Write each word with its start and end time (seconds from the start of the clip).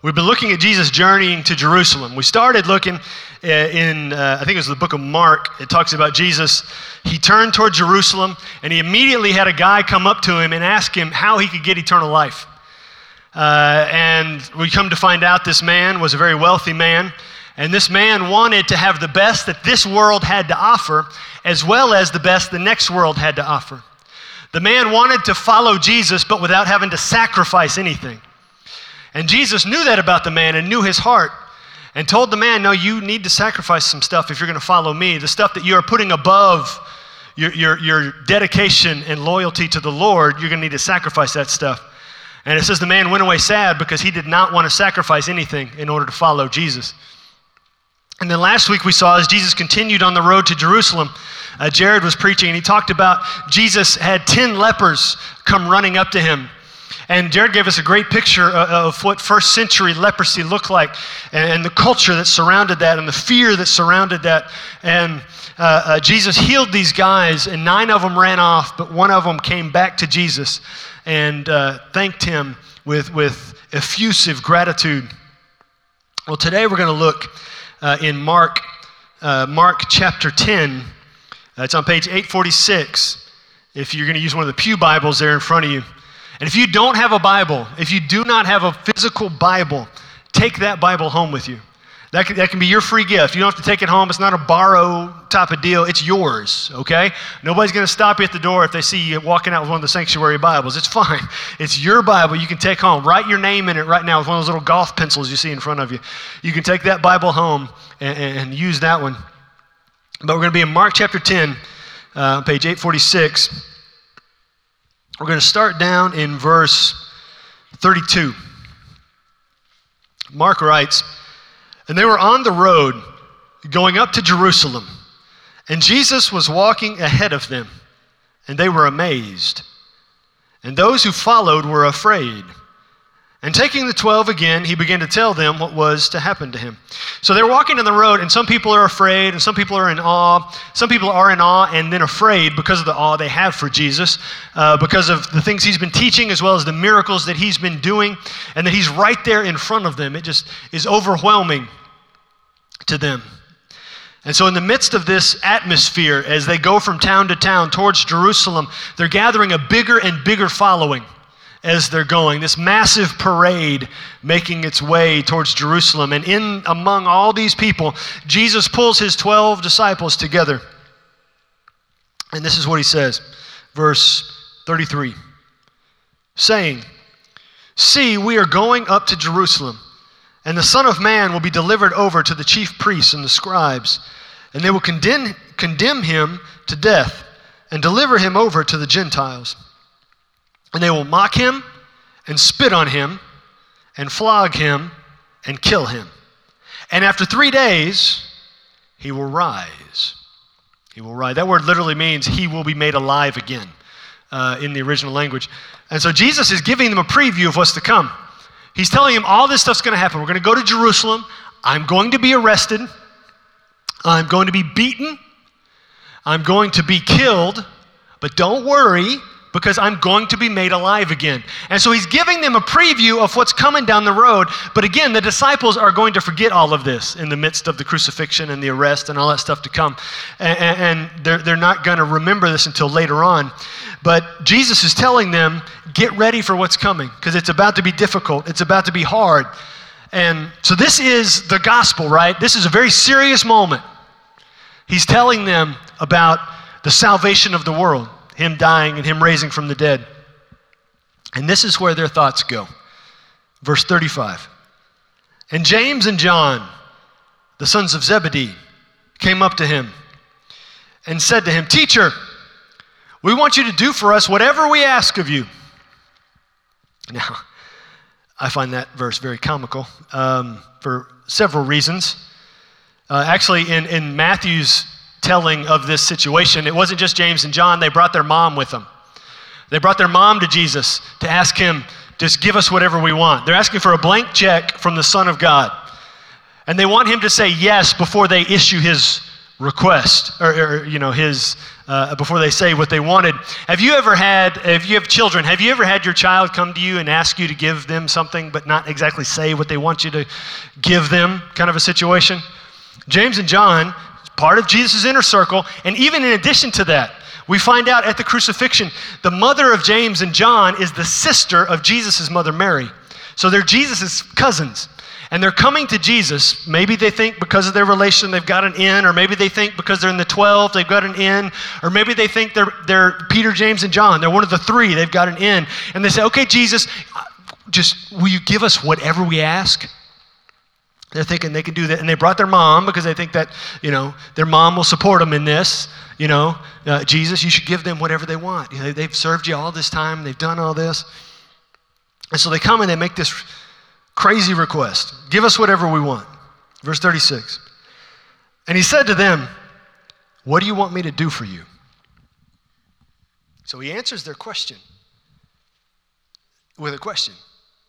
We've 0.00 0.14
been 0.14 0.26
looking 0.26 0.52
at 0.52 0.60
Jesus 0.60 0.90
journeying 0.90 1.42
to 1.42 1.56
Jerusalem. 1.56 2.14
We 2.14 2.22
started 2.22 2.68
looking 2.68 3.00
uh, 3.42 3.48
in, 3.48 4.12
uh, 4.12 4.38
I 4.40 4.44
think 4.44 4.54
it 4.54 4.58
was 4.58 4.68
the 4.68 4.76
book 4.76 4.92
of 4.92 5.00
Mark. 5.00 5.60
It 5.60 5.68
talks 5.68 5.92
about 5.92 6.14
Jesus. 6.14 6.62
He 7.02 7.18
turned 7.18 7.52
toward 7.52 7.72
Jerusalem 7.72 8.36
and 8.62 8.72
he 8.72 8.78
immediately 8.78 9.32
had 9.32 9.48
a 9.48 9.52
guy 9.52 9.82
come 9.82 10.06
up 10.06 10.20
to 10.22 10.38
him 10.38 10.52
and 10.52 10.62
ask 10.62 10.96
him 10.96 11.08
how 11.08 11.38
he 11.38 11.48
could 11.48 11.64
get 11.64 11.78
eternal 11.78 12.08
life. 12.08 12.46
Uh, 13.34 13.88
and 13.90 14.40
we 14.56 14.70
come 14.70 14.88
to 14.88 14.94
find 14.94 15.24
out 15.24 15.44
this 15.44 15.64
man 15.64 15.98
was 15.98 16.14
a 16.14 16.16
very 16.16 16.36
wealthy 16.36 16.72
man. 16.72 17.12
And 17.56 17.74
this 17.74 17.90
man 17.90 18.30
wanted 18.30 18.68
to 18.68 18.76
have 18.76 19.00
the 19.00 19.08
best 19.08 19.46
that 19.46 19.64
this 19.64 19.84
world 19.84 20.22
had 20.22 20.46
to 20.46 20.56
offer, 20.56 21.06
as 21.44 21.64
well 21.64 21.92
as 21.92 22.12
the 22.12 22.20
best 22.20 22.52
the 22.52 22.58
next 22.60 22.88
world 22.88 23.16
had 23.16 23.34
to 23.34 23.44
offer. 23.44 23.82
The 24.52 24.60
man 24.60 24.92
wanted 24.92 25.24
to 25.24 25.34
follow 25.34 25.76
Jesus, 25.76 26.22
but 26.22 26.40
without 26.40 26.68
having 26.68 26.90
to 26.90 26.96
sacrifice 26.96 27.78
anything. 27.78 28.20
And 29.14 29.28
Jesus 29.28 29.66
knew 29.66 29.84
that 29.84 29.98
about 29.98 30.24
the 30.24 30.30
man 30.30 30.54
and 30.56 30.68
knew 30.68 30.82
his 30.82 30.98
heart 30.98 31.30
and 31.94 32.06
told 32.06 32.30
the 32.30 32.36
man, 32.36 32.62
No, 32.62 32.72
you 32.72 33.00
need 33.00 33.24
to 33.24 33.30
sacrifice 33.30 33.84
some 33.84 34.02
stuff 34.02 34.30
if 34.30 34.38
you're 34.38 34.46
going 34.46 34.60
to 34.60 34.64
follow 34.64 34.92
me. 34.92 35.18
The 35.18 35.28
stuff 35.28 35.54
that 35.54 35.64
you 35.64 35.74
are 35.74 35.82
putting 35.82 36.12
above 36.12 36.78
your, 37.36 37.52
your, 37.54 37.78
your 37.78 38.12
dedication 38.26 39.02
and 39.06 39.24
loyalty 39.24 39.68
to 39.68 39.80
the 39.80 39.92
Lord, 39.92 40.40
you're 40.40 40.48
going 40.48 40.60
to 40.60 40.66
need 40.66 40.72
to 40.72 40.78
sacrifice 40.78 41.32
that 41.34 41.48
stuff. 41.48 41.80
And 42.44 42.58
it 42.58 42.62
says 42.62 42.78
the 42.78 42.86
man 42.86 43.10
went 43.10 43.22
away 43.22 43.38
sad 43.38 43.78
because 43.78 44.00
he 44.00 44.10
did 44.10 44.26
not 44.26 44.52
want 44.52 44.64
to 44.64 44.70
sacrifice 44.70 45.28
anything 45.28 45.70
in 45.76 45.88
order 45.88 46.06
to 46.06 46.12
follow 46.12 46.48
Jesus. 46.48 46.94
And 48.20 48.30
then 48.30 48.40
last 48.40 48.68
week 48.68 48.84
we 48.84 48.92
saw 48.92 49.18
as 49.18 49.28
Jesus 49.28 49.54
continued 49.54 50.02
on 50.02 50.14
the 50.14 50.22
road 50.22 50.46
to 50.46 50.56
Jerusalem, 50.56 51.10
uh, 51.60 51.70
Jared 51.70 52.02
was 52.02 52.16
preaching 52.16 52.48
and 52.48 52.56
he 52.56 52.62
talked 52.62 52.90
about 52.90 53.22
Jesus 53.50 53.96
had 53.96 54.26
10 54.26 54.58
lepers 54.58 55.16
come 55.44 55.68
running 55.68 55.96
up 55.96 56.10
to 56.10 56.20
him 56.20 56.48
and 57.08 57.32
Jared 57.32 57.54
gave 57.54 57.66
us 57.66 57.78
a 57.78 57.82
great 57.82 58.10
picture 58.10 58.50
of 58.50 59.02
what 59.02 59.20
first 59.20 59.54
century 59.54 59.94
leprosy 59.94 60.42
looked 60.42 60.68
like 60.68 60.94
and 61.32 61.64
the 61.64 61.70
culture 61.70 62.14
that 62.14 62.26
surrounded 62.26 62.80
that 62.80 62.98
and 62.98 63.08
the 63.08 63.12
fear 63.12 63.56
that 63.56 63.66
surrounded 63.66 64.22
that. 64.24 64.50
And 64.82 65.22
uh, 65.58 65.82
uh, 65.84 66.00
Jesus 66.00 66.36
healed 66.36 66.70
these 66.70 66.92
guys, 66.92 67.48
and 67.48 67.64
nine 67.64 67.90
of 67.90 68.02
them 68.02 68.16
ran 68.16 68.38
off, 68.38 68.76
but 68.76 68.92
one 68.92 69.10
of 69.10 69.24
them 69.24 69.40
came 69.40 69.72
back 69.72 69.96
to 69.96 70.06
Jesus 70.06 70.60
and 71.04 71.48
uh, 71.48 71.78
thanked 71.92 72.22
him 72.22 72.56
with, 72.84 73.12
with 73.12 73.54
effusive 73.72 74.42
gratitude. 74.42 75.08
Well, 76.28 76.36
today 76.36 76.66
we're 76.66 76.76
going 76.76 76.94
to 76.94 77.04
look 77.04 77.24
uh, 77.80 77.96
in 78.02 78.16
Mark, 78.16 78.60
uh, 79.22 79.46
Mark 79.48 79.88
chapter 79.88 80.30
10. 80.30 80.82
Uh, 81.56 81.62
it's 81.62 81.74
on 81.74 81.84
page 81.84 82.06
846. 82.06 83.30
If 83.74 83.94
you're 83.94 84.06
going 84.06 84.14
to 84.14 84.20
use 84.20 84.34
one 84.34 84.42
of 84.42 84.48
the 84.48 84.62
Pew 84.62 84.76
Bibles 84.76 85.18
there 85.18 85.32
in 85.32 85.40
front 85.40 85.64
of 85.64 85.72
you. 85.72 85.82
And 86.40 86.48
if 86.48 86.54
you 86.54 86.66
don't 86.66 86.96
have 86.96 87.12
a 87.12 87.18
Bible, 87.18 87.66
if 87.78 87.90
you 87.90 88.00
do 88.00 88.24
not 88.24 88.46
have 88.46 88.62
a 88.62 88.72
physical 88.72 89.28
Bible, 89.28 89.88
take 90.32 90.58
that 90.58 90.80
Bible 90.80 91.10
home 91.10 91.32
with 91.32 91.48
you. 91.48 91.58
That 92.10 92.24
can, 92.24 92.36
that 92.36 92.48
can 92.48 92.58
be 92.58 92.66
your 92.66 92.80
free 92.80 93.04
gift. 93.04 93.34
You 93.34 93.40
don't 93.42 93.52
have 93.54 93.62
to 93.62 93.70
take 93.70 93.82
it 93.82 93.88
home. 93.88 94.08
It's 94.08 94.20
not 94.20 94.32
a 94.32 94.38
borrow 94.38 95.12
type 95.28 95.50
of 95.50 95.60
deal. 95.60 95.84
It's 95.84 96.02
yours, 96.02 96.70
okay? 96.72 97.10
Nobody's 97.42 97.70
going 97.70 97.84
to 97.84 97.92
stop 97.92 98.18
you 98.18 98.24
at 98.24 98.32
the 98.32 98.38
door 98.38 98.64
if 98.64 98.72
they 98.72 98.80
see 98.80 98.98
you 98.98 99.20
walking 99.20 99.52
out 99.52 99.60
with 99.60 99.68
one 99.68 99.76
of 99.76 99.82
the 99.82 99.88
sanctuary 99.88 100.38
Bibles. 100.38 100.76
It's 100.76 100.86
fine. 100.86 101.20
It's 101.58 101.82
your 101.82 102.02
Bible 102.02 102.36
you 102.36 102.46
can 102.46 102.56
take 102.56 102.78
home. 102.78 103.06
Write 103.06 103.26
your 103.26 103.38
name 103.38 103.68
in 103.68 103.76
it 103.76 103.82
right 103.82 104.04
now 104.04 104.20
with 104.20 104.28
one 104.28 104.38
of 104.38 104.42
those 104.42 104.48
little 104.48 104.64
golf 104.64 104.96
pencils 104.96 105.28
you 105.28 105.36
see 105.36 105.50
in 105.50 105.60
front 105.60 105.80
of 105.80 105.92
you. 105.92 105.98
You 106.42 106.52
can 106.52 106.62
take 106.62 106.84
that 106.84 107.02
Bible 107.02 107.32
home 107.32 107.68
and, 108.00 108.16
and 108.16 108.54
use 108.54 108.80
that 108.80 109.02
one. 109.02 109.16
But 110.20 110.28
we're 110.28 110.42
going 110.42 110.50
to 110.50 110.52
be 110.52 110.60
in 110.60 110.68
Mark 110.68 110.94
chapter 110.94 111.18
10, 111.18 111.56
uh, 112.14 112.42
page 112.42 112.64
846. 112.64 113.77
We're 115.18 115.26
going 115.26 115.40
to 115.40 115.44
start 115.44 115.78
down 115.78 116.14
in 116.14 116.38
verse 116.38 116.94
32. 117.78 118.32
Mark 120.32 120.60
writes, 120.60 121.02
And 121.88 121.98
they 121.98 122.04
were 122.04 122.18
on 122.18 122.44
the 122.44 122.52
road 122.52 122.94
going 123.70 123.98
up 123.98 124.12
to 124.12 124.22
Jerusalem, 124.22 124.86
and 125.68 125.82
Jesus 125.82 126.32
was 126.32 126.48
walking 126.48 127.00
ahead 127.00 127.32
of 127.32 127.48
them, 127.48 127.66
and 128.46 128.56
they 128.56 128.68
were 128.68 128.86
amazed. 128.86 129.62
And 130.62 130.76
those 130.76 131.02
who 131.02 131.10
followed 131.10 131.66
were 131.66 131.86
afraid. 131.86 132.44
And 133.40 133.54
taking 133.54 133.86
the 133.86 133.92
12 133.92 134.28
again, 134.28 134.64
he 134.64 134.74
began 134.74 134.98
to 134.98 135.06
tell 135.06 135.32
them 135.32 135.60
what 135.60 135.72
was 135.72 136.08
to 136.08 136.18
happen 136.18 136.50
to 136.50 136.58
him. 136.58 136.76
So 137.22 137.34
they're 137.34 137.46
walking 137.46 137.76
down 137.76 137.84
the 137.84 137.92
road, 137.92 138.18
and 138.18 138.30
some 138.30 138.46
people 138.46 138.72
are 138.72 138.84
afraid, 138.84 139.28
and 139.28 139.40
some 139.40 139.54
people 139.54 139.76
are 139.76 139.90
in 139.90 140.00
awe. 140.00 140.52
Some 140.74 140.88
people 140.88 141.08
are 141.08 141.30
in 141.30 141.40
awe 141.40 141.70
and 141.72 141.92
then 141.92 142.02
afraid 142.02 142.56
because 142.56 142.80
of 142.80 142.86
the 142.86 142.94
awe 142.96 143.16
they 143.16 143.28
have 143.28 143.54
for 143.54 143.68
Jesus, 143.68 144.18
uh, 144.56 144.76
because 144.76 145.08
of 145.08 145.30
the 145.30 145.40
things 145.40 145.62
he's 145.62 145.78
been 145.78 145.92
teaching, 145.92 146.32
as 146.32 146.42
well 146.42 146.56
as 146.56 146.64
the 146.64 146.72
miracles 146.72 147.26
that 147.26 147.36
he's 147.36 147.58
been 147.58 147.80
doing, 147.80 148.16
and 148.56 148.66
that 148.66 148.74
he's 148.74 148.88
right 148.88 149.24
there 149.24 149.44
in 149.44 149.56
front 149.56 149.86
of 149.86 149.96
them. 149.96 150.16
It 150.16 150.24
just 150.24 150.48
is 150.72 150.84
overwhelming 150.84 151.68
to 152.86 152.98
them. 152.98 153.22
And 154.24 154.34
so, 154.34 154.48
in 154.48 154.54
the 154.54 154.60
midst 154.60 154.94
of 154.94 155.06
this 155.06 155.38
atmosphere, 155.44 156.24
as 156.26 156.44
they 156.44 156.58
go 156.58 156.80
from 156.80 156.98
town 156.98 157.28
to 157.28 157.36
town 157.36 157.70
towards 157.70 158.04
Jerusalem, 158.04 158.66
they're 158.96 159.06
gathering 159.06 159.52
a 159.52 159.58
bigger 159.58 159.98
and 159.98 160.24
bigger 160.24 160.48
following 160.48 161.04
as 161.62 161.88
they're 161.88 162.04
going. 162.04 162.40
This 162.40 162.56
massive 162.56 163.10
parade 163.18 163.88
making 164.22 164.64
its 164.64 164.80
way 164.80 165.22
towards 165.22 165.54
Jerusalem. 165.54 166.12
And 166.12 166.24
in 166.26 166.62
among 166.66 167.06
all 167.06 167.32
these 167.32 167.54
people, 167.54 167.94
Jesus 168.26 168.68
pulls 168.68 168.98
his 168.98 169.16
12 169.16 169.62
disciples 169.62 170.16
together. 170.16 170.60
And 172.32 172.44
this 172.44 172.58
is 172.58 172.66
what 172.66 172.76
he 172.76 172.82
says, 172.82 173.20
verse 173.74 174.34
33 174.66 175.14
saying, 176.38 176.82
See, 177.74 178.16
we 178.16 178.38
are 178.38 178.46
going 178.46 178.88
up 178.88 179.06
to 179.06 179.16
Jerusalem, 179.16 179.78
and 180.44 180.56
the 180.56 180.62
Son 180.62 180.86
of 180.86 181.00
Man 181.00 181.32
will 181.32 181.40
be 181.40 181.50
delivered 181.50 181.92
over 181.92 182.22
to 182.22 182.34
the 182.34 182.44
chief 182.44 182.78
priests 182.78 183.12
and 183.12 183.22
the 183.22 183.28
scribes, 183.28 184.00
and 184.54 184.62
they 184.62 184.70
will 184.70 184.80
condemn, 184.80 185.34
condemn 185.56 186.02
him 186.02 186.40
to 186.66 186.76
death 186.76 187.24
and 187.70 187.82
deliver 187.82 188.18
him 188.18 188.36
over 188.36 188.64
to 188.64 188.78
the 188.78 188.86
Gentiles 188.86 189.56
and 190.72 190.82
they 190.82 190.90
will 190.90 191.04
mock 191.04 191.34
him 191.34 191.62
and 192.26 192.38
spit 192.38 192.72
on 192.72 192.86
him 192.86 193.20
and 193.96 194.10
flog 194.10 194.54
him 194.54 194.90
and 195.46 195.60
kill 195.60 195.86
him. 195.86 196.08
And 196.90 197.04
after 197.04 197.24
three 197.24 197.50
days, 197.50 198.22
he 198.98 199.12
will 199.12 199.28
rise. 199.28 200.14
He 200.94 201.00
will 201.00 201.14
rise. 201.14 201.36
That 201.36 201.48
word 201.48 201.64
literally 201.64 201.94
means 201.94 202.26
he 202.26 202.46
will 202.46 202.64
be 202.64 202.74
made 202.74 202.94
alive 202.94 203.36
again 203.36 203.68
uh, 204.32 204.58
in 204.62 204.72
the 204.72 204.82
original 204.82 205.12
language. 205.12 205.48
And 205.90 206.00
so 206.02 206.12
Jesus 206.12 206.50
is 206.50 206.60
giving 206.60 206.90
them 206.90 206.98
a 206.98 207.04
preview 207.04 207.48
of 207.48 207.56
what's 207.56 207.72
to 207.72 207.80
come. 207.80 208.10
He's 208.74 208.90
telling 208.90 209.14
them 209.14 209.24
all 209.24 209.48
this 209.48 209.62
stuff's 209.62 209.80
going 209.80 209.92
to 209.92 209.98
happen. 209.98 210.20
We're 210.20 210.26
going 210.26 210.38
to 210.38 210.44
go 210.44 210.54
to 210.54 210.62
Jerusalem. 210.62 211.24
I'm 211.64 211.86
going 211.86 212.12
to 212.12 212.18
be 212.18 212.34
arrested. 212.34 212.80
I'm 214.04 214.28
going 214.28 214.46
to 214.46 214.52
be 214.52 214.62
beaten. 214.62 215.18
I'm 216.24 216.42
going 216.42 216.70
to 216.72 216.82
be 216.82 217.00
killed. 217.00 217.64
But 218.20 218.36
don't 218.36 218.64
worry, 218.64 219.16
because 219.52 219.78
I'm 219.78 219.98
going 220.00 220.26
to 220.28 220.36
be 220.36 220.48
made 220.48 220.72
alive 220.72 221.10
again. 221.10 221.42
And 221.70 221.80
so 221.80 221.92
he's 221.92 222.06
giving 222.06 222.40
them 222.40 222.56
a 222.56 222.60
preview 222.60 223.22
of 223.22 223.34
what's 223.36 223.52
coming 223.52 223.84
down 223.84 224.04
the 224.04 224.12
road. 224.12 224.48
But 224.74 224.84
again, 224.84 225.12
the 225.12 225.20
disciples 225.20 225.76
are 225.76 225.90
going 225.90 226.14
to 226.14 226.20
forget 226.20 226.52
all 226.52 226.72
of 226.72 226.84
this 226.84 227.16
in 227.16 227.28
the 227.28 227.36
midst 227.36 227.68
of 227.68 227.78
the 227.78 227.84
crucifixion 227.84 228.50
and 228.50 228.62
the 228.62 228.68
arrest 228.68 229.08
and 229.08 229.18
all 229.18 229.28
that 229.30 229.40
stuff 229.40 229.62
to 229.62 229.68
come. 229.68 229.96
And, 230.38 231.10
they're, 231.22 231.38
they're 231.38 231.56
not 231.56 231.84
going 231.84 231.98
to 231.98 232.04
remember 232.04 232.50
this 232.50 232.66
until 232.66 232.88
later 232.88 233.24
on. 233.24 233.50
But 234.02 234.44
Jesus 234.44 234.84
is 234.84 234.94
telling 234.94 235.30
them, 235.30 235.62
get 235.94 236.12
ready 236.16 236.42
for 236.42 236.54
what's 236.54 236.76
coming 236.76 237.10
because 237.16 237.34
it's 237.34 237.48
about 237.48 237.76
to 237.76 237.82
be 237.82 237.92
difficult, 237.92 238.48
it's 238.48 238.60
about 238.60 238.84
to 238.86 238.92
be 238.92 239.02
hard. 239.02 239.46
And 240.12 240.50
so 240.62 240.74
this 240.74 241.00
is 241.00 241.46
the 241.48 241.58
gospel, 241.58 242.08
right? 242.08 242.38
This 242.40 242.56
is 242.56 242.64
a 242.64 242.70
very 242.70 242.90
serious 242.90 243.44
moment. 243.44 243.82
He's 244.86 245.04
telling 245.04 245.44
them 245.44 245.74
about 246.00 246.38
the 246.84 246.90
salvation 246.90 247.54
of 247.54 247.64
the 247.64 247.72
world 247.72 248.08
him 248.38 248.56
dying 248.56 248.96
and 248.96 249.04
him 249.04 249.20
raising 249.20 249.50
from 249.50 249.66
the 249.66 249.74
dead. 249.74 250.06
And 251.34 251.50
this 251.50 251.64
is 251.64 251.80
where 251.80 251.96
their 251.96 252.06
thoughts 252.06 252.44
go. 252.44 252.68
Verse 253.62 253.82
35. 253.82 254.48
And 255.50 255.64
James 255.64 256.06
and 256.06 256.18
John, 256.18 256.66
the 257.58 257.66
sons 257.66 257.94
of 257.94 258.04
Zebedee, 258.04 258.54
came 259.18 259.42
up 259.42 259.56
to 259.56 259.66
him 259.66 259.90
and 261.04 261.20
said 261.20 261.46
to 261.46 261.50
him, 261.50 261.66
Teacher, 261.66 262.10
we 263.24 263.34
want 263.34 263.56
you 263.56 263.68
to 263.68 263.72
do 263.72 263.92
for 263.92 264.12
us 264.12 264.28
whatever 264.28 264.68
we 264.68 264.84
ask 264.84 265.18
of 265.18 265.28
you. 265.28 265.44
Now, 267.12 267.38
I 268.38 268.50
find 268.50 268.72
that 268.72 268.88
verse 268.90 269.18
very 269.18 269.38
comical 269.38 269.88
um, 270.12 270.62
for 270.80 271.08
several 271.26 271.64
reasons. 271.64 272.14
Uh, 273.10 273.24
actually, 273.26 273.68
in, 273.68 273.86
in 273.86 274.14
Matthew's 274.14 274.86
telling 275.28 275.66
of 275.68 275.86
this 275.86 276.00
situation. 276.00 276.66
It 276.66 276.74
wasn't 276.74 276.98
just 276.98 277.14
James 277.14 277.44
and 277.44 277.52
John, 277.52 277.80
they 277.80 277.90
brought 277.90 278.14
their 278.14 278.22
mom 278.22 278.56
with 278.56 278.70
them. 278.70 278.86
They 279.68 279.78
brought 279.78 279.98
their 279.98 280.08
mom 280.08 280.40
to 280.40 280.48
Jesus 280.48 281.02
to 281.20 281.28
ask 281.28 281.54
him, 281.54 281.84
just 282.16 282.40
give 282.40 282.56
us 282.56 282.72
whatever 282.72 282.98
we 282.98 283.12
want. 283.12 283.44
They're 283.44 283.54
asking 283.54 283.80
for 283.80 283.92
a 283.92 283.98
blank 283.98 284.28
check 284.32 284.78
from 284.78 284.96
the 284.96 285.02
Son 285.02 285.28
of 285.28 285.38
God. 285.38 285.70
And 286.66 286.78
they 286.78 286.86
want 286.86 287.08
him 287.08 287.20
to 287.20 287.28
say 287.28 287.50
yes 287.50 287.92
before 287.92 288.26
they 288.26 288.40
issue 288.40 288.80
his 288.80 289.20
request, 289.58 290.32
or, 290.40 290.52
or 290.54 290.84
you 290.86 290.98
know, 290.98 291.12
his, 291.12 291.56
uh, 291.88 292.14
before 292.14 292.38
they 292.38 292.48
say 292.48 292.72
what 292.72 292.88
they 292.88 293.00
wanted. 293.00 293.34
Have 293.66 293.80
you 293.80 293.92
ever 293.92 294.16
had, 294.16 294.58
if 294.64 294.88
you 294.88 294.94
have 294.94 295.08
children, 295.08 295.44
have 295.44 295.60
you 295.60 295.70
ever 295.70 295.84
had 295.84 296.06
your 296.06 296.14
child 296.14 296.54
come 296.54 296.72
to 296.72 296.80
you 296.80 297.00
and 297.00 297.08
ask 297.08 297.38
you 297.38 297.46
to 297.48 297.54
give 297.54 297.86
them 297.86 298.08
something, 298.08 298.48
but 298.48 298.66
not 298.66 298.88
exactly 298.88 299.24
say 299.24 299.52
what 299.52 299.68
they 299.68 299.76
want 299.76 300.04
you 300.04 300.10
to 300.12 300.24
give 300.80 301.10
them, 301.10 301.42
kind 301.54 301.68
of 301.68 301.76
a 301.76 301.80
situation? 301.80 302.40
James 303.08 303.38
and 303.38 303.48
John, 303.48 303.94
part 304.38 304.58
of 304.58 304.66
Jesus' 304.66 305.04
inner 305.04 305.20
circle, 305.20 305.66
and 305.84 305.96
even 305.98 306.24
in 306.24 306.32
addition 306.32 306.70
to 306.72 306.84
that, 306.84 307.12
we 307.48 307.58
find 307.58 307.88
out 307.88 308.06
at 308.06 308.16
the 308.16 308.24
crucifixion, 308.24 308.90
the 309.22 309.30
mother 309.30 309.72
of 309.72 309.82
James 309.82 310.22
and 310.22 310.32
John 310.32 310.80
is 310.80 310.92
the 310.92 311.04
sister 311.04 311.66
of 311.66 311.82
Jesus' 311.82 312.30
mother 312.30 312.52
Mary. 312.52 312.88
So 313.36 313.50
they're 313.50 313.62
Jesus' 313.62 314.22
cousins. 314.22 314.88
And 315.30 315.42
they're 315.42 315.52
coming 315.52 315.86
to 315.88 315.98
Jesus. 315.98 316.66
Maybe 316.66 316.96
they 316.96 317.10
think 317.10 317.38
because 317.38 317.68
of 317.68 317.74
their 317.74 317.84
relation 317.84 318.30
they've 318.30 318.44
got 318.44 318.64
an 318.64 318.74
in, 318.76 319.04
or 319.04 319.12
maybe 319.12 319.34
they 319.34 319.50
think 319.50 319.76
because 319.76 320.00
they're 320.00 320.08
in 320.10 320.16
the 320.16 320.24
12 320.24 320.72
they've 320.72 320.88
got 320.88 321.04
an 321.04 321.14
in, 321.16 321.50
or 321.82 321.90
maybe 321.90 322.14
they 322.14 322.28
think 322.28 322.54
they're, 322.54 322.72
they're 322.86 323.18
Peter, 323.28 323.52
James, 323.52 323.82
and 323.82 323.92
John. 323.92 324.20
They're 324.20 324.30
one 324.30 324.42
of 324.42 324.50
the 324.50 324.58
three, 324.58 324.94
they've 324.94 325.10
got 325.10 325.28
an 325.28 325.36
in. 325.36 325.66
And 325.94 326.04
they 326.04 326.08
say, 326.08 326.22
okay, 326.24 326.46
Jesus, 326.46 326.86
just 327.70 328.10
will 328.12 328.28
you 328.28 328.40
give 328.40 328.62
us 328.62 328.82
whatever 328.82 329.22
we 329.22 329.40
ask? 329.40 329.88
They're 331.12 331.24
thinking 331.24 331.52
they 331.52 331.62
can 331.62 331.74
do 331.74 331.86
that. 331.86 332.00
And 332.00 332.08
they 332.08 332.14
brought 332.14 332.36
their 332.36 332.46
mom 332.46 332.84
because 332.84 333.04
they 333.04 333.14
think 333.14 333.32
that, 333.32 333.48
you 333.82 333.90
know, 333.90 334.14
their 334.34 334.46
mom 334.46 334.76
will 334.76 334.84
support 334.84 335.20
them 335.20 335.32
in 335.32 335.44
this. 335.44 335.88
You 336.18 336.28
know, 336.28 336.56
uh, 336.84 337.04
Jesus, 337.04 337.42
you 337.42 337.50
should 337.50 337.66
give 337.66 337.82
them 337.82 337.98
whatever 337.98 338.26
they 338.26 338.36
want. 338.36 338.72
You 338.72 338.78
know, 338.78 338.92
they've 338.92 339.14
served 339.14 339.46
you 339.46 339.56
all 339.56 339.72
this 339.72 339.88
time, 339.88 340.24
they've 340.24 340.36
done 340.36 340.58
all 340.58 340.74
this. 340.74 341.04
And 342.30 342.40
so 342.40 342.50
they 342.50 342.58
come 342.58 342.82
and 342.82 342.90
they 342.90 342.96
make 342.96 343.16
this 343.16 343.32
crazy 344.14 344.52
request 344.52 345.14
Give 345.30 345.44
us 345.44 345.58
whatever 345.58 345.90
we 345.90 346.00
want. 346.00 346.26
Verse 346.82 346.98
36. 346.98 347.60
And 348.66 348.76
he 348.76 348.82
said 348.82 349.04
to 349.04 349.14
them, 349.14 349.48
What 350.44 350.60
do 350.60 350.66
you 350.66 350.74
want 350.74 350.92
me 350.92 351.02
to 351.02 351.10
do 351.10 351.30
for 351.30 351.44
you? 351.44 351.62
So 353.64 353.78
he 353.80 353.92
answers 353.92 354.24
their 354.24 354.34
question 354.34 354.76
with 356.78 356.94
a 356.94 356.98
question. 356.98 357.34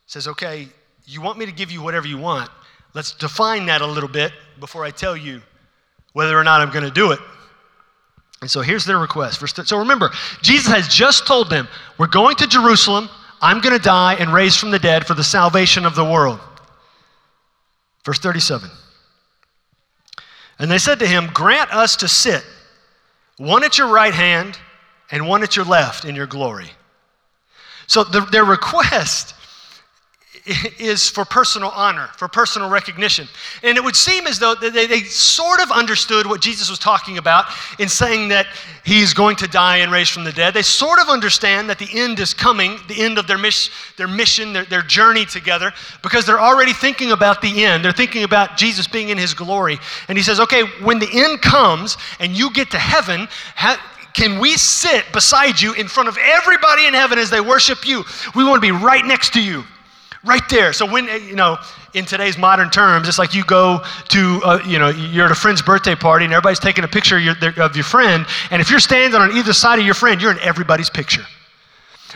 Says, 0.07 0.27
Okay, 0.27 0.69
you 1.05 1.21
want 1.21 1.37
me 1.37 1.45
to 1.45 1.51
give 1.51 1.71
you 1.71 1.81
whatever 1.81 2.07
you 2.07 2.17
want. 2.17 2.49
Let's 2.93 3.13
define 3.13 3.65
that 3.67 3.81
a 3.81 3.87
little 3.87 4.09
bit 4.09 4.31
before 4.59 4.83
I 4.83 4.91
tell 4.91 5.15
you 5.15 5.41
whether 6.13 6.37
or 6.37 6.43
not 6.43 6.61
I'm 6.61 6.71
going 6.71 6.85
to 6.85 6.91
do 6.91 7.11
it. 7.11 7.19
And 8.41 8.49
so 8.49 8.61
here's 8.61 8.85
their 8.85 8.97
request. 8.97 9.43
So 9.67 9.79
remember, 9.79 10.11
Jesus 10.41 10.67
has 10.71 10.87
just 10.87 11.27
told 11.27 11.49
them, 11.49 11.67
We're 11.97 12.07
going 12.07 12.35
to 12.37 12.47
Jerusalem. 12.47 13.09
I'm 13.41 13.61
going 13.61 13.77
to 13.77 13.83
die 13.83 14.15
and 14.15 14.33
raise 14.33 14.57
from 14.57 14.71
the 14.71 14.79
dead 14.79 15.05
for 15.05 15.13
the 15.13 15.23
salvation 15.23 15.85
of 15.85 15.95
the 15.95 16.03
world. 16.03 16.39
Verse 18.05 18.19
37. 18.19 18.69
And 20.57 20.69
they 20.69 20.77
said 20.77 20.99
to 20.99 21.07
him, 21.07 21.29
Grant 21.33 21.73
us 21.73 21.95
to 21.97 22.07
sit, 22.07 22.43
one 23.37 23.63
at 23.63 23.77
your 23.77 23.87
right 23.87 24.13
hand 24.13 24.57
and 25.11 25.27
one 25.27 25.43
at 25.43 25.55
your 25.55 25.65
left 25.65 26.05
in 26.05 26.15
your 26.15 26.27
glory. 26.27 26.69
So 27.87 28.03
the, 28.03 28.21
their 28.21 28.45
request 28.45 29.33
is 30.79 31.09
for 31.09 31.25
personal 31.25 31.69
honor, 31.69 32.07
for 32.17 32.27
personal 32.27 32.69
recognition. 32.69 33.27
And 33.63 33.77
it 33.77 33.83
would 33.83 33.95
seem 33.95 34.27
as 34.27 34.39
though 34.39 34.55
they, 34.55 34.87
they, 34.87 34.99
sort 35.03 35.61
of 35.61 35.71
understood 35.71 36.25
what 36.25 36.41
Jesus 36.41 36.69
was 36.69 36.79
talking 36.79 37.17
about 37.17 37.45
in 37.79 37.89
saying 37.89 38.29
that 38.29 38.47
he's 38.83 39.13
going 39.13 39.35
to 39.37 39.47
die 39.47 39.77
and 39.77 39.91
raise 39.91 40.09
from 40.09 40.23
the 40.23 40.31
dead. 40.31 40.53
They 40.53 40.61
sort 40.61 40.99
of 40.99 41.09
understand 41.09 41.69
that 41.69 41.79
the 41.79 41.89
end 41.91 42.19
is 42.19 42.33
coming, 42.33 42.77
the 42.87 43.01
end 43.01 43.17
of 43.17 43.27
their, 43.27 43.37
mis- 43.37 43.69
their 43.97 44.07
mission, 44.07 44.53
their, 44.53 44.65
their 44.65 44.81
journey 44.81 45.25
together, 45.25 45.71
because 46.01 46.25
they're 46.25 46.39
already 46.39 46.73
thinking 46.73 47.11
about 47.11 47.41
the 47.41 47.65
end. 47.65 47.83
They're 47.83 47.91
thinking 47.91 48.23
about 48.23 48.57
Jesus 48.57 48.87
being 48.87 49.09
in 49.09 49.17
his 49.17 49.33
glory. 49.33 49.77
And 50.07 50.17
he 50.17 50.23
says, 50.23 50.39
okay, 50.39 50.63
when 50.81 50.99
the 50.99 51.09
end 51.11 51.41
comes 51.41 51.97
and 52.19 52.37
you 52.37 52.51
get 52.51 52.71
to 52.71 52.79
heaven, 52.79 53.27
ha- 53.55 53.83
can 54.13 54.39
we 54.39 54.57
sit 54.57 55.05
beside 55.13 55.61
you 55.61 55.73
in 55.73 55.87
front 55.87 56.09
of 56.09 56.17
everybody 56.17 56.87
in 56.87 56.93
heaven 56.93 57.19
as 57.19 57.29
they 57.29 57.41
worship 57.41 57.87
you? 57.87 58.03
We 58.35 58.43
want 58.43 58.55
to 58.55 58.61
be 58.61 58.71
right 58.71 59.05
next 59.05 59.33
to 59.33 59.41
you 59.41 59.63
right 60.25 60.47
there. 60.49 60.73
So 60.73 60.89
when 60.89 61.07
you 61.27 61.35
know, 61.35 61.57
in 61.93 62.05
today's 62.05 62.37
modern 62.37 62.69
terms, 62.69 63.07
it's 63.07 63.19
like 63.19 63.33
you 63.33 63.43
go 63.45 63.83
to, 64.09 64.41
uh, 64.43 64.59
you 64.65 64.79
know, 64.79 64.89
you're 64.89 65.25
at 65.25 65.31
a 65.31 65.35
friend's 65.35 65.61
birthday 65.61 65.95
party 65.95 66.25
and 66.25 66.33
everybody's 66.33 66.59
taking 66.59 66.83
a 66.83 66.87
picture 66.87 67.17
of 67.17 67.23
your, 67.23 67.35
of 67.63 67.75
your 67.75 67.85
friend, 67.85 68.25
and 68.51 68.61
if 68.61 68.69
you're 68.69 68.79
standing 68.79 69.19
on 69.19 69.35
either 69.37 69.53
side 69.53 69.79
of 69.79 69.85
your 69.85 69.95
friend, 69.95 70.21
you're 70.21 70.31
in 70.31 70.39
everybody's 70.39 70.89
picture. 70.89 71.23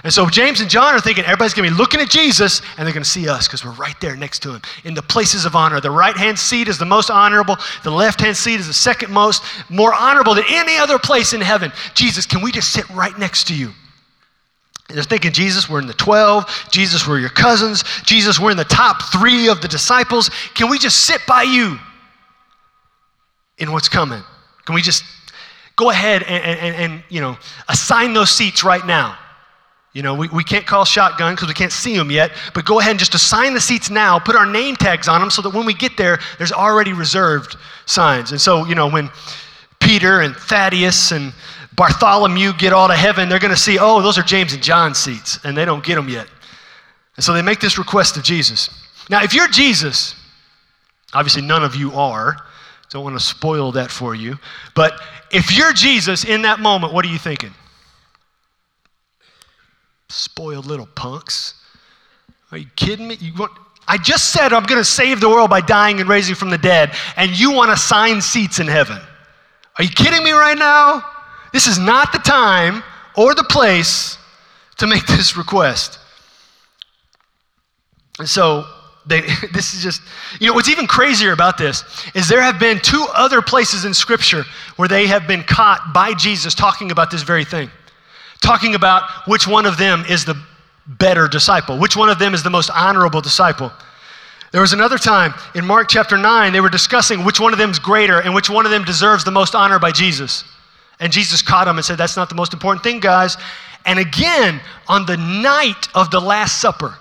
And 0.04 0.12
so 0.12 0.28
James 0.28 0.60
and 0.60 0.70
John 0.70 0.96
are 0.96 1.00
thinking 1.00 1.24
everybody's 1.24 1.54
going 1.54 1.70
to 1.70 1.76
be 1.76 1.78
looking 1.78 2.02
at 2.02 2.10
Jesus 2.10 2.62
and 2.78 2.86
they're 2.86 2.94
going 2.94 3.04
to 3.04 3.10
see 3.10 3.30
us 3.30 3.48
because 3.48 3.64
we're 3.64 3.72
right 3.72 4.00
there 4.02 4.16
next 4.16 4.40
to 4.40 4.54
him 4.54 4.62
in 4.84 4.96
the 4.96 5.04
places 5.04 5.46
of 5.46 5.56
honor. 5.56 5.80
The 5.80 5.92
right 5.92 6.18
hand 6.18 6.40
seat 6.40 6.68
is 6.68 6.80
the 6.80 6.86
most 6.86 7.12
honorable, 7.12 7.58
the 7.84 7.92
left 7.92 8.20
hand 8.20 8.36
seat 8.36 8.60
is 8.60 8.68
the 8.68 8.74
second 8.74 9.12
most, 9.12 9.44
more 9.70 9.94
honorable 9.94 10.34
than 10.34 10.46
any 10.50 10.78
other 10.78 10.98
place 10.98 11.34
in 11.34 11.42
heaven. 11.42 11.72
Jesus, 11.94 12.26
can 12.26 12.42
we 12.42 12.52
just 12.52 12.74
sit 12.74 12.90
right 12.90 13.18
next 13.20 13.48
to 13.48 13.56
you? 13.56 13.72
They're 14.94 15.04
thinking, 15.04 15.32
Jesus, 15.32 15.68
we're 15.68 15.82
in 15.82 15.88
the 15.88 15.94
12. 15.94 16.68
Jesus, 16.72 17.08
we're 17.08 17.20
your 17.20 17.30
cousins. 17.30 17.84
Jesus, 18.06 18.40
we're 18.40 18.52
in 18.52 18.58
the 18.58 18.64
top 18.64 19.12
three 19.12 19.50
of 19.50 19.62
the 19.62 19.68
disciples. 19.68 20.30
Can 20.54 20.70
we 20.70 20.78
just 20.78 21.06
sit 21.06 21.22
by 21.28 21.44
you 21.44 21.80
in 23.58 23.72
what's 23.72 23.90
coming? 23.90 24.22
Can 24.66 24.76
we 24.76 24.82
just 24.82 25.04
go 25.76 25.90
ahead 25.90 26.22
and, 26.24 26.44
and, 26.44 26.76
and 26.76 27.04
you 27.10 27.22
know, 27.22 27.38
assign 27.70 28.14
those 28.14 28.30
seats 28.30 28.64
right 28.64 28.86
now? 28.86 29.18
You 29.94 30.02
know, 30.02 30.16
we, 30.16 30.28
we 30.30 30.44
can't 30.44 30.66
call 30.66 30.86
shotgun 30.86 31.36
because 31.36 31.48
we 31.48 31.54
can't 31.54 31.72
see 31.72 31.96
them 31.96 32.10
yet, 32.10 32.32
but 32.54 32.66
go 32.66 32.80
ahead 32.80 32.92
and 32.92 33.00
just 33.00 33.14
assign 33.14 33.54
the 33.54 33.62
seats 33.62 33.90
now, 33.90 34.18
put 34.20 34.36
our 34.36 34.46
name 34.46 34.76
tags 34.76 35.08
on 35.08 35.22
them 35.22 35.30
so 35.30 35.42
that 35.44 35.54
when 35.54 35.66
we 35.66 35.74
get 35.74 35.98
there, 35.98 36.20
there's 36.38 36.52
already 36.52 36.94
reserved 36.94 37.58
signs. 37.86 38.32
And 38.32 38.42
so, 38.42 38.66
you 38.66 38.74
know, 38.74 38.90
when 38.90 39.12
Peter 39.80 40.22
and 40.22 40.36
Thaddeus 40.36 41.12
and 41.12 41.32
Bartholomew 41.76 42.54
get 42.54 42.74
all 42.74 42.88
to 42.88 42.96
heaven, 42.96 43.30
they're 43.30 43.40
going 43.40 43.54
to 43.54 43.60
see, 43.60 43.78
oh, 43.80 44.02
those 44.02 44.18
are 44.18 44.24
James 44.24 44.54
and 44.54 44.62
John 44.62 44.94
seats, 44.94 45.40
and 45.44 45.56
they 45.56 45.66
don't 45.66 45.84
get 45.84 45.96
them 45.96 46.10
yet. 46.10 46.28
And 47.16 47.24
so 47.24 47.34
they 47.34 47.42
make 47.42 47.60
this 47.60 47.78
request 47.78 48.18
of 48.18 48.24
Jesus. 48.24 48.70
Now, 49.10 49.24
if 49.24 49.34
you're 49.34 49.48
Jesus, 49.48 50.16
obviously 51.14 51.42
none 51.42 51.64
of 51.64 51.76
you 51.76 51.92
are, 51.94 52.38
don't 52.90 53.04
want 53.04 53.18
to 53.18 53.24
spoil 53.24 53.72
that 53.74 53.92
for 53.92 54.14
you, 54.14 54.38
but 54.76 54.94
if 55.32 55.56
you're 55.56 55.74
Jesus 55.74 56.26
in 56.26 56.44
that 56.44 56.60
moment, 56.60 56.94
what 56.94 57.06
are 57.06 57.10
you 57.10 57.18
thinking? 57.18 57.52
Spoiled 60.10 60.68
little 60.68 60.86
punks. 60.86 61.56
Are 62.52 62.58
you 62.58 62.68
kidding 62.76 63.08
me? 63.08 63.16
You 63.20 63.34
want, 63.34 63.52
I 63.88 63.98
just 63.98 64.32
said 64.32 64.54
I'm 64.54 64.64
going 64.64 64.80
to 64.80 64.86
save 64.86 65.20
the 65.22 65.30
world 65.30 65.50
by 65.50 65.62
dying 65.62 66.00
and 66.00 66.08
raising 66.08 66.36
from 66.36 66.52
the 66.52 66.58
dead, 66.58 66.94
and 67.18 67.38
you 67.38 67.52
want 67.52 67.72
to 67.72 67.78
sign 67.78 68.22
seats 68.22 68.60
in 68.60 68.68
heaven. 68.68 69.00
Are 69.78 69.84
you 69.84 69.90
kidding 69.90 70.24
me 70.24 70.32
right 70.32 70.58
now? 70.58 71.04
This 71.54 71.68
is 71.68 71.80
not 71.80 72.12
the 72.12 72.20
time 72.20 72.84
or 73.16 73.34
the 73.34 73.44
place 73.44 74.18
to 74.80 74.88
make 74.88 75.06
this 75.08 75.38
request. 75.38 76.00
And 78.20 78.28
so, 78.28 78.66
they, 79.06 79.22
this 79.54 79.74
is 79.74 79.84
just, 79.84 80.02
you 80.40 80.48
know, 80.48 80.54
what's 80.54 80.70
even 80.70 80.88
crazier 80.88 81.32
about 81.32 81.58
this 81.58 81.84
is 82.16 82.28
there 82.28 82.42
have 82.42 82.60
been 82.60 82.80
two 82.80 83.06
other 83.14 83.42
places 83.42 83.86
in 83.86 83.94
Scripture 83.94 84.44
where 84.76 84.88
they 84.88 85.08
have 85.08 85.28
been 85.28 85.44
caught 85.44 85.94
by 85.94 86.14
Jesus 86.14 86.54
talking 86.54 86.92
about 86.92 87.12
this 87.12 87.22
very 87.22 87.46
thing, 87.46 87.70
talking 88.42 88.76
about 88.76 89.04
which 89.28 89.48
one 89.48 89.66
of 89.66 89.78
them 89.78 90.04
is 90.10 90.26
the 90.26 90.36
better 90.86 91.28
disciple, 91.28 91.78
which 91.78 91.96
one 91.96 92.10
of 92.10 92.20
them 92.20 92.34
is 92.34 92.44
the 92.44 92.50
most 92.50 92.70
honorable 92.70 93.22
disciple. 93.22 93.72
There 94.52 94.62
was 94.62 94.74
another 94.74 94.98
time 94.98 95.34
in 95.56 95.66
Mark 95.66 95.90
chapter 95.90 96.18
9, 96.18 96.54
they 96.54 96.62
were 96.62 96.70
discussing 96.70 97.26
which 97.26 97.40
one 97.40 97.54
of 97.54 97.60
them 97.60 97.72
is 97.72 97.80
greater 97.80 98.20
and 98.20 98.36
which 98.36 98.50
one 98.50 98.66
of 98.66 98.72
them 98.72 98.84
deserves 98.84 99.24
the 99.24 99.32
most 99.32 99.56
honor 99.56 99.80
by 99.80 99.92
Jesus. 99.92 100.44
And 101.04 101.12
Jesus 101.12 101.42
caught 101.42 101.68
him 101.68 101.76
and 101.76 101.84
said, 101.84 101.98
That's 101.98 102.16
not 102.16 102.30
the 102.30 102.36
most 102.36 102.54
important 102.54 102.82
thing, 102.82 103.02
guys. 103.02 103.36
And 103.86 104.00
again, 104.00 104.62
on 104.88 105.06
the 105.06 105.18
night 105.18 105.90
of 105.94 106.10
the 106.10 106.22
Last 106.22 106.62
Supper, 106.62 106.96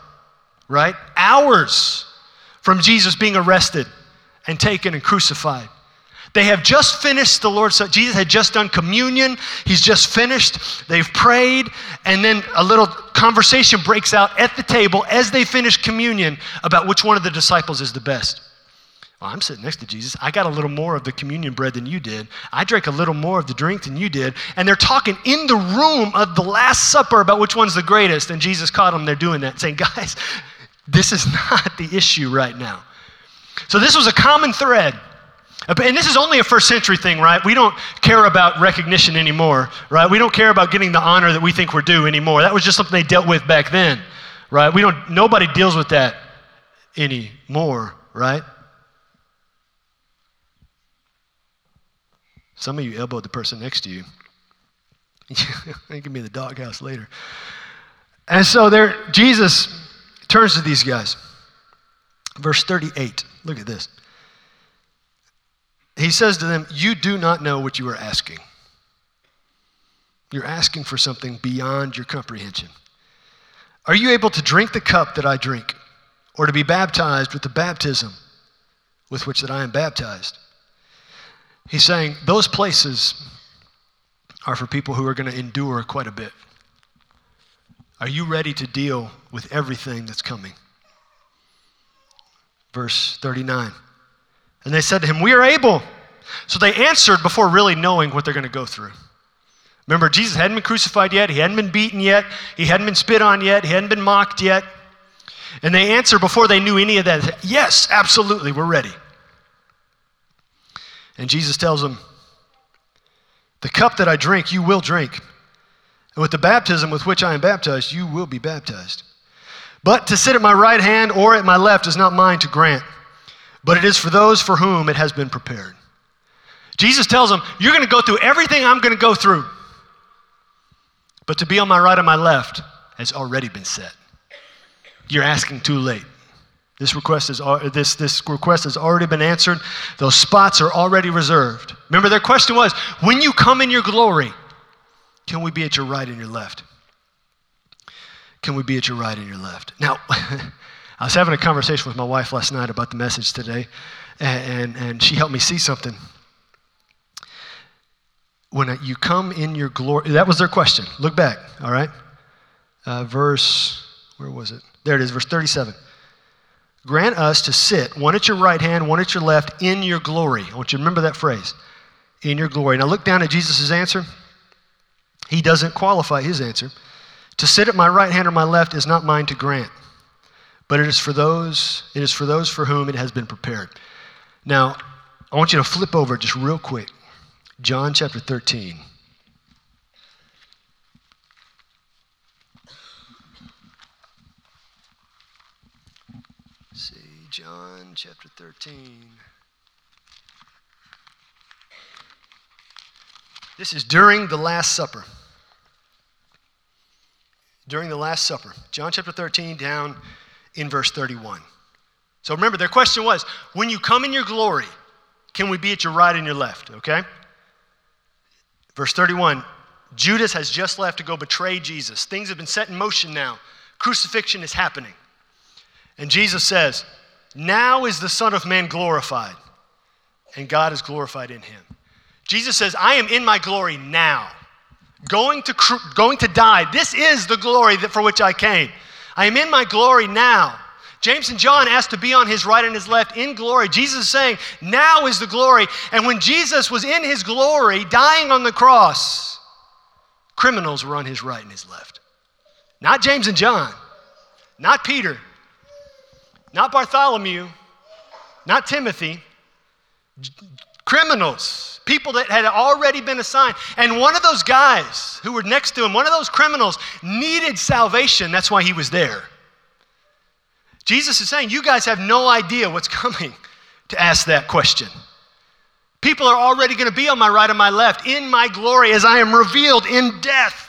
right? 0.68 0.96
Hours 1.16 2.04
from 2.62 2.80
Jesus 2.80 3.14
being 3.14 3.36
arrested 3.36 3.86
and 4.48 4.58
taken 4.58 4.94
and 4.94 5.02
crucified. 5.04 5.68
They 6.34 6.42
have 6.44 6.64
just 6.64 7.00
finished 7.00 7.42
the 7.42 7.50
Lord's 7.50 7.76
Supper. 7.76 7.92
Jesus 7.92 8.16
had 8.16 8.28
just 8.28 8.54
done 8.54 8.68
communion. 8.68 9.36
He's 9.64 9.80
just 9.80 10.12
finished. 10.12 10.58
They've 10.88 11.06
prayed. 11.14 11.68
And 12.04 12.24
then 12.24 12.42
a 12.56 12.64
little 12.64 12.86
conversation 12.88 13.78
breaks 13.84 14.12
out 14.12 14.36
at 14.36 14.56
the 14.56 14.64
table 14.64 15.04
as 15.08 15.30
they 15.30 15.44
finish 15.44 15.76
communion 15.76 16.38
about 16.64 16.88
which 16.88 17.04
one 17.04 17.16
of 17.16 17.22
the 17.22 17.30
disciples 17.30 17.80
is 17.80 17.92
the 17.92 18.00
best. 18.00 18.40
Well, 19.22 19.30
I'm 19.30 19.40
sitting 19.40 19.62
next 19.62 19.76
to 19.76 19.86
Jesus. 19.86 20.16
I 20.20 20.32
got 20.32 20.46
a 20.46 20.48
little 20.48 20.68
more 20.68 20.96
of 20.96 21.04
the 21.04 21.12
communion 21.12 21.52
bread 21.52 21.74
than 21.74 21.86
you 21.86 22.00
did. 22.00 22.26
I 22.52 22.64
drank 22.64 22.88
a 22.88 22.90
little 22.90 23.14
more 23.14 23.38
of 23.38 23.46
the 23.46 23.54
drink 23.54 23.84
than 23.84 23.96
you 23.96 24.08
did. 24.08 24.34
And 24.56 24.66
they're 24.66 24.74
talking 24.74 25.16
in 25.24 25.46
the 25.46 25.54
room 25.54 26.12
of 26.16 26.34
the 26.34 26.42
Last 26.42 26.90
Supper 26.90 27.20
about 27.20 27.38
which 27.38 27.54
one's 27.54 27.76
the 27.76 27.84
greatest. 27.84 28.30
And 28.30 28.42
Jesus 28.42 28.68
caught 28.68 28.90
them 28.90 29.04
They're 29.04 29.14
doing 29.14 29.42
that, 29.42 29.60
saying, 29.60 29.76
Guys, 29.76 30.16
this 30.88 31.12
is 31.12 31.24
not 31.50 31.78
the 31.78 31.88
issue 31.96 32.34
right 32.34 32.58
now. 32.58 32.82
So 33.68 33.78
this 33.78 33.94
was 33.94 34.08
a 34.08 34.12
common 34.12 34.52
thread. 34.52 34.98
And 35.68 35.96
this 35.96 36.08
is 36.08 36.16
only 36.16 36.40
a 36.40 36.44
first 36.44 36.66
century 36.66 36.96
thing, 36.96 37.20
right? 37.20 37.40
We 37.44 37.54
don't 37.54 37.76
care 38.00 38.24
about 38.24 38.60
recognition 38.60 39.14
anymore, 39.14 39.70
right? 39.88 40.10
We 40.10 40.18
don't 40.18 40.32
care 40.32 40.50
about 40.50 40.72
getting 40.72 40.90
the 40.90 41.00
honor 41.00 41.32
that 41.32 41.40
we 41.40 41.52
think 41.52 41.74
we're 41.74 41.82
due 41.82 42.08
anymore. 42.08 42.42
That 42.42 42.52
was 42.52 42.64
just 42.64 42.76
something 42.76 42.92
they 42.92 43.06
dealt 43.06 43.28
with 43.28 43.46
back 43.46 43.70
then, 43.70 44.00
right? 44.50 44.74
We 44.74 44.80
don't, 44.80 45.10
nobody 45.10 45.46
deals 45.54 45.76
with 45.76 45.90
that 45.90 46.16
anymore, 46.96 47.94
right? 48.14 48.42
Some 52.62 52.78
of 52.78 52.84
you 52.84 52.96
elbowed 52.96 53.24
the 53.24 53.28
person 53.28 53.58
next 53.58 53.80
to 53.80 53.90
you. 53.90 54.04
they 55.90 56.00
can 56.00 56.12
be 56.12 56.20
in 56.20 56.24
the 56.24 56.30
doghouse 56.30 56.80
later. 56.80 57.08
And 58.28 58.46
so 58.46 58.70
there, 58.70 58.94
Jesus 59.10 59.66
turns 60.28 60.54
to 60.54 60.60
these 60.60 60.84
guys. 60.84 61.16
Verse 62.38 62.62
38. 62.62 63.24
Look 63.44 63.58
at 63.58 63.66
this. 63.66 63.88
He 65.96 66.12
says 66.12 66.36
to 66.36 66.44
them, 66.44 66.68
You 66.70 66.94
do 66.94 67.18
not 67.18 67.42
know 67.42 67.58
what 67.58 67.80
you 67.80 67.88
are 67.88 67.96
asking. 67.96 68.38
You're 70.30 70.46
asking 70.46 70.84
for 70.84 70.96
something 70.96 71.40
beyond 71.42 71.96
your 71.96 72.06
comprehension. 72.06 72.68
Are 73.86 73.96
you 73.96 74.10
able 74.10 74.30
to 74.30 74.40
drink 74.40 74.72
the 74.72 74.80
cup 74.80 75.16
that 75.16 75.26
I 75.26 75.36
drink, 75.36 75.74
or 76.38 76.46
to 76.46 76.52
be 76.52 76.62
baptized 76.62 77.32
with 77.32 77.42
the 77.42 77.48
baptism 77.48 78.12
with 79.10 79.26
which 79.26 79.40
that 79.40 79.50
I 79.50 79.64
am 79.64 79.72
baptized? 79.72 80.38
He's 81.68 81.84
saying 81.84 82.16
those 82.26 82.48
places 82.48 83.14
are 84.46 84.56
for 84.56 84.66
people 84.66 84.94
who 84.94 85.06
are 85.06 85.14
going 85.14 85.30
to 85.30 85.38
endure 85.38 85.82
quite 85.82 86.06
a 86.06 86.12
bit. 86.12 86.32
Are 88.00 88.08
you 88.08 88.24
ready 88.24 88.52
to 88.54 88.66
deal 88.66 89.10
with 89.30 89.52
everything 89.52 90.06
that's 90.06 90.22
coming? 90.22 90.52
Verse 92.74 93.16
39. 93.18 93.70
And 94.64 94.74
they 94.74 94.80
said 94.80 95.02
to 95.02 95.06
him, 95.06 95.20
We 95.20 95.32
are 95.32 95.42
able. 95.42 95.82
So 96.46 96.58
they 96.58 96.74
answered 96.74 97.22
before 97.22 97.48
really 97.48 97.74
knowing 97.74 98.10
what 98.10 98.24
they're 98.24 98.34
going 98.34 98.44
to 98.44 98.50
go 98.50 98.66
through. 98.66 98.92
Remember, 99.86 100.08
Jesus 100.08 100.36
hadn't 100.36 100.56
been 100.56 100.62
crucified 100.62 101.12
yet, 101.12 101.30
he 101.30 101.38
hadn't 101.38 101.56
been 101.56 101.70
beaten 101.70 102.00
yet, 102.00 102.24
he 102.56 102.64
hadn't 102.64 102.86
been 102.86 102.94
spit 102.94 103.20
on 103.20 103.40
yet, 103.40 103.64
he 103.64 103.72
hadn't 103.72 103.88
been 103.88 104.00
mocked 104.00 104.40
yet. 104.40 104.64
And 105.62 105.74
they 105.74 105.92
answer 105.92 106.18
before 106.18 106.48
they 106.48 106.60
knew 106.60 106.78
any 106.78 106.98
of 106.98 107.04
that 107.04 107.44
yes, 107.44 107.88
absolutely, 107.90 108.52
we're 108.52 108.64
ready. 108.64 108.92
And 111.22 111.30
Jesus 111.30 111.56
tells 111.56 111.80
them, 111.80 111.98
The 113.60 113.68
cup 113.68 113.98
that 113.98 114.08
I 114.08 114.16
drink, 114.16 114.50
you 114.52 114.60
will 114.60 114.80
drink. 114.80 115.20
And 116.16 116.20
with 116.20 116.32
the 116.32 116.38
baptism 116.38 116.90
with 116.90 117.06
which 117.06 117.22
I 117.22 117.32
am 117.32 117.40
baptized, 117.40 117.92
you 117.92 118.08
will 118.08 118.26
be 118.26 118.40
baptized. 118.40 119.04
But 119.84 120.08
to 120.08 120.16
sit 120.16 120.34
at 120.34 120.42
my 120.42 120.52
right 120.52 120.80
hand 120.80 121.12
or 121.12 121.36
at 121.36 121.44
my 121.44 121.56
left 121.56 121.86
is 121.86 121.96
not 121.96 122.12
mine 122.12 122.40
to 122.40 122.48
grant, 122.48 122.82
but 123.62 123.76
it 123.76 123.84
is 123.84 123.96
for 123.96 124.10
those 124.10 124.42
for 124.42 124.56
whom 124.56 124.88
it 124.88 124.96
has 124.96 125.12
been 125.12 125.30
prepared. 125.30 125.76
Jesus 126.76 127.06
tells 127.06 127.30
them, 127.30 127.40
You're 127.60 127.72
going 127.72 127.84
to 127.84 127.88
go 127.88 128.02
through 128.02 128.18
everything 128.18 128.64
I'm 128.64 128.80
going 128.80 128.94
to 128.94 129.00
go 129.00 129.14
through. 129.14 129.44
But 131.26 131.38
to 131.38 131.46
be 131.46 131.60
on 131.60 131.68
my 131.68 131.78
right 131.78 132.00
or 132.00 132.02
my 132.02 132.16
left 132.16 132.62
has 132.98 133.12
already 133.12 133.48
been 133.48 133.64
set. 133.64 133.94
You're 135.08 135.22
asking 135.22 135.60
too 135.60 135.78
late. 135.78 136.02
This 136.78 136.94
request, 136.94 137.30
is, 137.30 137.40
this, 137.72 137.94
this 137.94 138.22
request 138.28 138.64
has 138.64 138.76
already 138.76 139.06
been 139.06 139.22
answered. 139.22 139.58
Those 139.98 140.14
spots 140.14 140.60
are 140.60 140.72
already 140.72 141.10
reserved. 141.10 141.74
Remember, 141.90 142.08
their 142.08 142.20
question 142.20 142.56
was 142.56 142.72
when 143.02 143.20
you 143.20 143.32
come 143.32 143.60
in 143.60 143.70
your 143.70 143.82
glory, 143.82 144.32
can 145.26 145.42
we 145.42 145.50
be 145.50 145.62
at 145.64 145.76
your 145.76 145.86
right 145.86 146.08
and 146.08 146.16
your 146.16 146.26
left? 146.26 146.64
Can 148.42 148.56
we 148.56 148.62
be 148.62 148.76
at 148.76 148.88
your 148.88 148.96
right 148.96 149.16
and 149.16 149.28
your 149.28 149.36
left? 149.36 149.72
Now, 149.80 149.98
I 150.08 151.04
was 151.04 151.14
having 151.14 151.34
a 151.34 151.38
conversation 151.38 151.88
with 151.88 151.96
my 151.96 152.04
wife 152.04 152.32
last 152.32 152.52
night 152.52 152.70
about 152.70 152.90
the 152.90 152.96
message 152.96 153.32
today, 153.32 153.68
and, 154.18 154.52
and, 154.52 154.76
and 154.76 155.02
she 155.02 155.14
helped 155.14 155.32
me 155.32 155.38
see 155.38 155.58
something 155.58 155.94
when 158.52 158.78
you 158.82 158.94
come 158.94 159.32
in 159.32 159.54
your 159.54 159.70
glory, 159.70 160.10
that 160.10 160.26
was 160.26 160.38
their 160.38 160.48
question. 160.48 160.84
Look 161.00 161.16
back, 161.16 161.38
all 161.60 161.72
right? 161.72 161.88
Uh, 162.84 163.04
verse, 163.04 163.82
where 164.18 164.30
was 164.30 164.52
it? 164.52 164.62
There 164.84 164.94
it 164.94 165.00
is, 165.00 165.10
verse 165.10 165.24
37. 165.24 165.74
Grant 166.86 167.16
us 167.16 167.42
to 167.42 167.52
sit, 167.52 167.96
one 167.96 168.14
at 168.14 168.26
your 168.26 168.36
right 168.36 168.60
hand, 168.60 168.88
one 168.88 169.00
at 169.00 169.14
your 169.14 169.22
left, 169.22 169.62
in 169.62 169.82
your 169.82 170.00
glory. 170.00 170.44
I 170.52 170.56
want 170.56 170.72
you 170.72 170.78
to 170.78 170.82
remember 170.82 171.02
that 171.02 171.16
phrase, 171.16 171.54
in 172.22 172.38
your 172.38 172.48
glory. 172.48 172.76
Now 172.76 172.86
look 172.86 173.04
down 173.04 173.22
at 173.22 173.30
Jesus' 173.30 173.70
answer. 173.70 174.04
He 175.28 175.40
doesn't 175.40 175.74
qualify 175.74 176.22
his 176.22 176.40
answer. 176.40 176.70
To 177.38 177.46
sit 177.46 177.68
at 177.68 177.74
my 177.74 177.88
right 177.88 178.12
hand 178.12 178.28
or 178.28 178.32
my 178.32 178.44
left 178.44 178.74
is 178.74 178.86
not 178.86 179.04
mine 179.04 179.26
to 179.26 179.34
grant, 179.34 179.70
but 180.68 180.80
it 180.80 180.86
is 180.86 180.98
for 180.98 181.12
those, 181.12 181.84
it 181.94 182.02
is 182.02 182.12
for 182.12 182.26
those 182.26 182.48
for 182.48 182.64
whom 182.64 182.88
it 182.88 182.94
has 182.94 183.10
been 183.10 183.26
prepared. 183.26 183.70
Now, 184.44 184.76
I 185.30 185.36
want 185.36 185.52
you 185.52 185.58
to 185.58 185.64
flip 185.64 185.94
over 185.94 186.16
just 186.16 186.36
real 186.36 186.58
quick 186.58 186.88
John 187.60 187.94
chapter 187.94 188.18
13. 188.18 188.74
Let's 196.70 196.88
see, 196.88 196.94
John 197.92 198.14
chapter 198.14 198.28
13. 198.42 198.90
This 203.58 203.74
is 203.74 203.84
during 203.84 204.28
the 204.28 204.36
Last 204.38 204.74
Supper. 204.74 205.04
During 207.68 207.90
the 207.90 207.96
Last 207.96 208.26
Supper. 208.26 208.54
John 208.70 208.92
chapter 208.92 209.12
13, 209.12 209.58
down 209.58 209.94
in 210.54 210.70
verse 210.70 210.90
31. 210.90 211.42
So 212.22 212.34
remember, 212.34 212.56
their 212.56 212.66
question 212.66 213.04
was 213.04 213.24
when 213.52 213.68
you 213.68 213.78
come 213.78 214.06
in 214.06 214.12
your 214.14 214.24
glory, 214.24 214.64
can 215.34 215.50
we 215.50 215.58
be 215.58 215.72
at 215.72 215.84
your 215.84 215.92
right 215.92 216.16
and 216.16 216.24
your 216.24 216.34
left? 216.34 216.70
Okay? 216.70 217.02
Verse 218.74 218.94
31 218.94 219.44
Judas 219.96 220.32
has 220.32 220.48
just 220.48 220.78
left 220.78 220.96
to 220.96 221.04
go 221.04 221.18
betray 221.18 221.60
Jesus. 221.60 222.06
Things 222.06 222.30
have 222.30 222.38
been 222.38 222.46
set 222.46 222.70
in 222.70 222.74
motion 222.74 223.12
now. 223.12 223.38
Crucifixion 223.78 224.42
is 224.42 224.54
happening. 224.54 224.94
And 225.98 226.10
Jesus 226.10 226.42
says, 226.42 226.86
Now 227.34 227.86
is 227.86 227.98
the 227.98 228.08
Son 228.08 228.34
of 228.34 228.46
Man 228.46 228.66
glorified, 228.66 229.34
and 230.36 230.48
God 230.48 230.72
is 230.72 230.82
glorified 230.82 231.30
in 231.30 231.42
him. 231.42 231.62
Jesus 232.28 232.56
says, 232.56 232.74
I 232.78 232.94
am 232.94 233.08
in 233.08 233.24
my 233.24 233.38
glory 233.38 233.76
now. 233.76 234.30
Going 235.08 235.42
to, 235.42 235.54
going 235.94 236.18
to 236.18 236.28
die. 236.28 236.70
This 236.70 236.94
is 236.94 237.26
the 237.26 237.36
glory 237.36 237.76
that, 237.76 237.90
for 237.90 238.02
which 238.02 238.20
I 238.20 238.32
came. 238.32 238.70
I 239.16 239.26
am 239.26 239.36
in 239.36 239.50
my 239.50 239.64
glory 239.64 240.06
now. 240.06 240.58
James 241.00 241.30
and 241.30 241.38
John 241.38 241.66
asked 241.66 241.90
to 241.90 241.98
be 241.98 242.14
on 242.14 242.28
his 242.28 242.46
right 242.46 242.64
and 242.64 242.74
his 242.74 242.86
left 242.86 243.16
in 243.16 243.34
glory. 243.34 243.68
Jesus 243.68 244.04
is 244.04 244.08
saying, 244.08 244.38
Now 244.60 245.06
is 245.06 245.18
the 245.18 245.26
glory. 245.26 245.66
And 245.90 246.06
when 246.06 246.20
Jesus 246.20 246.70
was 246.70 246.84
in 246.84 247.02
his 247.02 247.24
glory, 247.24 247.84
dying 247.86 248.30
on 248.30 248.44
the 248.44 248.52
cross, 248.52 249.40
criminals 250.36 250.84
were 250.84 250.94
on 250.94 251.04
his 251.04 251.24
right 251.24 251.42
and 251.42 251.50
his 251.50 251.68
left. 251.68 251.98
Not 252.80 253.02
James 253.02 253.26
and 253.26 253.36
John, 253.36 253.72
not 254.58 254.84
Peter, 254.84 255.18
not 256.52 256.72
Bartholomew, 256.72 257.48
not 258.46 258.66
Timothy, 258.66 259.20
criminals, 260.84 261.80
people 261.84 262.12
that 262.12 262.28
had 262.28 262.44
already 262.44 263.00
been 263.00 263.18
assigned. 263.18 263.54
And 263.76 263.98
one 263.98 264.16
of 264.16 264.22
those 264.22 264.42
guys 264.42 265.18
who 265.22 265.32
were 265.32 265.42
next 265.42 265.74
to 265.76 265.84
him, 265.84 265.92
one 265.92 266.06
of 266.06 266.12
those 266.12 266.28
criminals, 266.28 266.78
needed 267.02 267.58
salvation. 267.58 268.30
That's 268.30 268.50
why 268.50 268.62
he 268.62 268.72
was 268.72 268.90
there. 268.90 269.22
Jesus 270.84 271.20
is 271.20 271.28
saying, 271.28 271.50
You 271.50 271.62
guys 271.62 271.84
have 271.84 271.98
no 271.98 272.28
idea 272.28 272.68
what's 272.68 272.88
coming 273.02 273.32
to 273.88 274.00
ask 274.00 274.26
that 274.26 274.48
question. 274.48 274.88
People 276.00 276.26
are 276.26 276.36
already 276.36 276.74
going 276.74 276.88
to 276.88 276.94
be 276.94 277.08
on 277.08 277.18
my 277.18 277.28
right 277.28 277.48
and 277.48 277.56
my 277.56 277.70
left 277.70 278.06
in 278.06 278.28
my 278.28 278.48
glory 278.48 278.92
as 278.92 279.04
I 279.04 279.18
am 279.18 279.32
revealed 279.32 279.86
in 279.86 280.20
death. 280.20 280.68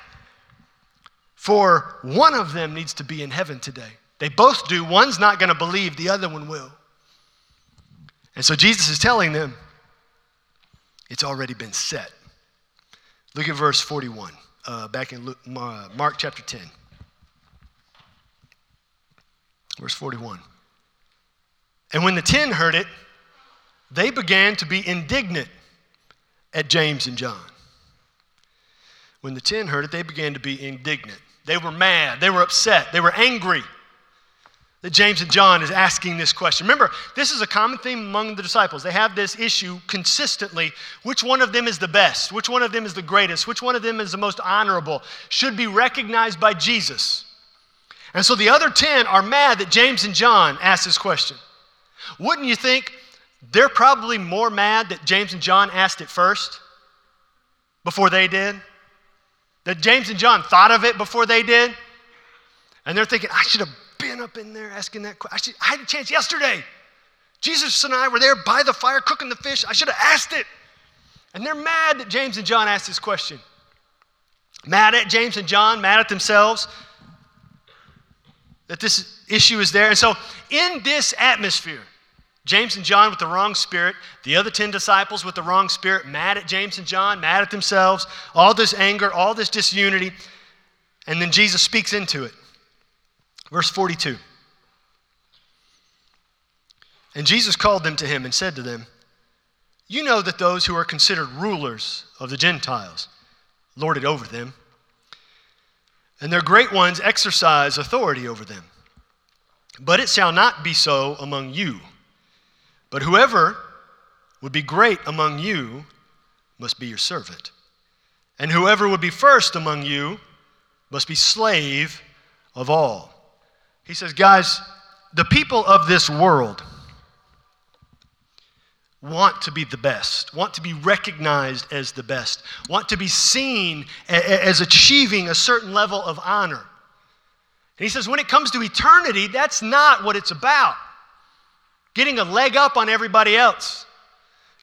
For 1.33 1.97
one 2.03 2.35
of 2.35 2.53
them 2.53 2.73
needs 2.75 2.93
to 2.95 3.03
be 3.03 3.23
in 3.23 3.31
heaven 3.31 3.59
today. 3.59 3.97
They 4.19 4.29
both 4.29 4.67
do. 4.67 4.83
One's 4.83 5.19
not 5.19 5.39
going 5.39 5.49
to 5.49 5.55
believe, 5.55 5.97
the 5.97 6.09
other 6.09 6.29
one 6.29 6.47
will. 6.47 6.71
And 8.35 8.43
so 8.43 8.55
Jesus 8.55 8.89
is 8.89 8.99
telling 8.99 9.33
them, 9.33 9.53
it's 11.09 11.23
already 11.23 11.53
been 11.53 11.73
set. 11.73 12.11
Look 13.35 13.49
at 13.49 13.55
verse 13.55 13.81
41, 13.81 14.31
uh, 14.65 14.87
back 14.87 15.13
in 15.13 15.25
Luke, 15.25 15.39
uh, 15.55 15.89
Mark 15.95 16.17
chapter 16.17 16.41
10. 16.41 16.61
Verse 19.79 19.93
41. 19.93 20.39
And 21.93 22.03
when 22.03 22.15
the 22.15 22.21
ten 22.21 22.51
heard 22.51 22.75
it, 22.75 22.87
they 23.91 24.09
began 24.09 24.55
to 24.57 24.65
be 24.65 24.87
indignant 24.87 25.47
at 26.53 26.69
James 26.69 27.05
and 27.07 27.17
John. 27.17 27.39
When 29.21 29.33
the 29.33 29.41
ten 29.41 29.67
heard 29.67 29.85
it, 29.85 29.91
they 29.91 30.03
began 30.03 30.33
to 30.33 30.39
be 30.39 30.65
indignant. 30.65 31.19
They 31.45 31.57
were 31.57 31.71
mad. 31.71 32.19
They 32.19 32.29
were 32.29 32.41
upset. 32.41 32.87
They 32.91 32.99
were 32.99 33.13
angry 33.13 33.63
that 34.83 34.91
James 34.91 35.21
and 35.21 35.31
John 35.31 35.63
is 35.63 35.71
asking 35.71 36.17
this 36.17 36.33
question. 36.33 36.67
Remember, 36.67 36.91
this 37.15 37.31
is 37.31 37.41
a 37.41 37.47
common 37.47 37.77
theme 37.77 37.99
among 37.99 38.35
the 38.35 38.43
disciples. 38.43 38.83
They 38.83 38.91
have 38.91 39.15
this 39.15 39.39
issue 39.39 39.79
consistently. 39.87 40.73
Which 41.03 41.23
one 41.23 41.41
of 41.41 41.53
them 41.53 41.69
is 41.69 41.79
the 41.79 41.87
best? 41.87 42.33
Which 42.33 42.49
one 42.49 42.61
of 42.61 42.73
them 42.73 42.85
is 42.85 42.93
the 42.93 43.01
greatest? 43.01 43.47
Which 43.47 43.61
one 43.61 43.77
of 43.77 43.81
them 43.81 44.01
is 44.01 44.11
the 44.11 44.17
most 44.17 44.41
honorable? 44.41 45.01
Should 45.29 45.55
be 45.55 45.67
recognized 45.67 46.37
by 46.37 46.53
Jesus. 46.53 47.23
And 48.13 48.25
so 48.25 48.35
the 48.35 48.49
other 48.49 48.69
10 48.69 49.07
are 49.07 49.23
mad 49.23 49.59
that 49.59 49.71
James 49.71 50.03
and 50.03 50.13
John 50.13 50.57
asked 50.61 50.83
this 50.83 50.97
question. 50.97 51.37
Wouldn't 52.19 52.45
you 52.45 52.57
think 52.57 52.91
they're 53.53 53.69
probably 53.69 54.17
more 54.17 54.49
mad 54.49 54.89
that 54.89 55.05
James 55.05 55.31
and 55.31 55.41
John 55.41 55.69
asked 55.71 56.01
it 56.01 56.09
first 56.09 56.59
before 57.85 58.09
they 58.09 58.27
did? 58.27 58.57
That 59.63 59.79
James 59.79 60.09
and 60.09 60.19
John 60.19 60.43
thought 60.43 60.71
of 60.71 60.83
it 60.83 60.97
before 60.97 61.25
they 61.25 61.41
did? 61.41 61.73
And 62.85 62.97
they're 62.97 63.05
thinking, 63.05 63.29
I 63.31 63.43
should 63.43 63.61
have 63.61 63.69
been 64.09 64.21
up 64.21 64.37
in 64.37 64.53
there 64.53 64.71
asking 64.71 65.03
that 65.03 65.19
question. 65.19 65.53
I, 65.61 65.67
I 65.67 65.71
had 65.71 65.79
a 65.81 65.85
chance 65.85 66.11
yesterday. 66.11 66.63
Jesus 67.41 67.83
and 67.83 67.93
I 67.93 68.07
were 68.07 68.19
there 68.19 68.35
by 68.45 68.63
the 68.63 68.73
fire 68.73 69.01
cooking 69.01 69.29
the 69.29 69.35
fish. 69.35 69.65
I 69.67 69.73
should 69.73 69.89
have 69.89 70.13
asked 70.13 70.33
it. 70.33 70.45
And 71.33 71.45
they're 71.45 71.55
mad 71.55 71.99
that 71.99 72.09
James 72.09 72.37
and 72.37 72.45
John 72.45 72.67
asked 72.67 72.87
this 72.87 72.99
question. 72.99 73.39
Mad 74.65 74.95
at 74.95 75.09
James 75.09 75.37
and 75.37 75.47
John, 75.47 75.81
mad 75.81 75.99
at 75.99 76.07
themselves 76.07 76.67
that 78.67 78.79
this 78.79 79.19
issue 79.29 79.59
is 79.59 79.71
there. 79.71 79.89
And 79.89 79.97
so, 79.97 80.13
in 80.49 80.81
this 80.83 81.13
atmosphere, 81.17 81.81
James 82.45 82.75
and 82.75 82.85
John 82.85 83.09
with 83.09 83.19
the 83.19 83.27
wrong 83.27 83.55
spirit, 83.55 83.95
the 84.23 84.35
other 84.35 84.49
10 84.49 84.71
disciples 84.71 85.25
with 85.25 85.35
the 85.35 85.41
wrong 85.41 85.69
spirit, 85.69 86.05
mad 86.05 86.37
at 86.37 86.47
James 86.47 86.77
and 86.77 86.87
John, 86.87 87.19
mad 87.19 87.41
at 87.41 87.51
themselves, 87.51 88.05
all 88.35 88.53
this 88.53 88.73
anger, 88.73 89.11
all 89.11 89.33
this 89.33 89.49
disunity. 89.49 90.11
And 91.07 91.21
then 91.21 91.31
Jesus 91.31 91.61
speaks 91.61 91.93
into 91.93 92.23
it. 92.25 92.33
Verse 93.53 93.69
42. 93.69 94.17
And 97.13 97.27
Jesus 97.27 97.55
called 97.55 97.83
them 97.83 97.95
to 97.97 98.07
him 98.07 98.25
and 98.25 98.33
said 98.33 98.55
to 98.55 98.63
them, 98.63 98.87
You 99.87 100.03
know 100.03 100.23
that 100.23 100.39
those 100.39 100.65
who 100.65 100.75
are 100.75 100.83
considered 100.83 101.29
rulers 101.29 102.05
of 102.19 102.31
the 102.31 102.35
Gentiles 102.35 103.09
lord 103.77 103.95
it 103.95 104.05
over 104.05 104.25
them, 104.25 104.55
and 106.19 106.33
their 106.33 106.41
great 106.41 106.71
ones 106.71 106.99
exercise 106.99 107.77
authority 107.77 108.27
over 108.27 108.43
them. 108.43 108.63
But 109.79 109.99
it 109.99 110.09
shall 110.09 110.31
not 110.31 110.63
be 110.63 110.73
so 110.73 111.15
among 111.19 111.53
you. 111.53 111.79
But 112.89 113.03
whoever 113.03 113.55
would 114.41 114.51
be 114.51 114.63
great 114.63 114.97
among 115.05 115.37
you 115.37 115.85
must 116.57 116.79
be 116.79 116.87
your 116.87 116.97
servant. 116.97 117.51
And 118.39 118.51
whoever 118.51 118.87
would 118.87 119.01
be 119.01 119.11
first 119.11 119.55
among 119.55 119.83
you 119.83 120.19
must 120.89 121.07
be 121.07 121.15
slave 121.15 122.01
of 122.55 122.67
all. 122.67 123.12
He 123.85 123.93
says, 123.93 124.13
guys, 124.13 124.61
the 125.13 125.25
people 125.25 125.65
of 125.65 125.87
this 125.87 126.09
world 126.09 126.63
want 129.01 129.41
to 129.41 129.51
be 129.51 129.65
the 129.65 129.77
best, 129.77 130.33
want 130.33 130.53
to 130.53 130.61
be 130.61 130.73
recognized 130.73 131.71
as 131.73 131.91
the 131.91 132.03
best, 132.03 132.41
want 132.69 132.87
to 132.89 132.97
be 132.97 133.07
seen 133.07 133.85
as 134.07 134.61
achieving 134.61 135.27
a 135.27 135.35
certain 135.35 135.73
level 135.73 136.01
of 136.01 136.17
honor. 136.23 136.63
And 137.77 137.85
he 137.85 137.89
says, 137.89 138.07
when 138.07 138.19
it 138.19 138.29
comes 138.29 138.51
to 138.51 138.61
eternity, 138.61 139.27
that's 139.27 139.61
not 139.61 140.03
what 140.03 140.15
it's 140.15 140.31
about. 140.31 140.75
Getting 141.93 142.19
a 142.19 142.23
leg 142.23 142.55
up 142.55 142.77
on 142.77 142.87
everybody 142.87 143.35
else, 143.35 143.85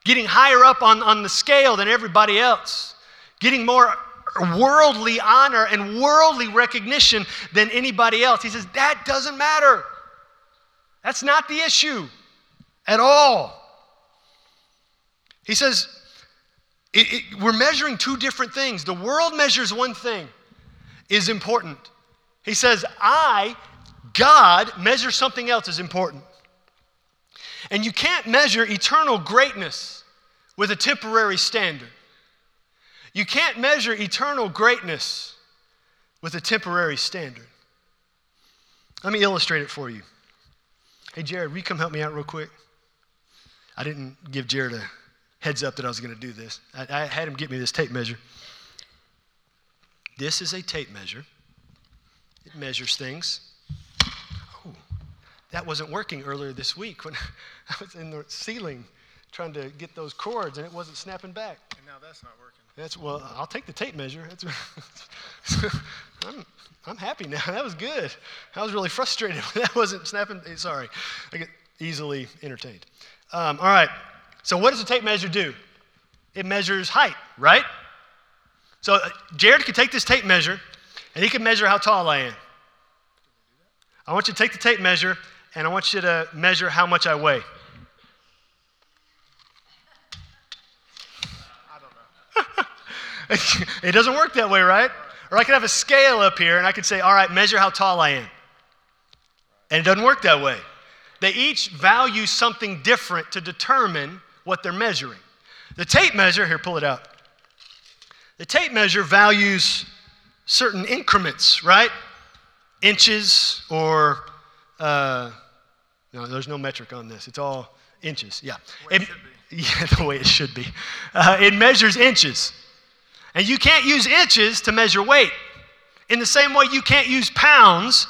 getting 0.04 0.24
higher 0.24 0.64
up 0.64 0.80
on, 0.80 1.02
on 1.02 1.22
the 1.22 1.28
scale 1.28 1.76
than 1.76 1.88
everybody 1.88 2.38
else, 2.38 2.94
getting 3.40 3.66
more 3.66 3.94
worldly 4.38 5.20
honor 5.20 5.66
and 5.66 6.00
worldly 6.00 6.48
recognition 6.48 7.26
than 7.52 7.70
anybody 7.70 8.22
else. 8.22 8.42
He 8.42 8.48
says, 8.48 8.66
that 8.74 9.02
doesn't 9.04 9.36
matter. 9.36 9.82
That's 11.02 11.22
not 11.22 11.48
the 11.48 11.58
issue 11.58 12.06
at 12.86 13.00
all. 13.00 13.56
He 15.44 15.54
says, 15.54 15.88
it, 16.92 17.06
it, 17.12 17.42
we're 17.42 17.52
measuring 17.52 17.96
two 17.96 18.16
different 18.16 18.52
things. 18.52 18.84
The 18.84 18.94
world 18.94 19.36
measures 19.36 19.72
one 19.72 19.94
thing, 19.94 20.28
is 21.08 21.28
important. 21.28 21.78
He 22.44 22.54
says, 22.54 22.84
I, 23.00 23.56
God, 24.14 24.72
measure 24.78 25.10
something 25.10 25.50
else 25.50 25.68
as 25.68 25.80
important. 25.80 26.22
And 27.70 27.84
you 27.84 27.92
can't 27.92 28.26
measure 28.26 28.64
eternal 28.64 29.18
greatness 29.18 30.04
with 30.56 30.70
a 30.70 30.76
temporary 30.76 31.36
standard. 31.36 31.88
You 33.12 33.24
can't 33.24 33.58
measure 33.58 33.92
eternal 33.92 34.48
greatness 34.48 35.36
with 36.22 36.34
a 36.34 36.40
temporary 36.40 36.96
standard. 36.96 37.46
Let 39.02 39.12
me 39.12 39.22
illustrate 39.22 39.62
it 39.62 39.70
for 39.70 39.88
you. 39.90 40.02
Hey, 41.14 41.22
Jared, 41.22 41.50
will 41.50 41.56
you 41.56 41.62
come 41.62 41.78
help 41.78 41.92
me 41.92 42.02
out 42.02 42.14
real 42.14 42.24
quick? 42.24 42.50
I 43.76 43.82
didn't 43.82 44.30
give 44.30 44.46
Jared 44.46 44.74
a 44.74 44.82
heads 45.40 45.62
up 45.62 45.76
that 45.76 45.84
I 45.84 45.88
was 45.88 46.00
going 46.00 46.14
to 46.14 46.20
do 46.20 46.32
this. 46.32 46.60
I, 46.74 46.86
I 46.88 47.06
had 47.06 47.26
him 47.26 47.34
get 47.34 47.50
me 47.50 47.58
this 47.58 47.72
tape 47.72 47.90
measure. 47.90 48.18
This 50.18 50.42
is 50.42 50.52
a 50.52 50.60
tape 50.60 50.92
measure, 50.92 51.24
it 52.44 52.54
measures 52.54 52.96
things. 52.96 53.40
Oh, 54.04 54.72
that 55.50 55.66
wasn't 55.66 55.90
working 55.90 56.22
earlier 56.22 56.52
this 56.52 56.76
week 56.76 57.04
when 57.04 57.14
I 57.70 57.74
was 57.80 57.94
in 57.94 58.10
the 58.10 58.24
ceiling 58.28 58.84
trying 59.32 59.54
to 59.54 59.70
get 59.78 59.94
those 59.94 60.12
cords 60.12 60.58
and 60.58 60.66
it 60.66 60.72
wasn't 60.72 60.98
snapping 60.98 61.32
back. 61.32 61.58
Now 61.90 61.96
that's 62.00 62.22
not 62.22 62.34
working. 62.38 62.60
That's 62.76 62.96
well, 62.96 63.20
I'll 63.34 63.48
take 63.48 63.66
the 63.66 63.72
tape 63.72 63.96
measure. 63.96 64.22
I'm, 66.24 66.46
I'm 66.86 66.96
happy 66.96 67.26
now. 67.26 67.40
That 67.46 67.64
was 67.64 67.74
good. 67.74 68.12
I 68.54 68.62
was 68.62 68.72
really 68.72 68.88
frustrated 68.88 69.42
that 69.54 69.74
wasn't 69.74 70.06
snapping. 70.06 70.40
Sorry, 70.54 70.88
I 71.32 71.38
get 71.38 71.48
easily 71.80 72.28
entertained. 72.44 72.86
Um, 73.32 73.58
all 73.58 73.66
right. 73.66 73.88
So, 74.44 74.56
what 74.56 74.70
does 74.70 74.80
a 74.80 74.84
tape 74.84 75.02
measure 75.02 75.26
do? 75.26 75.52
It 76.36 76.46
measures 76.46 76.88
height, 76.88 77.16
right? 77.36 77.64
So, 78.82 78.94
uh, 78.94 79.08
Jared 79.34 79.64
can 79.64 79.74
take 79.74 79.90
this 79.90 80.04
tape 80.04 80.24
measure 80.24 80.60
and 81.16 81.24
he 81.24 81.28
can 81.28 81.42
measure 81.42 81.66
how 81.66 81.78
tall 81.78 82.08
I 82.08 82.18
am. 82.18 82.34
I 84.06 84.12
want 84.12 84.28
you 84.28 84.34
to 84.34 84.38
take 84.40 84.52
the 84.52 84.58
tape 84.58 84.78
measure 84.78 85.18
and 85.56 85.66
I 85.66 85.70
want 85.72 85.92
you 85.92 86.00
to 86.02 86.28
measure 86.32 86.70
how 86.70 86.86
much 86.86 87.08
I 87.08 87.16
weigh. 87.16 87.42
I 91.72 91.78
don't 91.80 92.56
know. 92.56 92.64
it 93.82 93.92
doesn't 93.92 94.14
work 94.14 94.34
that 94.34 94.50
way, 94.50 94.60
right? 94.60 94.90
Or 95.30 95.38
I 95.38 95.44
could 95.44 95.54
have 95.54 95.64
a 95.64 95.68
scale 95.68 96.18
up 96.18 96.38
here 96.38 96.58
and 96.58 96.66
I 96.66 96.72
could 96.72 96.84
say, 96.84 97.00
all 97.00 97.14
right, 97.14 97.30
measure 97.30 97.58
how 97.58 97.70
tall 97.70 98.00
I 98.00 98.10
am. 98.10 98.28
And 99.70 99.80
it 99.80 99.84
doesn't 99.84 100.02
work 100.02 100.22
that 100.22 100.42
way. 100.42 100.56
They 101.20 101.32
each 101.32 101.68
value 101.68 102.26
something 102.26 102.82
different 102.82 103.30
to 103.32 103.40
determine 103.40 104.20
what 104.44 104.62
they're 104.62 104.72
measuring. 104.72 105.18
The 105.76 105.84
tape 105.84 106.14
measure, 106.14 106.46
here, 106.46 106.58
pull 106.58 106.76
it 106.76 106.84
out. 106.84 107.02
The 108.38 108.46
tape 108.46 108.72
measure 108.72 109.02
values 109.02 109.84
certain 110.46 110.84
increments, 110.86 111.62
right? 111.62 111.90
Inches 112.82 113.62
or, 113.70 114.24
uh, 114.80 115.30
no, 116.12 116.26
there's 116.26 116.48
no 116.48 116.58
metric 116.58 116.92
on 116.92 117.06
this. 117.06 117.28
It's 117.28 117.38
all 117.38 117.74
inches, 118.02 118.40
yeah. 118.42 118.56
It, 118.90 119.02
yeah, 119.50 119.86
the 119.98 120.04
way 120.04 120.16
it 120.16 120.26
should 120.26 120.54
be. 120.54 120.66
Uh, 121.14 121.36
it 121.40 121.54
measures 121.54 121.96
inches. 121.96 122.52
And 123.34 123.48
you 123.48 123.58
can't 123.58 123.84
use 123.84 124.06
inches 124.06 124.60
to 124.62 124.72
measure 124.72 125.02
weight. 125.02 125.32
In 126.08 126.18
the 126.18 126.26
same 126.26 126.54
way, 126.54 126.66
you 126.72 126.82
can't 126.82 127.06
use 127.06 127.30
pounds 127.30 128.06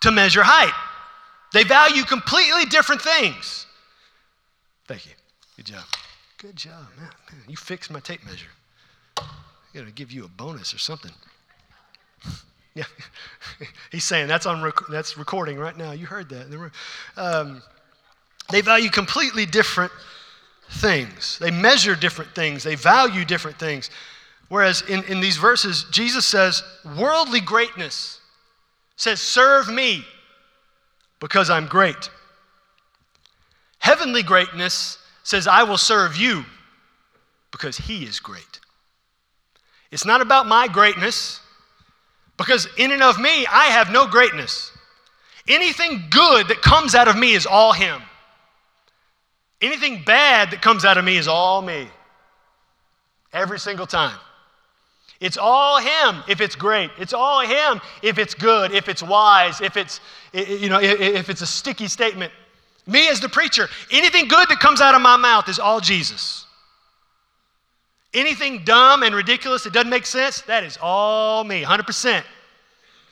to 0.00 0.10
measure 0.10 0.42
height. 0.44 0.74
They 1.52 1.64
value 1.64 2.02
completely 2.02 2.66
different 2.66 3.00
things. 3.00 3.66
Thank 4.86 5.06
you. 5.06 5.12
Good 5.56 5.66
job. 5.66 5.84
Good 6.38 6.56
job, 6.56 6.86
man. 6.98 7.08
man 7.30 7.40
you 7.48 7.56
fixed 7.56 7.90
my 7.90 8.00
tape 8.00 8.24
measure. 8.26 8.48
I 9.16 9.22
gotta 9.74 9.90
give 9.92 10.12
you 10.12 10.24
a 10.24 10.28
bonus 10.28 10.74
or 10.74 10.78
something. 10.78 11.12
yeah, 12.74 12.84
he's 13.90 14.04
saying 14.04 14.28
that's 14.28 14.44
on 14.44 14.62
rec- 14.62 14.86
that's 14.90 15.16
recording 15.16 15.56
right 15.58 15.76
now. 15.76 15.92
You 15.92 16.06
heard 16.06 16.28
that. 16.28 16.70
Um, 17.16 17.62
they 18.50 18.60
value 18.60 18.90
completely 18.90 19.46
different 19.46 19.92
things. 20.70 21.38
They 21.38 21.50
measure 21.50 21.94
different 21.94 22.34
things. 22.34 22.62
They 22.62 22.74
value 22.74 23.24
different 23.24 23.58
things. 23.58 23.90
Whereas 24.48 24.82
in, 24.82 25.02
in 25.04 25.20
these 25.20 25.36
verses, 25.36 25.86
Jesus 25.90 26.26
says, 26.26 26.62
worldly 26.96 27.40
greatness 27.40 28.20
says, 28.96 29.20
serve 29.20 29.68
me 29.68 30.04
because 31.20 31.50
I'm 31.50 31.66
great. 31.66 32.10
Heavenly 33.78 34.22
greatness 34.22 34.98
says, 35.22 35.46
I 35.46 35.62
will 35.62 35.78
serve 35.78 36.16
you 36.16 36.44
because 37.50 37.76
he 37.76 38.04
is 38.04 38.20
great. 38.20 38.60
It's 39.90 40.04
not 40.04 40.20
about 40.20 40.46
my 40.46 40.66
greatness, 40.66 41.40
because 42.36 42.66
in 42.78 42.90
and 42.90 43.02
of 43.02 43.18
me, 43.20 43.46
I 43.46 43.66
have 43.66 43.92
no 43.92 44.08
greatness. 44.08 44.72
Anything 45.46 46.04
good 46.10 46.48
that 46.48 46.62
comes 46.62 46.94
out 46.94 47.06
of 47.06 47.16
me 47.16 47.34
is 47.34 47.46
all 47.46 47.72
him. 47.72 48.02
Anything 49.60 50.02
bad 50.04 50.50
that 50.50 50.60
comes 50.60 50.84
out 50.84 50.98
of 50.98 51.04
me 51.04 51.16
is 51.16 51.28
all 51.28 51.62
me. 51.62 51.86
Every 53.32 53.60
single 53.60 53.86
time. 53.86 54.18
It's 55.24 55.38
all 55.38 55.80
him 55.80 56.22
if 56.28 56.42
it's 56.42 56.54
great. 56.54 56.90
It's 56.98 57.14
all 57.14 57.40
him 57.40 57.80
if 58.02 58.18
it's 58.18 58.34
good, 58.34 58.72
if 58.72 58.90
it's 58.90 59.02
wise, 59.02 59.62
if 59.62 59.78
it's 59.78 60.00
you 60.34 60.68
know, 60.68 60.78
if 60.78 61.30
it's 61.30 61.40
a 61.40 61.46
sticky 61.46 61.88
statement. 61.88 62.30
Me 62.86 63.08
as 63.08 63.20
the 63.20 63.28
preacher, 63.30 63.66
anything 63.90 64.28
good 64.28 64.46
that 64.50 64.60
comes 64.60 64.82
out 64.82 64.94
of 64.94 65.00
my 65.00 65.16
mouth 65.16 65.48
is 65.48 65.58
all 65.58 65.80
Jesus. 65.80 66.44
Anything 68.12 68.64
dumb 68.64 69.02
and 69.02 69.14
ridiculous 69.14 69.64
that 69.64 69.72
doesn't 69.72 69.88
make 69.88 70.04
sense, 70.04 70.42
that 70.42 70.62
is 70.62 70.76
all 70.82 71.42
me, 71.42 71.62
100%. 71.62 72.22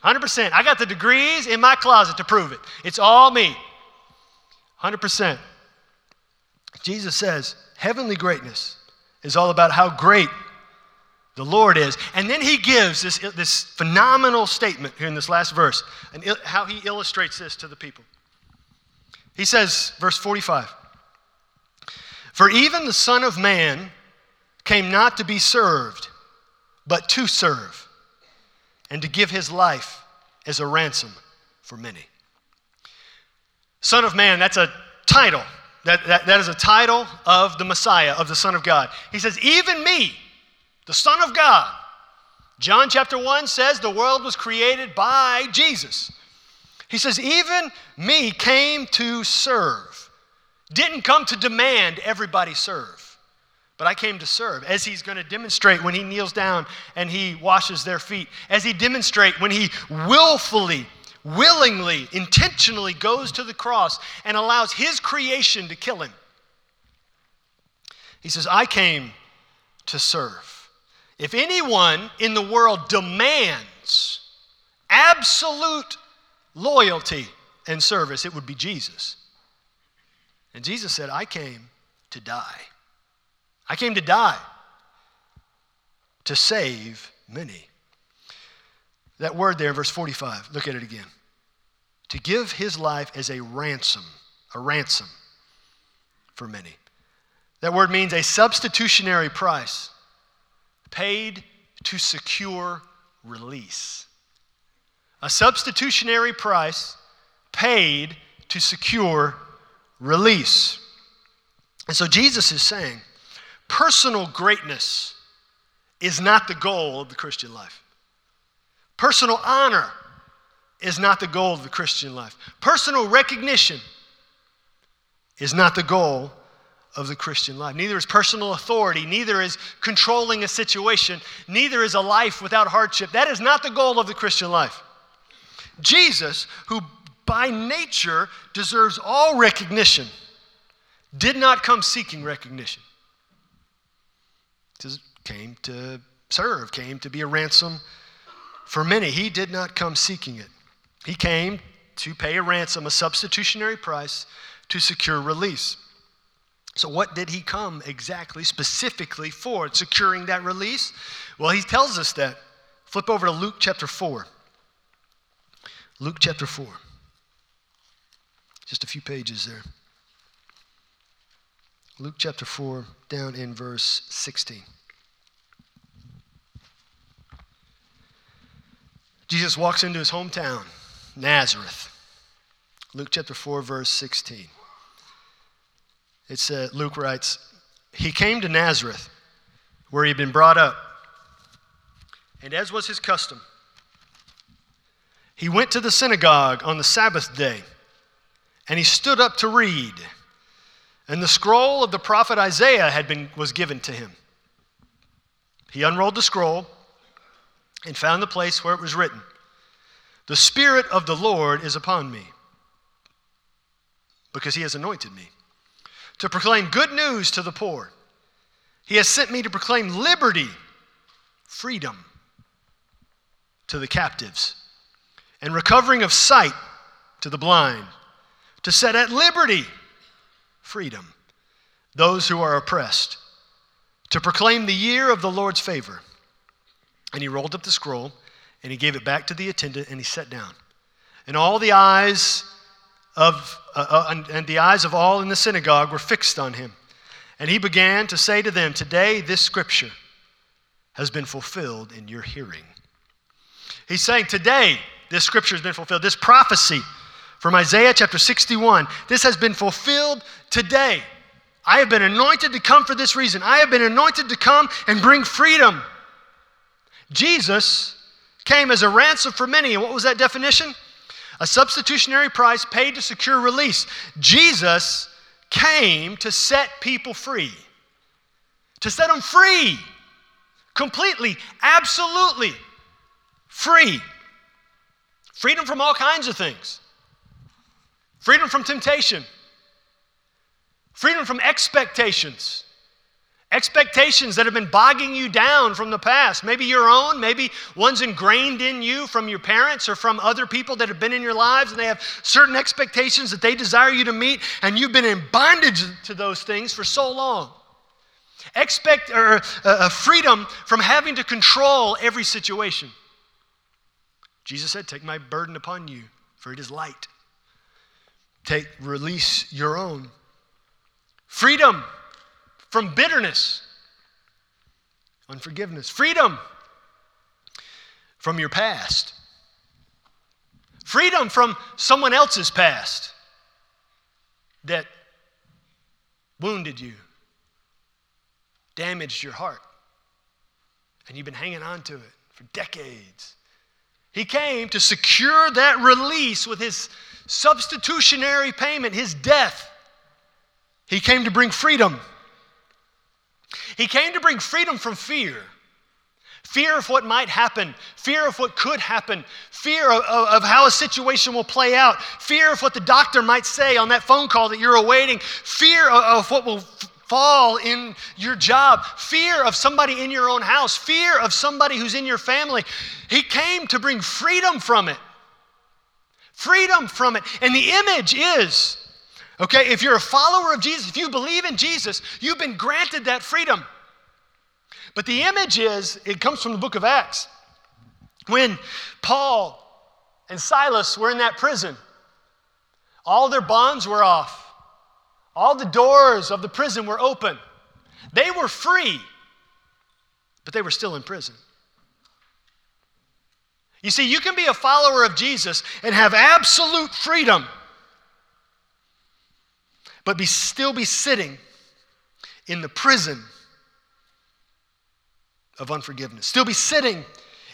100%. 0.04 0.52
I 0.52 0.62
got 0.62 0.78
the 0.78 0.84
degrees 0.84 1.46
in 1.46 1.62
my 1.62 1.76
closet 1.76 2.18
to 2.18 2.24
prove 2.24 2.52
it. 2.52 2.60
It's 2.84 2.98
all 2.98 3.30
me. 3.30 3.56
100%. 4.82 5.38
Jesus 6.82 7.16
says, 7.16 7.56
heavenly 7.78 8.16
greatness 8.16 8.76
is 9.22 9.34
all 9.34 9.48
about 9.48 9.72
how 9.72 9.96
great 9.96 10.28
the 11.34 11.44
Lord 11.44 11.76
is. 11.76 11.96
And 12.14 12.28
then 12.28 12.40
he 12.40 12.58
gives 12.58 13.02
this, 13.02 13.18
this 13.18 13.64
phenomenal 13.64 14.46
statement 14.46 14.94
here 14.98 15.06
in 15.06 15.14
this 15.14 15.28
last 15.28 15.54
verse 15.54 15.82
and 16.12 16.24
how 16.44 16.64
he 16.64 16.86
illustrates 16.86 17.38
this 17.38 17.56
to 17.56 17.68
the 17.68 17.76
people. 17.76 18.04
He 19.36 19.44
says, 19.44 19.92
verse 19.98 20.18
45 20.18 20.72
For 22.32 22.50
even 22.50 22.84
the 22.84 22.92
Son 22.92 23.24
of 23.24 23.38
Man 23.38 23.90
came 24.64 24.90
not 24.90 25.16
to 25.16 25.24
be 25.24 25.38
served, 25.38 26.08
but 26.86 27.08
to 27.10 27.26
serve, 27.26 27.88
and 28.90 29.00
to 29.02 29.08
give 29.08 29.30
his 29.30 29.50
life 29.50 30.00
as 30.46 30.60
a 30.60 30.66
ransom 30.66 31.12
for 31.62 31.76
many. 31.76 32.06
Son 33.80 34.04
of 34.04 34.14
Man, 34.14 34.38
that's 34.38 34.56
a 34.56 34.70
title. 35.06 35.42
That, 35.84 36.06
that, 36.06 36.26
that 36.26 36.38
is 36.38 36.46
a 36.46 36.54
title 36.54 37.06
of 37.26 37.58
the 37.58 37.64
Messiah, 37.64 38.12
of 38.12 38.28
the 38.28 38.36
Son 38.36 38.54
of 38.54 38.62
God. 38.62 38.90
He 39.10 39.18
says, 39.18 39.36
Even 39.40 39.82
me, 39.82 40.12
the 40.86 40.94
Son 40.94 41.22
of 41.22 41.34
God. 41.34 41.72
John 42.58 42.88
chapter 42.88 43.18
1 43.18 43.46
says 43.46 43.80
the 43.80 43.90
world 43.90 44.22
was 44.22 44.36
created 44.36 44.94
by 44.94 45.46
Jesus. 45.52 46.12
He 46.88 46.98
says, 46.98 47.18
Even 47.18 47.70
me 47.96 48.30
came 48.30 48.86
to 48.92 49.24
serve. 49.24 50.10
Didn't 50.72 51.02
come 51.02 51.24
to 51.26 51.36
demand 51.36 51.98
everybody 52.04 52.54
serve, 52.54 53.16
but 53.78 53.86
I 53.86 53.94
came 53.94 54.18
to 54.20 54.26
serve, 54.26 54.64
as 54.64 54.84
he's 54.84 55.02
going 55.02 55.16
to 55.16 55.24
demonstrate 55.24 55.82
when 55.82 55.94
he 55.94 56.02
kneels 56.02 56.32
down 56.32 56.66
and 56.96 57.10
he 57.10 57.34
washes 57.34 57.84
their 57.84 57.98
feet, 57.98 58.28
as 58.48 58.64
he 58.64 58.72
demonstrate 58.72 59.40
when 59.40 59.50
he 59.50 59.68
willfully 59.90 60.86
willingly, 61.24 62.08
intentionally 62.12 62.94
goes 62.94 63.32
to 63.32 63.44
the 63.44 63.54
cross 63.54 63.98
and 64.24 64.36
allows 64.36 64.72
his 64.72 65.00
creation 65.00 65.68
to 65.68 65.76
kill 65.76 66.00
him. 66.00 66.12
He 68.20 68.28
says, 68.28 68.46
I 68.50 68.66
came 68.66 69.12
to 69.86 69.98
serve. 69.98 70.51
If 71.18 71.34
anyone 71.34 72.10
in 72.18 72.34
the 72.34 72.42
world 72.42 72.88
demands 72.88 74.20
absolute 74.90 75.96
loyalty 76.54 77.26
and 77.66 77.82
service, 77.82 78.24
it 78.24 78.34
would 78.34 78.46
be 78.46 78.54
Jesus. 78.54 79.16
And 80.54 80.64
Jesus 80.64 80.94
said, 80.94 81.10
I 81.10 81.24
came 81.24 81.70
to 82.10 82.20
die. 82.20 82.60
I 83.68 83.76
came 83.76 83.94
to 83.94 84.00
die 84.00 84.38
to 86.24 86.36
save 86.36 87.10
many. 87.28 87.68
That 89.18 89.36
word 89.36 89.58
there, 89.58 89.72
verse 89.72 89.90
45, 89.90 90.50
look 90.52 90.68
at 90.68 90.74
it 90.74 90.82
again. 90.82 91.06
To 92.10 92.18
give 92.18 92.52
his 92.52 92.78
life 92.78 93.10
as 93.14 93.30
a 93.30 93.40
ransom, 93.40 94.02
a 94.54 94.58
ransom 94.58 95.06
for 96.34 96.46
many. 96.46 96.76
That 97.60 97.72
word 97.72 97.90
means 97.90 98.12
a 98.12 98.22
substitutionary 98.22 99.30
price 99.30 99.90
paid 100.92 101.42
to 101.82 101.98
secure 101.98 102.82
release. 103.24 104.06
A 105.20 105.28
substitutionary 105.28 106.32
price 106.32 106.96
paid 107.52 108.16
to 108.48 108.60
secure 108.60 109.34
release. 109.98 110.78
And 111.88 111.96
so 111.96 112.06
Jesus 112.06 112.52
is 112.52 112.62
saying 112.62 113.00
personal 113.68 114.28
greatness 114.28 115.14
is 116.00 116.20
not 116.20 116.46
the 116.46 116.54
goal 116.54 117.00
of 117.00 117.08
the 117.08 117.14
Christian 117.14 117.52
life. 117.52 117.82
Personal 118.96 119.40
honor 119.44 119.90
is 120.80 120.98
not 120.98 121.20
the 121.20 121.26
goal 121.26 121.54
of 121.54 121.62
the 121.62 121.68
Christian 121.68 122.14
life. 122.14 122.36
Personal 122.60 123.08
recognition 123.08 123.80
is 125.38 125.54
not 125.54 125.74
the 125.74 125.82
goal 125.82 126.30
of 126.96 127.08
the 127.08 127.16
Christian 127.16 127.58
life. 127.58 127.74
Neither 127.74 127.96
is 127.96 128.06
personal 128.06 128.52
authority, 128.52 129.06
neither 129.06 129.40
is 129.40 129.56
controlling 129.80 130.44
a 130.44 130.48
situation, 130.48 131.20
neither 131.48 131.82
is 131.82 131.94
a 131.94 132.00
life 132.00 132.42
without 132.42 132.66
hardship. 132.68 133.12
That 133.12 133.28
is 133.28 133.40
not 133.40 133.62
the 133.62 133.70
goal 133.70 133.98
of 133.98 134.06
the 134.06 134.14
Christian 134.14 134.50
life. 134.50 134.82
Jesus, 135.80 136.46
who 136.66 136.80
by 137.24 137.50
nature 137.50 138.28
deserves 138.52 138.98
all 139.02 139.38
recognition, 139.38 140.06
did 141.16 141.36
not 141.36 141.62
come 141.62 141.82
seeking 141.82 142.22
recognition. 142.22 142.82
Came 145.24 145.56
to 145.62 146.00
serve, 146.30 146.72
came 146.72 146.98
to 146.98 147.08
be 147.08 147.20
a 147.20 147.26
ransom 147.26 147.78
for 148.72 148.84
many, 148.84 149.10
he 149.10 149.28
did 149.28 149.50
not 149.50 149.74
come 149.74 149.94
seeking 149.94 150.36
it. 150.36 150.48
He 151.04 151.14
came 151.14 151.60
to 151.96 152.14
pay 152.14 152.38
a 152.38 152.42
ransom, 152.42 152.86
a 152.86 152.90
substitutionary 152.90 153.76
price 153.76 154.24
to 154.70 154.80
secure 154.80 155.20
release. 155.20 155.76
So, 156.74 156.88
what 156.88 157.14
did 157.14 157.28
he 157.28 157.40
come 157.40 157.82
exactly, 157.86 158.44
specifically 158.44 159.30
for? 159.30 159.68
Securing 159.72 160.26
that 160.26 160.42
release? 160.42 160.92
Well, 161.38 161.50
he 161.50 161.62
tells 161.62 161.98
us 161.98 162.12
that. 162.14 162.38
Flip 162.86 163.08
over 163.08 163.26
to 163.26 163.32
Luke 163.32 163.56
chapter 163.58 163.86
4. 163.86 164.26
Luke 166.00 166.16
chapter 166.20 166.46
4. 166.46 166.66
Just 168.66 168.84
a 168.84 168.86
few 168.86 169.00
pages 169.00 169.44
there. 169.46 169.62
Luke 171.98 172.14
chapter 172.18 172.44
4, 172.44 172.86
down 173.08 173.34
in 173.34 173.54
verse 173.54 174.02
16. 174.08 174.62
Jesus 179.28 179.56
walks 179.56 179.84
into 179.84 179.98
his 179.98 180.10
hometown, 180.10 180.64
Nazareth. 181.16 181.88
Luke 182.92 183.08
chapter 183.10 183.34
4, 183.34 183.62
verse 183.62 183.88
16. 183.88 184.48
It 186.28 186.38
said, 186.38 186.72
Luke 186.72 186.96
writes, 186.96 187.38
He 187.92 188.12
came 188.12 188.40
to 188.40 188.48
Nazareth, 188.48 189.08
where 189.90 190.04
he 190.04 190.08
had 190.08 190.16
been 190.16 190.32
brought 190.32 190.56
up. 190.56 190.76
And 192.42 192.54
as 192.54 192.72
was 192.72 192.86
his 192.86 192.98
custom, 192.98 193.40
he 195.34 195.48
went 195.48 195.70
to 195.72 195.80
the 195.80 195.90
synagogue 195.90 196.62
on 196.64 196.78
the 196.78 196.84
Sabbath 196.84 197.36
day, 197.36 197.62
and 198.68 198.78
he 198.78 198.84
stood 198.84 199.20
up 199.20 199.36
to 199.38 199.48
read. 199.48 199.94
And 201.08 201.22
the 201.22 201.28
scroll 201.28 201.82
of 201.82 201.90
the 201.90 201.98
prophet 201.98 202.38
Isaiah 202.38 202.90
had 202.90 203.08
been, 203.08 203.28
was 203.36 203.52
given 203.52 203.80
to 203.80 203.92
him. 203.92 204.12
He 205.72 205.82
unrolled 205.82 206.14
the 206.14 206.22
scroll 206.22 206.66
and 207.84 207.96
found 207.96 208.22
the 208.22 208.26
place 208.28 208.62
where 208.62 208.74
it 208.74 208.80
was 208.80 208.94
written 208.94 209.20
The 210.26 210.36
Spirit 210.36 210.86
of 210.86 211.06
the 211.06 211.16
Lord 211.16 211.64
is 211.64 211.76
upon 211.76 212.10
me, 212.10 212.28
because 214.32 214.54
he 214.54 214.62
has 214.62 214.74
anointed 214.74 215.12
me 215.12 215.28
to 216.22 216.28
proclaim 216.28 216.66
good 216.66 216.92
news 216.92 217.32
to 217.32 217.42
the 217.42 217.50
poor. 217.50 217.90
He 218.86 218.94
has 218.94 219.08
sent 219.08 219.32
me 219.32 219.42
to 219.42 219.50
proclaim 219.50 219.88
liberty, 219.88 220.46
freedom 221.42 222.04
to 223.66 223.80
the 223.80 223.88
captives, 223.88 224.54
and 225.40 225.52
recovering 225.52 226.04
of 226.04 226.12
sight 226.12 226.52
to 227.22 227.28
the 227.28 227.38
blind, 227.38 227.84
to 228.62 228.70
set 228.70 228.94
at 228.94 229.10
liberty, 229.10 229.64
freedom, 230.60 231.12
those 231.96 232.28
who 232.28 232.40
are 232.40 232.56
oppressed, 232.56 233.16
to 234.10 234.20
proclaim 234.20 234.66
the 234.66 234.72
year 234.72 235.10
of 235.10 235.22
the 235.22 235.32
Lord's 235.32 235.58
favor. 235.58 236.02
And 237.12 237.20
he 237.20 237.26
rolled 237.26 237.56
up 237.56 237.64
the 237.64 237.72
scroll 237.72 238.12
and 238.62 238.70
he 238.70 238.78
gave 238.78 238.94
it 238.94 239.04
back 239.04 239.26
to 239.26 239.34
the 239.34 239.48
attendant 239.48 239.88
and 239.88 239.98
he 239.98 240.04
sat 240.04 240.30
down. 240.30 240.54
And 241.26 241.36
all 241.36 241.58
the 241.58 241.72
eyes 241.72 242.44
of, 243.16 243.58
uh, 243.74 243.86
uh, 243.88 244.06
and, 244.10 244.28
and 244.28 244.46
the 244.46 244.58
eyes 244.58 244.84
of 244.84 244.94
all 244.94 245.20
in 245.20 245.28
the 245.28 245.36
synagogue 245.36 245.92
were 245.92 245.98
fixed 245.98 246.38
on 246.38 246.54
him. 246.54 246.72
And 247.38 247.50
he 247.50 247.58
began 247.58 248.06
to 248.08 248.16
say 248.16 248.42
to 248.42 248.50
them, 248.50 248.72
Today 248.72 249.20
this 249.20 249.40
scripture 249.40 249.90
has 250.92 251.10
been 251.10 251.24
fulfilled 251.24 251.92
in 251.92 252.08
your 252.08 252.22
hearing. 252.22 252.64
He's 253.88 254.02
saying, 254.02 254.26
Today 254.26 254.78
this 255.10 255.24
scripture 255.24 255.54
has 255.54 255.62
been 255.62 255.72
fulfilled. 255.72 256.02
This 256.02 256.16
prophecy 256.16 256.80
from 257.40 257.54
Isaiah 257.54 257.92
chapter 257.92 258.18
61, 258.18 258.86
this 259.08 259.22
has 259.24 259.36
been 259.36 259.54
fulfilled 259.54 260.22
today. 260.50 261.02
I 261.64 261.78
have 261.78 261.88
been 261.88 262.02
anointed 262.02 262.52
to 262.52 262.60
come 262.60 262.84
for 262.84 262.94
this 262.94 263.14
reason. 263.14 263.42
I 263.42 263.58
have 263.58 263.70
been 263.70 263.82
anointed 263.82 264.28
to 264.28 264.36
come 264.36 264.68
and 264.86 265.00
bring 265.00 265.22
freedom. 265.24 265.82
Jesus 267.12 267.96
came 268.44 268.70
as 268.70 268.82
a 268.82 268.88
ransom 268.88 269.32
for 269.32 269.46
many. 269.46 269.74
And 269.74 269.82
what 269.82 269.92
was 269.92 270.02
that 270.04 270.18
definition? 270.18 270.74
A 271.42 271.46
substitutionary 271.46 272.30
price 272.30 272.64
paid 272.64 272.94
to 272.94 273.02
secure 273.02 273.40
release. 273.40 273.88
Jesus 274.20 275.08
came 275.50 276.16
to 276.18 276.30
set 276.30 276.70
people 276.80 277.12
free, 277.14 277.50
to 278.78 278.88
set 278.88 279.08
them 279.08 279.20
free, 279.20 279.76
completely, 280.72 281.36
absolutely 281.60 282.52
free. 283.48 284.00
Freedom 285.34 285.66
from 285.66 285.80
all 285.80 285.94
kinds 285.94 286.28
of 286.28 286.36
things 286.36 286.78
freedom 288.20 288.48
from 288.48 288.62
temptation, 288.62 289.24
freedom 290.92 291.24
from 291.24 291.40
expectations. 291.40 292.61
Expectations 293.52 294.34
that 294.36 294.46
have 294.46 294.54
been 294.54 294.70
bogging 294.70 295.14
you 295.14 295.28
down 295.28 295.74
from 295.74 295.90
the 295.90 295.98
past, 295.98 296.42
maybe 296.42 296.64
your 296.64 296.88
own, 296.88 297.20
maybe 297.20 297.50
ones 297.76 298.00
ingrained 298.00 298.62
in 298.62 298.80
you 298.80 299.06
from 299.06 299.28
your 299.28 299.38
parents 299.38 299.90
or 299.90 299.94
from 299.94 300.18
other 300.20 300.46
people 300.46 300.74
that 300.76 300.88
have 300.88 300.98
been 300.98 301.12
in 301.12 301.20
your 301.20 301.34
lives, 301.34 301.70
and 301.70 301.78
they 301.78 301.84
have 301.84 302.00
certain 302.22 302.56
expectations 302.56 303.30
that 303.30 303.42
they 303.42 303.54
desire 303.54 303.90
you 303.90 304.04
to 304.04 304.12
meet, 304.12 304.40
and 304.62 304.78
you've 304.78 304.92
been 304.92 305.04
in 305.04 305.22
bondage 305.32 305.84
to 306.04 306.14
those 306.14 306.42
things 306.42 306.72
for 306.72 306.82
so 306.82 307.12
long. 307.12 307.50
Expect 308.56 309.10
or 309.10 309.34
uh, 309.34 309.40
uh 309.64 309.88
freedom 309.90 310.46
from 310.64 310.80
having 310.80 311.14
to 311.16 311.22
control 311.22 311.98
every 312.00 312.24
situation. 312.24 312.90
Jesus 314.46 314.72
said, 314.72 314.88
"Take 314.88 315.04
my 315.04 315.18
burden 315.18 315.56
upon 315.56 315.88
you, 315.88 316.04
for 316.36 316.54
it 316.54 316.58
is 316.58 316.70
light." 316.70 317.06
Take 318.46 318.66
release 318.80 319.52
your 319.52 319.76
own 319.76 320.10
freedom 321.26 321.84
from 322.72 322.94
bitterness, 322.94 323.62
Unforgiveness. 325.32 325.88
Freedom 325.88 326.38
from 328.18 328.38
your 328.38 328.50
past. 328.50 329.14
Freedom 330.84 331.30
from 331.30 331.56
someone 331.76 332.12
else's 332.12 332.50
past 332.50 333.12
that 334.64 334.86
wounded 336.38 336.78
you, 336.78 336.92
damaged 338.74 339.22
your 339.22 339.32
heart, 339.32 339.60
and 341.08 341.16
you've 341.16 341.24
been 341.24 341.34
hanging 341.34 341.62
on 341.62 341.82
to 341.82 341.94
it 341.94 342.00
for 342.30 342.44
decades. 342.52 343.34
He 344.12 344.26
came 344.26 344.68
to 344.68 344.80
secure 344.80 345.50
that 345.52 345.78
release 345.78 346.46
with 346.46 346.58
his 346.58 346.90
substitutionary 347.26 348.52
payment, 348.52 348.94
his 348.94 349.14
death. 349.14 349.70
He 350.86 351.00
came 351.00 351.24
to 351.24 351.30
bring 351.30 351.50
freedom. 351.50 351.98
He 353.76 353.86
came 353.86 354.12
to 354.12 354.20
bring 354.20 354.38
freedom 354.38 354.78
from 354.78 354.94
fear. 354.94 355.36
Fear 356.44 356.76
of 356.76 356.88
what 356.88 357.04
might 357.04 357.28
happen, 357.28 357.74
fear 357.96 358.26
of 358.26 358.38
what 358.38 358.56
could 358.56 358.78
happen, 358.78 359.24
fear 359.50 359.90
of, 359.90 360.02
of, 360.02 360.28
of, 360.28 360.42
how 360.42 360.66
a 360.66 360.70
situation 360.70 361.32
will 361.32 361.44
play 361.44 361.74
out, 361.74 362.02
fear 362.02 362.52
of 362.52 362.60
what 362.60 362.74
the 362.74 362.80
doctor 362.80 363.22
might 363.22 363.46
say 363.46 363.78
on 363.78 363.88
that 363.88 364.02
phone 364.02 364.28
call 364.28 364.50
that 364.50 364.58
you're 364.58 364.74
awaiting, 364.74 365.18
fear 365.20 365.88
of, 365.88 366.02
of 366.02 366.30
what 366.30 366.44
will 366.44 366.62
fall 367.08 367.56
in 367.58 367.94
your 368.16 368.34
job, 368.34 368.84
fear 368.96 369.44
of 369.44 369.54
somebody 369.54 370.02
in 370.02 370.10
your 370.10 370.28
own 370.28 370.42
house, 370.42 370.76
fear 370.76 371.18
of 371.18 371.32
somebody 371.32 371.78
who's 371.78 371.94
in 371.94 372.04
your 372.04 372.18
family. 372.18 372.64
He 373.08 373.22
came 373.22 373.66
to 373.68 373.78
bring 373.78 374.00
freedom 374.00 374.60
from 374.60 374.88
it. 374.88 374.98
Freedom 376.32 376.88
from 376.88 377.16
it. 377.16 377.22
And 377.40 377.54
the 377.54 377.70
image 377.70 378.14
is 378.14 378.76
okay, 379.40 379.72
if 379.72 379.82
you're 379.82 379.96
a 379.96 380.00
follower 380.00 380.54
of 380.54 380.60
Jesus, 380.60 380.88
if 380.88 380.96
you 380.96 381.08
believe 381.08 381.44
in 381.44 381.56
Jesus, 381.56 382.02
you've 382.20 382.38
been 382.38 382.56
granted 382.56 383.06
that 383.06 383.22
freedom. 383.22 383.64
But 384.94 385.06
the 385.06 385.22
image 385.22 385.58
is, 385.58 386.00
it 386.04 386.20
comes 386.20 386.42
from 386.42 386.52
the 386.52 386.58
book 386.58 386.74
of 386.74 386.84
Acts. 386.84 387.28
When 388.28 388.58
Paul 389.00 389.58
and 390.28 390.40
Silas 390.40 390.96
were 390.96 391.10
in 391.10 391.18
that 391.18 391.38
prison, 391.38 391.76
all 393.04 393.28
their 393.28 393.40
bonds 393.40 393.88
were 393.88 394.02
off, 394.02 394.46
all 395.34 395.54
the 395.54 395.64
doors 395.64 396.30
of 396.30 396.42
the 396.42 396.48
prison 396.48 396.86
were 396.86 397.00
open. 397.00 397.38
They 398.12 398.30
were 398.30 398.48
free, 398.48 399.00
but 400.44 400.52
they 400.52 400.62
were 400.62 400.70
still 400.70 400.94
in 400.94 401.02
prison. 401.02 401.34
You 403.82 403.90
see, 403.90 404.08
you 404.08 404.20
can 404.20 404.36
be 404.36 404.46
a 404.46 404.54
follower 404.54 405.04
of 405.04 405.16
Jesus 405.16 405.62
and 405.82 405.94
have 405.94 406.14
absolute 406.14 406.94
freedom, 406.94 407.46
but 410.04 410.18
be, 410.18 410.26
still 410.26 410.72
be 410.72 410.84
sitting 410.84 411.38
in 412.46 412.60
the 412.60 412.68
prison 412.68 413.22
of 415.58 415.70
unforgiveness, 415.70 416.26
still 416.26 416.44
be 416.44 416.52
sitting 416.52 417.04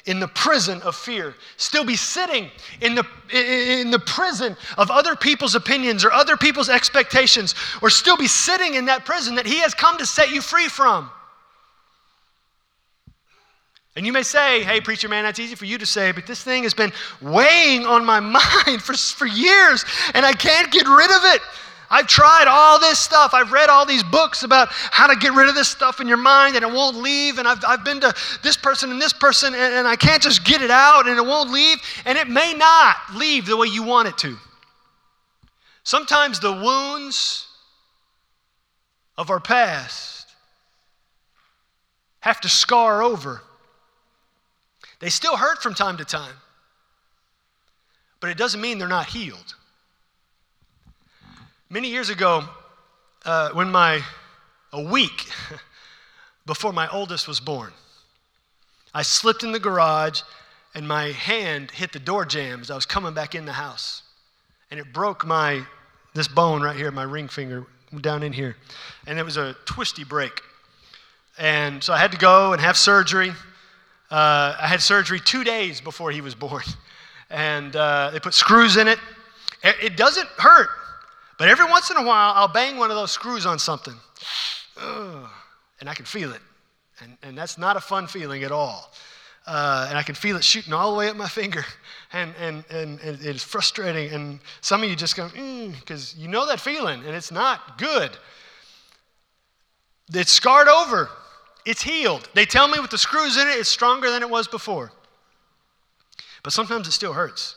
in 0.06 0.20
the 0.20 0.28
prison 0.28 0.80
of 0.82 0.96
fear, 0.96 1.34
still 1.58 1.84
be 1.84 1.96
sitting 1.96 2.50
in 2.80 2.94
the, 2.94 3.04
in 3.30 3.90
the 3.90 3.98
prison 3.98 4.56
of 4.78 4.90
other 4.90 5.14
people's 5.14 5.54
opinions 5.54 6.04
or 6.04 6.12
other 6.12 6.36
people's 6.36 6.70
expectations, 6.70 7.54
or 7.82 7.90
still 7.90 8.16
be 8.16 8.26
sitting 8.26 8.74
in 8.74 8.86
that 8.86 9.04
prison 9.04 9.34
that 9.34 9.46
He 9.46 9.58
has 9.58 9.74
come 9.74 9.98
to 9.98 10.06
set 10.06 10.30
you 10.30 10.40
free 10.40 10.68
from. 10.68 11.10
And 13.96 14.06
you 14.06 14.12
may 14.12 14.22
say, 14.22 14.62
hey, 14.62 14.80
preacher 14.80 15.08
man, 15.08 15.24
that's 15.24 15.40
easy 15.40 15.56
for 15.56 15.64
you 15.64 15.76
to 15.76 15.86
say, 15.86 16.12
but 16.12 16.26
this 16.26 16.42
thing 16.42 16.62
has 16.62 16.72
been 16.72 16.92
weighing 17.20 17.84
on 17.84 18.06
my 18.06 18.20
mind 18.66 18.80
for, 18.80 18.96
for 18.96 19.26
years, 19.26 19.84
and 20.14 20.24
I 20.24 20.32
can't 20.32 20.70
get 20.72 20.86
rid 20.86 21.10
of 21.10 21.34
it. 21.34 21.42
I've 21.90 22.06
tried 22.06 22.46
all 22.46 22.78
this 22.78 22.98
stuff. 22.98 23.32
I've 23.32 23.50
read 23.50 23.68
all 23.70 23.86
these 23.86 24.02
books 24.02 24.42
about 24.42 24.68
how 24.70 25.06
to 25.06 25.16
get 25.16 25.32
rid 25.32 25.48
of 25.48 25.54
this 25.54 25.68
stuff 25.68 26.00
in 26.00 26.08
your 26.08 26.18
mind 26.18 26.54
and 26.54 26.64
it 26.64 26.70
won't 26.70 26.96
leave. 26.96 27.38
And 27.38 27.48
I've, 27.48 27.64
I've 27.66 27.84
been 27.84 28.00
to 28.00 28.14
this 28.42 28.56
person 28.56 28.90
and 28.90 29.00
this 29.00 29.12
person 29.12 29.54
and, 29.54 29.74
and 29.74 29.88
I 29.88 29.96
can't 29.96 30.22
just 30.22 30.44
get 30.44 30.60
it 30.60 30.70
out 30.70 31.08
and 31.08 31.16
it 31.16 31.24
won't 31.24 31.50
leave. 31.50 31.78
And 32.04 32.18
it 32.18 32.28
may 32.28 32.52
not 32.54 32.96
leave 33.14 33.46
the 33.46 33.56
way 33.56 33.68
you 33.68 33.82
want 33.82 34.08
it 34.08 34.18
to. 34.18 34.36
Sometimes 35.82 36.40
the 36.40 36.52
wounds 36.52 37.46
of 39.16 39.30
our 39.30 39.40
past 39.40 40.26
have 42.20 42.40
to 42.42 42.48
scar 42.48 43.02
over. 43.02 43.40
They 45.00 45.08
still 45.08 45.36
hurt 45.36 45.62
from 45.62 45.74
time 45.74 45.96
to 45.98 46.04
time, 46.04 46.34
but 48.20 48.30
it 48.30 48.36
doesn't 48.36 48.60
mean 48.60 48.78
they're 48.78 48.88
not 48.88 49.06
healed. 49.06 49.54
Many 51.70 51.90
years 51.90 52.08
ago, 52.08 52.44
uh, 53.26 53.50
when 53.50 53.70
my, 53.70 54.00
a 54.72 54.80
week 54.80 55.26
before 56.46 56.72
my 56.72 56.88
oldest 56.88 57.28
was 57.28 57.40
born, 57.40 57.72
I 58.94 59.02
slipped 59.02 59.42
in 59.42 59.52
the 59.52 59.60
garage 59.60 60.22
and 60.74 60.88
my 60.88 61.12
hand 61.12 61.70
hit 61.70 61.92
the 61.92 61.98
door 61.98 62.24
jambs. 62.24 62.70
I 62.70 62.74
was 62.74 62.86
coming 62.86 63.12
back 63.12 63.34
in 63.34 63.44
the 63.44 63.52
house. 63.52 64.02
And 64.70 64.80
it 64.80 64.94
broke 64.94 65.26
my, 65.26 65.62
this 66.14 66.26
bone 66.26 66.62
right 66.62 66.74
here, 66.74 66.90
my 66.90 67.02
ring 67.02 67.28
finger 67.28 67.66
down 68.00 68.22
in 68.22 68.32
here. 68.32 68.56
And 69.06 69.18
it 69.18 69.22
was 69.22 69.36
a 69.36 69.54
twisty 69.66 70.04
break. 70.04 70.40
And 71.38 71.84
so 71.84 71.92
I 71.92 71.98
had 71.98 72.12
to 72.12 72.18
go 72.18 72.54
and 72.54 72.62
have 72.62 72.78
surgery. 72.78 73.28
Uh, 74.10 74.56
I 74.58 74.66
had 74.66 74.80
surgery 74.80 75.20
two 75.20 75.44
days 75.44 75.82
before 75.82 76.12
he 76.12 76.22
was 76.22 76.34
born. 76.34 76.62
And 77.30 77.76
uh, 77.76 78.08
they 78.10 78.20
put 78.20 78.32
screws 78.32 78.78
in 78.78 78.88
it. 78.88 78.98
It 79.62 79.98
doesn't 79.98 80.28
hurt. 80.38 80.70
But 81.38 81.48
every 81.48 81.66
once 81.66 81.90
in 81.90 81.96
a 81.96 82.02
while, 82.02 82.32
I'll 82.34 82.52
bang 82.52 82.76
one 82.76 82.90
of 82.90 82.96
those 82.96 83.12
screws 83.12 83.46
on 83.46 83.58
something, 83.58 83.94
and 84.76 85.88
I 85.88 85.94
can 85.94 86.04
feel 86.04 86.32
it. 86.32 86.40
And, 87.00 87.16
and 87.22 87.38
that's 87.38 87.58
not 87.58 87.76
a 87.76 87.80
fun 87.80 88.08
feeling 88.08 88.42
at 88.42 88.50
all. 88.50 88.92
Uh, 89.46 89.86
and 89.88 89.96
I 89.96 90.02
can 90.02 90.14
feel 90.14 90.36
it 90.36 90.44
shooting 90.44 90.72
all 90.72 90.92
the 90.92 90.98
way 90.98 91.08
up 91.08 91.16
my 91.16 91.28
finger. 91.28 91.64
And, 92.10 92.32
and, 92.40 92.64
and, 92.70 92.98
and 93.00 93.22
it's 93.22 93.44
frustrating. 93.44 94.10
And 94.14 94.40
some 94.62 94.82
of 94.82 94.88
you 94.88 94.96
just 94.96 95.14
go, 95.14 95.28
because 95.28 96.14
mm, 96.14 96.18
you 96.18 96.26
know 96.26 96.46
that 96.46 96.58
feeling, 96.58 97.04
and 97.04 97.14
it's 97.14 97.30
not 97.30 97.76
good. 97.76 98.12
It's 100.14 100.32
scarred 100.32 100.68
over, 100.68 101.10
it's 101.66 101.82
healed. 101.82 102.26
They 102.32 102.46
tell 102.46 102.66
me 102.66 102.80
with 102.80 102.90
the 102.90 102.96
screws 102.96 103.36
in 103.36 103.46
it, 103.46 103.58
it's 103.58 103.68
stronger 103.68 104.08
than 104.10 104.22
it 104.22 104.30
was 104.30 104.48
before. 104.48 104.90
But 106.42 106.54
sometimes 106.54 106.88
it 106.88 106.92
still 106.92 107.12
hurts. 107.12 107.56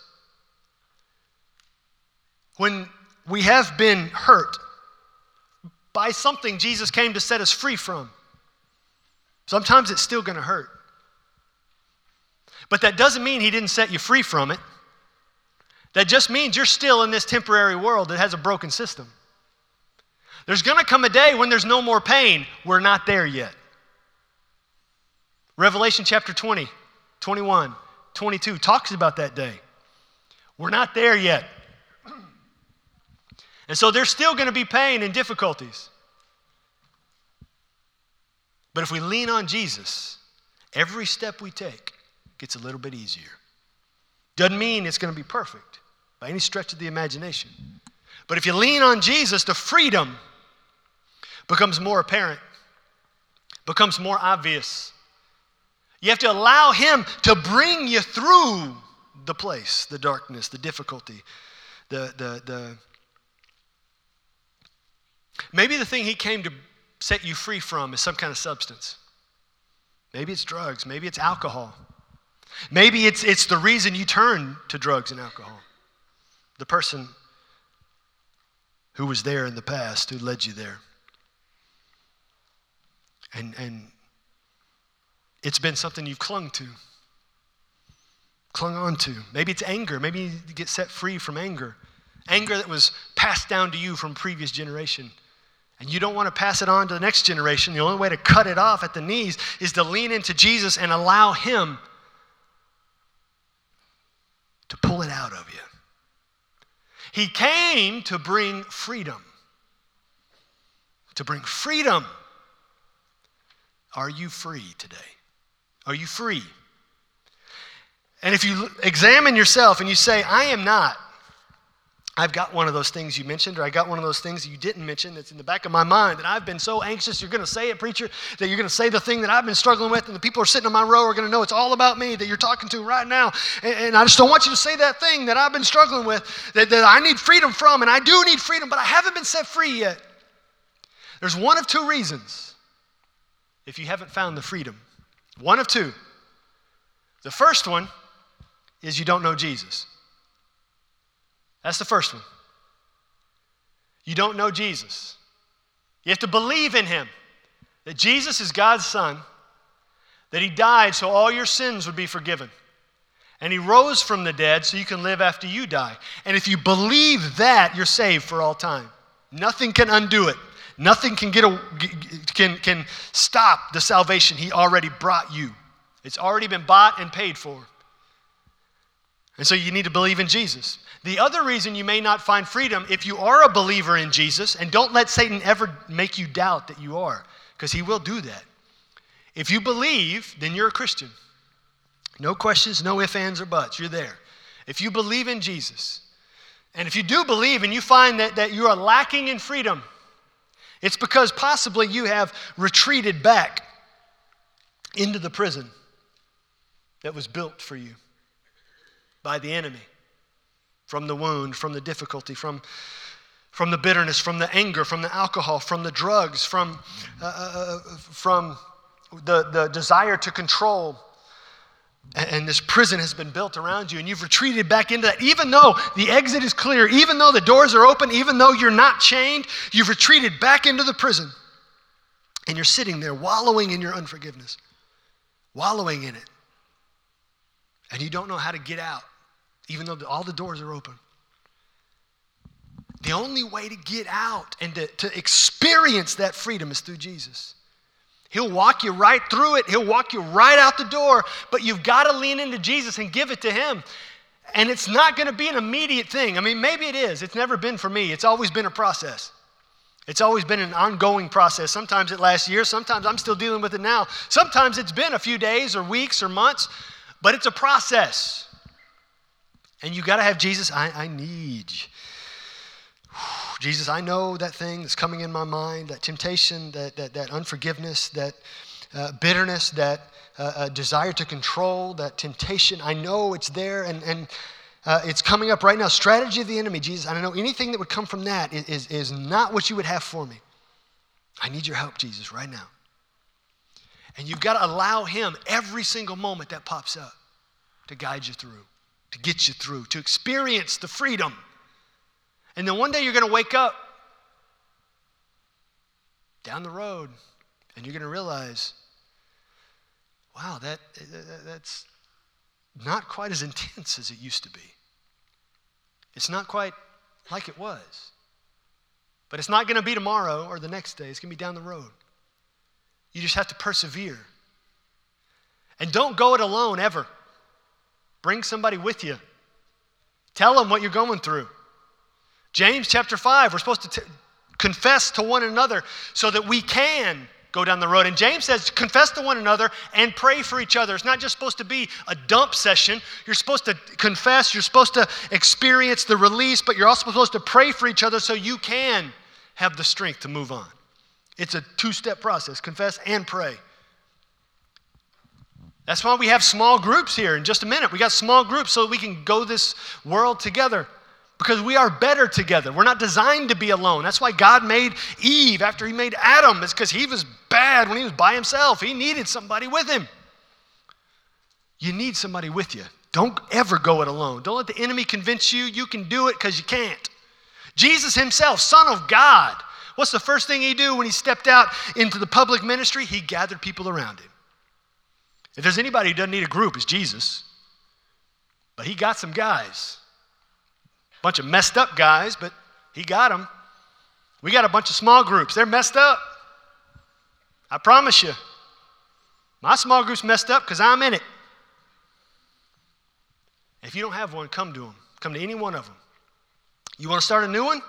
When 2.58 2.90
we 3.32 3.42
have 3.44 3.78
been 3.78 4.08
hurt 4.10 4.58
by 5.94 6.12
something 6.12 6.58
Jesus 6.58 6.92
came 6.92 7.14
to 7.14 7.20
set 7.20 7.40
us 7.40 7.50
free 7.50 7.78
from. 7.78 8.10
Sometimes 9.48 9.90
it's 9.90 10.02
still 10.02 10.22
going 10.22 10.36
to 10.36 10.42
hurt. 10.42 10.68
But 12.70 12.82
that 12.82 12.98
doesn't 12.98 13.24
mean 13.24 13.40
He 13.42 13.50
didn't 13.50 13.70
set 13.70 13.92
you 13.92 14.00
free 14.00 14.22
from 14.22 14.52
it. 14.52 14.60
That 15.94 16.08
just 16.08 16.30
means 16.30 16.56
you're 16.56 16.66
still 16.66 17.04
in 17.04 17.12
this 17.12 17.26
temporary 17.26 17.76
world 17.76 18.10
that 18.10 18.18
has 18.18 18.34
a 18.34 18.38
broken 18.38 18.70
system. 18.70 19.08
There's 20.46 20.62
going 20.62 20.78
to 20.78 20.86
come 20.86 21.06
a 21.06 21.10
day 21.10 21.34
when 21.34 21.50
there's 21.50 21.66
no 21.66 21.82
more 21.82 22.02
pain. 22.02 22.46
We're 22.66 22.80
not 22.82 23.06
there 23.06 23.26
yet. 23.26 23.54
Revelation 25.58 26.04
chapter 26.04 26.34
20, 26.34 26.68
21, 27.20 27.76
22 28.14 28.58
talks 28.58 28.92
about 28.92 29.18
that 29.18 29.36
day. 29.36 29.54
We're 30.58 30.70
not 30.70 30.94
there 30.94 31.16
yet. 31.16 31.46
And 33.72 33.78
so 33.78 33.90
there's 33.90 34.10
still 34.10 34.36
going 34.36 34.48
to 34.48 34.52
be 34.52 34.66
pain 34.66 35.02
and 35.02 35.14
difficulties. 35.14 35.90
But 38.74 38.84
if 38.84 38.92
we 38.92 39.00
lean 39.00 39.30
on 39.30 39.48
Jesus, 39.48 40.18
every 40.74 41.06
step 41.06 41.40
we 41.40 41.52
take 41.52 41.94
gets 42.38 42.56
a 42.56 42.60
little 42.60 42.82
bit 42.82 42.94
easier. 42.94 43.32
Doesn't 44.36 44.58
mean 44.58 44.86
it's 44.86 44.98
going 44.98 45.14
to 45.14 45.18
be 45.18 45.24
perfect 45.24 45.80
by 46.20 46.28
any 46.28 46.40
stretch 46.40 46.74
of 46.74 46.80
the 46.80 46.88
imagination. 46.88 47.50
But 48.28 48.38
if 48.38 48.46
you 48.46 48.52
lean 48.52 48.82
on 48.82 49.00
Jesus, 49.00 49.46
the 49.46 49.54
freedom 49.54 50.18
becomes 51.48 51.80
more 51.80 52.02
apparent, 52.02 52.42
becomes 53.66 54.02
more 54.02 54.18
obvious. 54.20 54.92
You 56.02 56.10
have 56.10 56.20
to 56.20 56.30
allow 56.30 56.74
Him 56.74 57.06
to 57.22 57.36
bring 57.36 57.88
you 57.88 58.02
through 58.02 58.76
the 59.24 59.34
place, 59.34 59.86
the 59.86 59.98
darkness, 59.98 60.50
the 60.50 60.58
difficulty, 60.58 61.24
the, 61.88 62.14
the, 62.18 62.42
the, 62.46 62.78
Maybe 65.54 65.78
the 65.78 65.86
thing 65.86 66.04
he 66.04 66.16
came 66.16 66.44
to 66.44 66.52
set 67.00 67.26
you 67.26 67.34
free 67.34 67.60
from 67.60 67.94
is 67.94 68.02
some 68.02 68.16
kind 68.16 68.32
of 68.32 68.38
substance. 68.38 68.98
Maybe 70.14 70.32
it's 70.32 70.44
drugs. 70.44 70.86
Maybe 70.86 71.08
it's 71.08 71.20
alcohol. 71.20 71.74
Maybe 72.70 73.06
it's, 73.06 73.24
it's 73.24 73.46
the 73.46 73.58
reason 73.58 73.96
you 73.96 74.06
turn 74.06 74.58
to 74.68 74.78
drugs 74.78 75.12
and 75.12 75.20
alcohol. 75.20 75.60
The 76.60 76.66
person 76.66 77.08
who 78.94 79.06
was 79.06 79.24
there 79.24 79.46
in 79.46 79.56
the 79.56 79.62
past, 79.62 80.10
who 80.10 80.18
led 80.18 80.46
you 80.46 80.54
there. 80.54 80.80
And, 83.34 83.56
and 83.58 83.88
it's 85.44 85.60
been 85.60 85.78
something 85.78 86.06
you've 86.06 86.20
clung 86.20 86.50
to, 86.52 86.66
clung 88.52 88.76
on 88.76 88.98
to. 88.98 89.16
Maybe 89.34 89.54
it's 89.54 89.64
anger. 89.64 90.00
Maybe 90.00 90.20
you 90.20 90.54
get 90.54 90.68
set 90.68 90.90
free 90.90 91.18
from 91.18 91.38
anger. 91.38 91.78
Anger 92.28 92.58
that 92.58 92.68
was 92.68 92.92
passed 93.16 93.48
down 93.48 93.72
to 93.72 93.78
you 93.78 93.96
from 93.96 94.14
previous 94.14 94.52
generation 94.52 95.12
and 95.82 95.92
you 95.92 96.00
don't 96.00 96.14
want 96.14 96.28
to 96.28 96.40
pass 96.40 96.62
it 96.62 96.70
on 96.70 96.88
to 96.88 96.94
the 96.94 97.00
next 97.00 97.24
generation, 97.24 97.74
the 97.74 97.80
only 97.80 97.98
way 97.98 98.08
to 98.08 98.16
cut 98.16 98.46
it 98.46 98.60
off 98.60 98.84
at 98.84 98.94
the 98.94 99.02
knees 99.02 99.36
is 99.60 99.74
to 99.74 99.84
lean 99.84 100.12
into 100.12 100.32
Jesus 100.32 100.78
and 100.78 100.92
allow 100.92 101.34
Him 101.34 101.80
to 104.70 104.78
pull 104.78 105.02
it 105.02 105.10
out 105.10 105.34
of 105.34 105.50
you. 105.52 105.60
He 107.12 107.28
came 107.28 108.04
to 108.04 108.20
bring 108.20 108.64
freedom. 108.66 109.26
To 111.16 111.24
bring 111.24 111.42
freedom. 111.42 112.06
Are 113.96 114.10
you 114.10 114.30
free 114.30 114.76
today? 114.78 114.96
Are 115.88 115.96
you 115.96 116.06
free? 116.06 116.44
And 118.22 118.36
if 118.36 118.44
you 118.44 118.70
examine 118.84 119.36
yourself 119.36 119.80
and 119.80 119.90
you 119.90 119.96
say, 119.96 120.22
I 120.22 120.44
am 120.44 120.64
not, 120.64 120.96
I've 122.18 122.34
got 122.34 122.54
one 122.54 122.68
of 122.68 122.74
those 122.74 122.90
things 122.90 123.18
you 123.18 123.24
mentioned, 123.24 123.58
or 123.58 123.64
I 123.64 123.70
got 123.70 123.88
one 123.88 123.98
of 123.98 124.04
those 124.04 124.20
things 124.20 124.46
you 124.46 124.58
didn't 124.58 124.86
mention 124.86 125.16
that's 125.16 125.32
in 125.32 125.38
the 125.38 125.46
back 125.46 125.66
of 125.66 125.72
my 125.72 125.86
mind, 125.86 126.20
and 126.20 126.28
I've 126.28 126.46
been 126.46 126.60
so 126.60 126.84
anxious 126.84 127.22
you're 127.22 127.30
going 127.32 127.44
to 127.44 127.48
say 127.48 127.70
it, 127.70 127.80
preacher, 127.80 128.10
that 128.38 128.50
you're 128.50 128.58
going 128.58 128.68
to 128.68 128.74
say 128.74 128.90
the 128.90 129.00
thing 129.00 129.22
that 129.22 129.30
I've 129.30 129.46
been 129.46 129.56
struggling 129.56 129.90
with, 129.90 130.08
and 130.08 130.16
the 130.16 130.20
people 130.20 130.44
are 130.44 130.46
sitting 130.46 130.68
in 130.68 130.74
my 130.74 130.84
row 130.84 131.06
are 131.06 131.14
going 131.14 131.26
to 131.26 131.32
know 131.32 131.42
it's 131.42 131.54
all 131.54 131.72
about 131.72 131.98
me 131.98 132.18
that 132.18 132.28
you're 132.28 132.36
talking 132.36 132.68
to 132.70 132.84
right 132.84 133.08
now. 133.08 133.32
And, 133.64 133.74
and, 133.76 133.98
I 133.98 134.04
just 134.04 134.18
don't 134.18 134.30
want 134.30 134.46
you 134.46 134.52
to 134.52 134.58
say 134.58 134.76
that 134.76 135.00
thing 135.00 135.26
that 135.28 135.38
I've 135.38 135.54
been 135.54 135.64
struggling 135.64 136.06
with, 136.06 136.52
that, 136.54 136.70
that 136.70 136.84
I 136.84 137.00
need 137.00 137.18
freedom 137.18 137.54
from, 137.54 137.82
and 137.82 137.90
I 137.90 138.02
do 138.02 138.26
need 138.26 138.42
freedom, 138.42 138.68
but 138.68 138.78
I 138.78 138.84
haven't 138.84 139.16
been 139.16 139.24
set 139.24 139.48
free 139.48 139.80
yet. 139.80 140.02
There's 141.22 141.38
one 141.38 141.58
of 141.58 141.66
two 141.66 141.88
reasons 141.88 142.56
if 143.66 143.80
you 143.80 143.86
haven't 143.86 144.12
found 144.12 144.36
the 144.38 144.42
freedom. 144.42 144.78
One 145.40 145.60
of 145.60 145.68
two. 145.68 145.94
The 147.24 147.32
first 147.32 147.68
one 147.68 147.88
is 148.82 149.00
you 149.00 149.06
don't 149.06 149.24
know 149.24 149.36
Jesus. 149.36 149.86
That's 151.64 151.78
the 151.78 151.86
first 151.86 152.14
one. 152.14 152.24
You 154.04 154.16
don't 154.16 154.38
know 154.38 154.52
Jesus. 154.52 155.16
You 156.04 156.10
have 156.10 156.20
to 156.20 156.28
believe 156.28 156.76
in 156.76 156.86
him 156.86 157.08
that 157.86 157.98
Jesus 157.98 158.42
is 158.42 158.52
God's 158.52 158.86
Son, 158.86 159.18
that 160.32 160.42
he 160.42 160.50
died 160.50 160.96
so 160.96 161.10
all 161.10 161.32
your 161.32 161.46
sins 161.46 161.86
would 161.86 161.96
be 161.96 162.06
forgiven, 162.06 162.50
and 163.40 163.52
he 163.52 163.60
rose 163.60 164.02
from 164.02 164.24
the 164.24 164.34
dead 164.34 164.66
so 164.66 164.78
you 164.78 164.86
can 164.86 165.04
live 165.04 165.22
after 165.22 165.48
you 165.48 165.68
die. 165.68 165.98
And 166.26 166.38
if 166.38 166.48
you 166.48 166.58
believe 166.58 167.38
that, 167.38 167.76
you're 167.76 167.86
saved 167.86 168.24
for 168.24 168.42
all 168.42 168.56
time. 168.56 168.90
Nothing 169.32 169.74
can 169.74 169.90
undo 169.90 170.28
it. 170.28 170.36
Nothing 170.78 171.16
can, 171.16 171.32
get 171.32 171.44
a, 171.44 171.60
can, 172.34 172.58
can 172.58 172.86
stop 173.12 173.74
the 173.74 173.82
salvation 173.82 174.38
he 174.38 174.52
already 174.52 174.90
brought 175.00 175.34
you. 175.34 175.52
It's 176.04 176.18
already 176.18 176.48
been 176.48 176.66
bought 176.66 177.00
and 177.00 177.12
paid 177.12 177.38
for. 177.38 177.68
And 179.42 179.48
so 179.48 179.56
you 179.56 179.72
need 179.72 179.86
to 179.86 179.90
believe 179.90 180.20
in 180.20 180.28
Jesus. 180.28 180.78
The 181.04 181.18
other 181.18 181.42
reason 181.42 181.74
you 181.74 181.84
may 181.84 182.00
not 182.00 182.22
find 182.22 182.48
freedom, 182.48 182.86
if 182.92 183.08
you 183.08 183.18
are 183.18 183.42
a 183.42 183.50
believer 183.50 183.98
in 183.98 184.12
Jesus, 184.12 184.54
and 184.54 184.70
don't 184.70 184.94
let 184.94 185.10
Satan 185.10 185.42
ever 185.42 185.76
make 185.90 186.20
you 186.20 186.28
doubt 186.28 186.68
that 186.68 186.80
you 186.80 187.00
are, 187.00 187.24
because 187.58 187.72
he 187.72 187.82
will 187.82 187.98
do 187.98 188.22
that. 188.22 188.44
If 189.34 189.50
you 189.50 189.60
believe, 189.60 190.36
then 190.40 190.54
you're 190.54 190.68
a 190.68 190.72
Christian. 190.72 191.10
No 192.20 192.36
questions, 192.36 192.84
no 192.84 193.02
ifs, 193.02 193.16
ands, 193.16 193.42
or 193.42 193.48
buts. 193.48 193.80
You're 193.80 193.90
there. 193.90 194.20
If 194.68 194.80
you 194.80 194.92
believe 194.92 195.28
in 195.28 195.42
Jesus, 195.42 196.02
and 196.76 196.88
if 196.88 196.96
you 196.96 197.02
do 197.02 197.26
believe 197.26 197.64
and 197.64 197.74
you 197.74 197.82
find 197.82 198.20
that, 198.20 198.36
that 198.36 198.54
you 198.54 198.68
are 198.68 198.76
lacking 198.76 199.28
in 199.28 199.40
freedom, 199.40 199.82
it's 200.84 200.98
because 200.98 201.32
possibly 201.32 201.88
you 201.88 202.06
have 202.06 202.32
retreated 202.58 203.24
back 203.24 203.64
into 204.96 205.18
the 205.18 205.32
prison 205.32 205.68
that 207.02 207.16
was 207.16 207.26
built 207.26 207.60
for 207.60 207.76
you 207.76 207.96
by 209.24 209.40
the 209.40 209.52
enemy 209.52 209.82
from 210.92 211.08
the 211.08 211.16
wound, 211.16 211.56
from 211.56 211.72
the 211.72 211.80
difficulty, 211.80 212.34
from, 212.34 212.62
from 213.52 213.72
the 213.72 213.78
bitterness, 213.78 214.20
from 214.20 214.40
the 214.40 214.54
anger, 214.54 214.84
from 214.84 215.02
the 215.02 215.16
alcohol, 215.16 215.58
from 215.58 215.84
the 215.84 215.92
drugs, 215.92 216.44
from, 216.44 216.78
uh, 217.22 217.26
uh, 217.26 217.80
uh 217.86 217.98
from 217.98 218.58
the, 219.24 219.50
the 219.52 219.68
desire 219.70 220.18
to 220.18 220.32
control. 220.32 221.00
And, 222.16 222.30
and 222.32 222.48
this 222.48 222.60
prison 222.60 223.00
has 223.00 223.14
been 223.14 223.30
built 223.30 223.56
around 223.56 223.90
you, 223.90 224.00
and 224.00 224.10
you've 224.10 224.22
retreated 224.22 224.68
back 224.68 224.92
into 224.92 225.08
that. 225.08 225.22
Even 225.22 225.50
though 225.50 225.76
the 225.96 226.12
exit 226.12 226.44
is 226.44 226.54
clear, 226.54 226.90
even 226.90 227.18
though 227.18 227.32
the 227.32 227.40
doors 227.40 227.74
are 227.74 227.86
open, 227.86 228.12
even 228.12 228.38
though 228.38 228.52
you're 228.52 228.70
not 228.70 229.00
chained, 229.00 229.48
you've 229.72 229.88
retreated 229.88 230.42
back 230.42 230.66
into 230.66 230.84
the 230.84 230.94
prison. 230.94 231.30
And 232.48 232.58
you're 232.58 232.66
sitting 232.66 233.00
there 233.00 233.14
wallowing 233.14 233.72
in 233.72 233.80
your 233.80 233.94
unforgiveness, 233.94 234.58
wallowing 235.54 236.04
in 236.04 236.16
it. 236.16 236.26
And 237.94 238.02
you 238.02 238.10
don't 238.10 238.28
know 238.28 238.36
how 238.36 238.52
to 238.52 238.60
get 238.60 238.78
out 238.80 239.04
even 239.68 239.86
though 239.86 239.98
all 240.08 240.24
the 240.24 240.34
doors 240.34 240.62
are 240.62 240.74
open. 240.74 240.94
The 243.04 243.12
only 243.12 243.44
way 243.44 243.68
to 243.68 243.76
get 243.76 244.06
out 244.10 244.56
and 244.62 244.76
to, 244.76 244.88
to 244.88 245.18
experience 245.18 246.16
that 246.16 246.36
freedom 246.36 246.72
is 246.72 246.82
through 246.82 246.98
Jesus. 246.98 247.56
He'll 248.30 248.52
walk 248.52 248.84
you 248.84 248.92
right 248.94 249.22
through 249.30 249.58
it, 249.58 249.70
He'll 249.70 249.86
walk 249.86 250.14
you 250.14 250.22
right 250.22 250.58
out 250.58 250.78
the 250.78 250.86
door, 250.86 251.24
but 251.52 251.64
you've 251.64 251.84
got 251.84 252.04
to 252.04 252.18
lean 252.18 252.40
into 252.40 252.60
Jesus 252.60 252.98
and 252.98 253.12
give 253.12 253.32
it 253.32 253.42
to 253.42 253.52
Him. 253.52 253.84
And 254.54 254.70
it's 254.70 254.88
not 254.88 255.16
going 255.16 255.28
to 255.28 255.34
be 255.34 255.48
an 255.48 255.56
immediate 255.56 256.08
thing. 256.08 256.38
I 256.38 256.42
mean, 256.42 256.62
maybe 256.62 256.86
it 256.86 256.96
is. 256.96 257.24
It's 257.24 257.36
never 257.36 257.58
been 257.58 257.78
for 257.78 257.90
me, 257.90 258.12
it's 258.12 258.24
always 258.24 258.52
been 258.52 258.66
a 258.66 258.72
process. 258.72 259.32
It's 260.08 260.22
always 260.22 260.44
been 260.44 260.60
an 260.60 260.74
ongoing 260.74 261.30
process. 261.30 261.72
Sometimes 261.72 262.12
it 262.12 262.20
lasts 262.20 262.50
years, 262.50 262.68
sometimes 262.68 263.06
I'm 263.06 263.18
still 263.18 263.36
dealing 263.36 263.62
with 263.62 263.74
it 263.74 263.82
now. 263.82 264.08
Sometimes 264.30 264.78
it's 264.78 264.92
been 264.92 265.14
a 265.14 265.20
few 265.20 265.38
days 265.38 265.76
or 265.76 265.84
weeks 265.84 266.24
or 266.24 266.30
months, 266.30 266.68
but 267.22 267.36
it's 267.36 267.46
a 267.46 267.52
process. 267.52 268.48
And 269.82 269.96
you 269.96 270.04
got 270.04 270.18
to 270.18 270.24
have 270.24 270.38
Jesus. 270.38 270.72
I, 270.72 270.92
I 270.92 271.08
need 271.08 271.72
Jesus, 273.60 273.90
I 273.90 274.02
know 274.02 274.38
that 274.38 274.54
thing 274.54 274.82
that's 274.82 274.96
coming 274.96 275.22
in 275.22 275.32
my 275.32 275.44
mind, 275.44 275.90
that 275.90 276.02
temptation, 276.02 276.72
that, 276.72 276.96
that, 276.96 277.14
that 277.14 277.32
unforgiveness, 277.32 278.10
that 278.10 278.34
uh, 278.94 279.12
bitterness, 279.14 279.70
that 279.72 280.02
uh, 280.38 280.54
uh, 280.56 280.70
desire 280.70 281.14
to 281.14 281.26
control, 281.26 281.94
that 281.96 282.18
temptation. 282.18 282.80
I 282.82 282.94
know 282.94 283.34
it's 283.34 283.50
there 283.50 283.84
and, 283.84 284.02
and 284.04 284.28
uh, 284.86 285.02
it's 285.06 285.22
coming 285.22 285.52
up 285.52 285.64
right 285.64 285.78
now. 285.78 285.88
Strategy 285.88 286.42
of 286.42 286.48
the 286.48 286.58
enemy, 286.58 286.80
Jesus. 286.80 287.08
I 287.08 287.14
don't 287.14 287.22
know 287.22 287.40
anything 287.40 287.72
that 287.72 287.80
would 287.80 287.90
come 287.90 288.06
from 288.06 288.24
that 288.24 288.52
is, 288.54 288.68
is, 288.68 288.88
is 288.88 289.12
not 289.12 289.54
what 289.54 289.70
you 289.70 289.76
would 289.76 289.86
have 289.86 290.04
for 290.04 290.26
me. 290.26 290.40
I 291.42 291.50
need 291.50 291.68
your 291.68 291.78
help, 291.78 291.98
Jesus, 291.98 292.32
right 292.32 292.50
now. 292.50 292.68
And 294.18 294.28
you've 294.28 294.42
got 294.42 294.54
to 294.54 294.66
allow 294.66 295.06
Him 295.06 295.38
every 295.48 295.84
single 295.84 296.16
moment 296.16 296.50
that 296.50 296.66
pops 296.66 296.98
up 296.98 297.14
to 297.88 297.96
guide 297.96 298.28
you 298.28 298.34
through 298.34 298.66
to 299.12 299.20
get 299.20 299.48
you 299.48 299.54
through, 299.54 299.86
to 299.86 300.00
experience 300.00 300.78
the 300.78 300.88
freedom. 300.88 301.34
And 302.56 302.68
then 302.68 302.78
one 302.78 302.92
day 302.92 303.04
you're 303.04 303.14
going 303.14 303.26
to 303.26 303.32
wake 303.32 303.54
up 303.54 303.76
down 306.44 306.64
the 306.64 306.70
road 306.70 307.10
and 307.76 307.86
you're 307.86 307.94
going 307.94 308.02
to 308.02 308.08
realize, 308.08 308.74
wow, 310.36 310.60
that, 310.62 310.80
that's 311.46 311.86
not 312.86 313.08
quite 313.08 313.32
as 313.32 313.42
intense 313.42 314.00
as 314.00 314.12
it 314.12 314.20
used 314.20 314.44
to 314.44 314.50
be. 314.50 314.74
It's 316.16 316.30
not 316.30 316.48
quite 316.48 316.74
like 317.30 317.48
it 317.48 317.58
was. 317.58 318.12
But 319.30 319.40
it's 319.40 319.50
not 319.50 319.66
going 319.66 319.78
to 319.78 319.82
be 319.82 319.94
tomorrow 319.94 320.46
or 320.48 320.60
the 320.60 320.68
next 320.68 320.96
day, 320.96 321.10
it's 321.10 321.20
going 321.20 321.32
to 321.32 321.38
be 321.38 321.40
down 321.40 321.56
the 321.56 321.62
road. 321.62 321.92
You 323.14 323.22
just 323.22 323.36
have 323.36 323.48
to 323.48 323.56
persevere. 323.56 324.20
And 325.80 325.92
don't 325.92 326.18
go 326.18 326.36
it 326.36 326.42
alone 326.42 326.80
ever. 326.80 327.08
Bring 328.22 328.44
somebody 328.44 328.78
with 328.78 329.04
you. 329.04 329.18
Tell 330.36 330.56
them 330.56 330.70
what 330.70 330.82
you're 330.82 330.92
going 330.92 331.20
through. 331.20 331.48
James 332.54 332.88
chapter 332.88 333.18
5, 333.18 333.54
we're 333.54 333.60
supposed 333.60 333.82
to 333.84 334.02
t- 334.02 334.08
confess 334.58 335.12
to 335.12 335.24
one 335.24 335.44
another 335.44 335.84
so 336.14 336.30
that 336.30 336.48
we 336.48 336.62
can 336.62 337.28
go 337.52 337.66
down 337.66 337.80
the 337.80 337.88
road. 337.88 338.06
And 338.06 338.16
James 338.16 338.46
says, 338.46 338.70
confess 338.70 339.12
to 339.12 339.22
one 339.22 339.38
another 339.38 339.70
and 339.94 340.16
pray 340.16 340.42
for 340.42 340.62
each 340.62 340.76
other. 340.76 340.96
It's 340.96 341.06
not 341.06 341.20
just 341.20 341.34
supposed 341.34 341.58
to 341.58 341.66
be 341.66 341.90
a 342.08 342.16
dump 342.28 342.56
session. 342.56 343.02
You're 343.26 343.34
supposed 343.34 343.66
to 343.66 343.74
confess, 343.98 344.54
you're 344.54 344.64
supposed 344.64 344.94
to 344.94 345.08
experience 345.32 346.06
the 346.06 346.18
release, 346.18 346.62
but 346.62 346.78
you're 346.78 346.88
also 346.88 347.08
supposed 347.08 347.34
to 347.34 347.40
pray 347.40 347.72
for 347.72 347.88
each 347.88 348.04
other 348.04 348.20
so 348.20 348.34
you 348.34 348.58
can 348.58 349.12
have 349.56 349.76
the 349.76 349.84
strength 349.84 350.22
to 350.22 350.28
move 350.28 350.52
on. 350.52 350.68
It's 351.38 351.56
a 351.56 351.64
two 351.78 351.92
step 351.92 352.22
process 352.22 352.62
confess 352.62 353.00
and 353.06 353.26
pray. 353.26 353.56
That's 355.86 356.04
why 356.04 356.16
we 356.16 356.28
have 356.28 356.44
small 356.44 356.80
groups 356.80 357.16
here 357.16 357.36
in 357.36 357.44
just 357.44 357.64
a 357.64 357.66
minute. 357.66 357.92
We 357.92 358.00
got 358.00 358.12
small 358.12 358.44
groups 358.44 358.72
so 358.72 358.88
we 358.88 358.98
can 358.98 359.24
go 359.24 359.46
this 359.46 359.76
world 360.06 360.40
together 360.40 360.88
because 361.38 361.60
we 361.60 361.76
are 361.76 361.90
better 361.90 362.28
together. 362.28 362.72
We're 362.72 362.84
not 362.84 363.00
designed 363.00 363.50
to 363.50 363.56
be 363.56 363.72
alone. 363.72 364.04
That's 364.04 364.22
why 364.22 364.32
God 364.32 364.64
made 364.64 364.94
Eve 365.22 365.64
after 365.64 365.88
he 365.88 365.94
made 365.94 366.14
Adam. 366.20 366.62
It's 366.62 366.74
because 366.74 366.92
he 366.92 367.08
was 367.08 367.26
bad 367.50 367.90
when 367.90 367.98
he 367.98 368.04
was 368.04 368.14
by 368.14 368.36
himself. 368.36 368.80
He 368.80 368.94
needed 368.94 369.28
somebody 369.28 369.68
with 369.68 369.90
him. 369.90 370.08
You 371.80 371.94
need 371.94 372.16
somebody 372.16 372.52
with 372.52 372.76
you. 372.76 372.84
Don't 373.12 373.40
ever 373.52 373.80
go 373.80 374.04
it 374.04 374.08
alone. 374.08 374.44
Don't 374.44 374.56
let 374.56 374.68
the 374.68 374.78
enemy 374.78 375.04
convince 375.04 375.52
you 375.52 375.64
you 375.64 375.88
can 375.88 376.08
do 376.08 376.28
it 376.28 376.34
because 376.34 376.60
you 376.60 376.64
can't. 376.64 377.10
Jesus 377.76 378.14
himself, 378.14 378.60
Son 378.60 378.88
of 378.88 379.08
God, 379.08 379.56
what's 379.96 380.12
the 380.12 380.20
first 380.20 380.48
thing 380.48 380.62
he 380.62 380.76
do 380.76 380.96
when 380.96 381.06
he 381.06 381.12
stepped 381.12 381.48
out 381.48 381.68
into 381.96 382.20
the 382.20 382.28
public 382.28 382.64
ministry? 382.64 383.04
He 383.06 383.20
gathered 383.20 383.62
people 383.62 383.90
around 383.90 384.20
him. 384.20 384.31
If 385.58 385.64
there's 385.64 385.78
anybody 385.78 386.10
who 386.10 386.16
doesn't 386.16 386.32
need 386.32 386.44
a 386.44 386.48
group, 386.48 386.76
it's 386.76 386.86
Jesus. 386.86 387.44
But 388.76 388.88
he 388.88 388.96
got 388.96 389.18
some 389.18 389.32
guys. 389.32 389.98
A 391.20 391.22
bunch 391.22 391.40
of 391.40 391.46
messed 391.46 391.78
up 391.78 391.96
guys, 391.96 392.36
but 392.36 392.54
he 392.94 393.04
got 393.04 393.30
them. 393.30 393.48
We 394.42 394.52
got 394.52 394.66
a 394.66 394.70
bunch 394.70 394.90
of 394.90 394.96
small 394.96 395.24
groups. 395.24 395.54
They're 395.54 395.66
messed 395.66 395.96
up. 395.96 396.20
I 397.70 397.78
promise 397.78 398.24
you. 398.24 398.32
My 399.62 399.76
small 399.76 400.04
group's 400.04 400.24
messed 400.24 400.50
up 400.50 400.64
because 400.64 400.80
I'm 400.80 401.02
in 401.04 401.14
it. 401.14 401.22
If 403.84 403.96
you 403.96 404.02
don't 404.02 404.14
have 404.14 404.34
one, 404.34 404.48
come 404.48 404.74
to 404.74 404.80
them. 404.82 404.96
Come 405.20 405.34
to 405.34 405.40
any 405.40 405.56
one 405.56 405.76
of 405.76 405.86
them. 405.86 405.96
You 406.98 407.10
want 407.10 407.22
to 407.22 407.26
start 407.26 407.44
a 407.44 407.48
new 407.48 407.64
one? 407.64 407.82